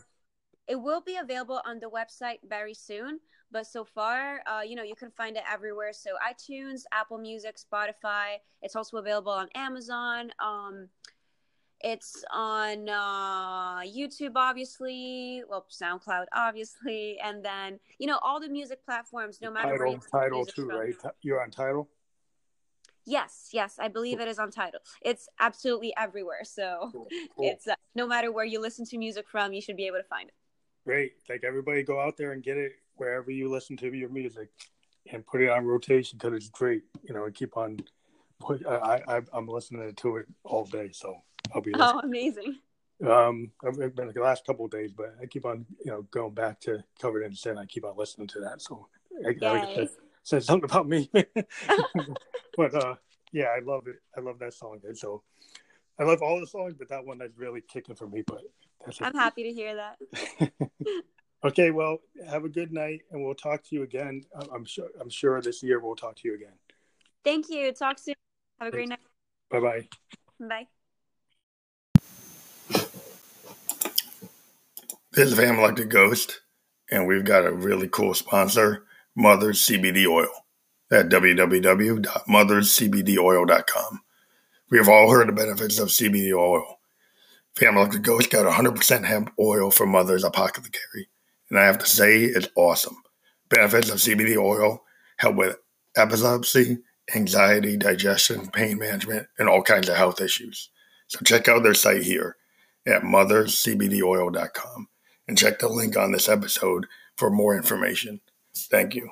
It 0.67 0.77
will 0.77 1.01
be 1.01 1.17
available 1.17 1.61
on 1.65 1.79
the 1.79 1.89
website 1.89 2.39
very 2.47 2.75
soon, 2.75 3.21
but 3.51 3.67
so 3.67 3.85
far, 3.85 4.43
uh, 4.47 4.61
you 4.61 4.77
know, 4.77 4.83
you 4.83 4.95
can 4.95 5.11
find 5.11 5.37
it 5.37 5.43
everywhere. 5.51 5.93
So 5.93 6.11
iTunes, 6.29 6.83
Apple 6.93 7.19
Music, 7.19 7.57
Spotify. 7.57 8.37
It's 8.61 8.77
also 8.77 8.99
available 8.99 9.33
on 9.33 9.49
Amazon. 9.55 10.31
Um, 10.45 10.89
it's 11.81 12.25
on 12.33 12.89
uh, 12.89 13.81
YouTube, 13.81 14.33
obviously. 14.35 15.43
Well, 15.49 15.67
SoundCloud, 15.71 16.27
obviously, 16.33 17.19
and 17.23 17.45
then 17.45 17.79
you 17.99 18.07
know 18.07 18.19
all 18.23 18.41
the 18.41 18.49
music 18.49 18.85
platforms. 18.85 19.39
No 19.41 19.51
matter 19.51 19.77
where 19.79 19.99
Tidal 20.11 20.47
too, 20.47 20.69
right? 20.69 20.95
You're 21.23 21.43
on 21.43 21.51
Tidal. 21.51 21.89
Yes, 23.07 23.49
yes, 23.53 23.77
I 23.79 23.89
believe 23.89 24.21
it 24.21 24.29
is 24.29 24.39
on 24.39 24.51
Tidal. 24.51 24.81
It's 25.03 25.29
absolutely 25.41 25.95
everywhere. 25.97 26.45
So 26.45 26.91
cool, 26.93 27.09
cool. 27.37 27.49
it's 27.49 27.67
uh, 27.67 27.75
no 27.95 28.07
matter 28.07 28.33
where 28.33 28.45
you 28.45 28.61
listen 28.61 28.85
to 28.87 28.99
music 28.99 29.27
from, 29.29 29.53
you 29.53 29.61
should 29.61 29.77
be 29.77 29.87
able 29.87 29.99
to 29.99 30.05
find 30.05 30.29
it. 30.29 30.35
Great. 30.85 31.13
Like 31.29 31.45
everybody 31.45 31.83
go 31.83 32.01
out 32.01 32.17
there 32.17 32.33
and 32.33 32.43
get 32.43 32.57
it 32.57 32.73
wherever 32.97 33.31
you 33.31 33.51
listen 33.51 33.77
to 33.79 33.95
your 33.95 34.09
music 34.09 34.49
and 35.11 35.25
put 35.27 35.41
it 35.41 35.49
on 35.49 35.65
rotation 35.65 36.19
because 36.19 36.35
it's 36.35 36.51
great. 36.51 36.83
You 37.03 37.15
know, 37.15 37.25
and 37.25 37.35
keep 37.35 37.57
on 37.57 37.79
put 38.41 38.67
I, 38.67 39.03
I 39.09 39.23
I'm 39.33 39.47
listening 39.47 39.95
to 39.95 40.17
it 40.17 40.27
all 40.45 40.65
day, 40.65 40.91
so 40.93 41.23
I'll 41.55 41.61
be 41.61 41.73
listening. 41.73 41.93
Oh, 41.95 42.01
amazing. 42.01 42.57
Um, 43.07 43.53
I've 43.65 43.95
been 43.95 44.11
the 44.13 44.21
last 44.21 44.45
couple 44.45 44.65
of 44.65 44.71
days, 44.73 44.93
but 44.93 45.15
I 45.23 45.27
keep 45.27 45.45
on, 45.45 45.65
you 45.85 45.93
know, 45.93 46.03
going 46.11 46.35
back 46.35 46.61
to 46.63 46.83
Covered 47.01 47.23
in 47.23 47.35
Sin. 47.35 47.57
I 47.57 47.65
keep 47.65 47.85
on 47.85 47.97
listening 47.97 48.27
to 48.29 48.41
that, 48.41 48.61
so 48.61 48.89
I, 49.25 49.35
I, 49.41 49.89
says 50.25 50.47
something 50.47 50.69
about 50.69 50.89
me. 50.89 51.09
but 52.57 52.75
uh, 52.75 52.97
yeah, 53.33 53.47
I 53.57 53.61
love 53.61 53.87
it. 53.87 53.97
I 54.17 54.21
love 54.21 54.39
that 54.41 54.55
song. 54.55 54.81
And 54.85 54.99
so 54.99 55.23
I 55.99 56.05
love 56.05 56.23
all 56.23 56.41
the 56.41 56.47
songs, 56.47 56.75
but 56.79 56.89
that 56.89 57.05
one 57.05 57.21
is 57.23 57.33
really 57.37 57.61
kicking 57.61 57.95
for 57.95 58.07
me. 58.07 58.23
But 58.27 58.43
I'm 59.01 59.15
happy 59.15 59.45
to 59.45 59.53
hear 59.53 59.77
that. 59.77 60.51
okay, 61.45 61.71
well, 61.71 61.99
have 62.29 62.45
a 62.45 62.49
good 62.49 62.73
night, 62.73 63.03
and 63.11 63.25
we'll 63.25 63.35
talk 63.35 63.63
to 63.65 63.77
you 63.77 63.83
again. 63.83 64.23
I'm 64.53 64.65
sure. 64.65 64.89
I'm 65.01 65.11
sure 65.11 65.41
this 65.41 65.63
year 65.63 65.81
we'll 65.81 65.97
talk 65.97 66.17
to 66.17 66.29
you 66.29 66.35
again. 66.35 66.55
Thank 67.25 67.49
you. 67.49 67.73
Talk 67.73 67.99
soon. 67.99 68.15
Have 68.59 68.69
a 68.69 68.71
great 68.73 68.89
night. 68.89 68.99
Bye 69.51 69.61
bye 69.61 69.89
bye. 70.41 70.69
This 75.19 75.33
is 75.33 75.37
Fam 75.37 75.61
Like 75.61 75.75
the 75.75 75.85
Ghost, 75.85 76.43
and 76.93 77.09
we've 77.09 77.25
got 77.25 77.45
a 77.45 77.51
really 77.51 77.89
cool 77.89 78.15
sponsor. 78.15 78.85
Mother's 79.17 79.61
CBD 79.61 80.07
oil 80.07 80.31
at 80.93 81.09
www.motherscbdoil.com. 81.09 84.01
We 84.71 84.79
have 84.79 84.89
all 84.89 85.11
heard 85.11 85.27
the 85.27 85.33
benefits 85.33 85.81
of 85.81 85.89
CBD 85.89 86.33
oil. 86.33 86.79
Family 87.57 87.83
Like 87.83 87.91
the 87.91 87.99
Ghost 87.99 88.31
got 88.31 88.47
100% 88.47 89.07
hemp 89.07 89.33
oil 89.41 89.73
from 89.73 89.89
Mother's 89.89 90.23
Apothecary, 90.23 91.09
and 91.51 91.59
I 91.59 91.65
have 91.65 91.79
to 91.79 91.87
say 91.87 92.23
it's 92.23 92.47
awesome. 92.55 93.03
Benefits 93.49 93.91
of 93.91 93.97
CBD 93.97 94.37
oil 94.37 94.85
help 95.17 95.35
with 95.35 95.57
epilepsy, 95.97 96.79
anxiety, 97.17 97.77
digestion, 97.77 98.53
pain 98.53 98.79
management, 98.79 99.27
and 99.37 99.49
all 99.49 99.63
kinds 99.63 99.89
of 99.89 99.97
health 99.97 100.21
issues. 100.21 100.71
So 101.09 101.19
check 101.25 101.49
out 101.49 101.65
their 101.65 101.75
site 101.75 102.05
here 102.05 102.37
at 102.87 103.03
motherscbdoil.com 103.03 104.89
and 105.29 105.39
check 105.39 105.59
the 105.59 105.69
link 105.69 105.97
on 105.97 106.13
this 106.13 106.29
episode 106.29 106.87
for 107.17 107.31
more 107.31 107.57
information. 107.57 108.21
Thank 108.57 108.95
you. 108.95 109.11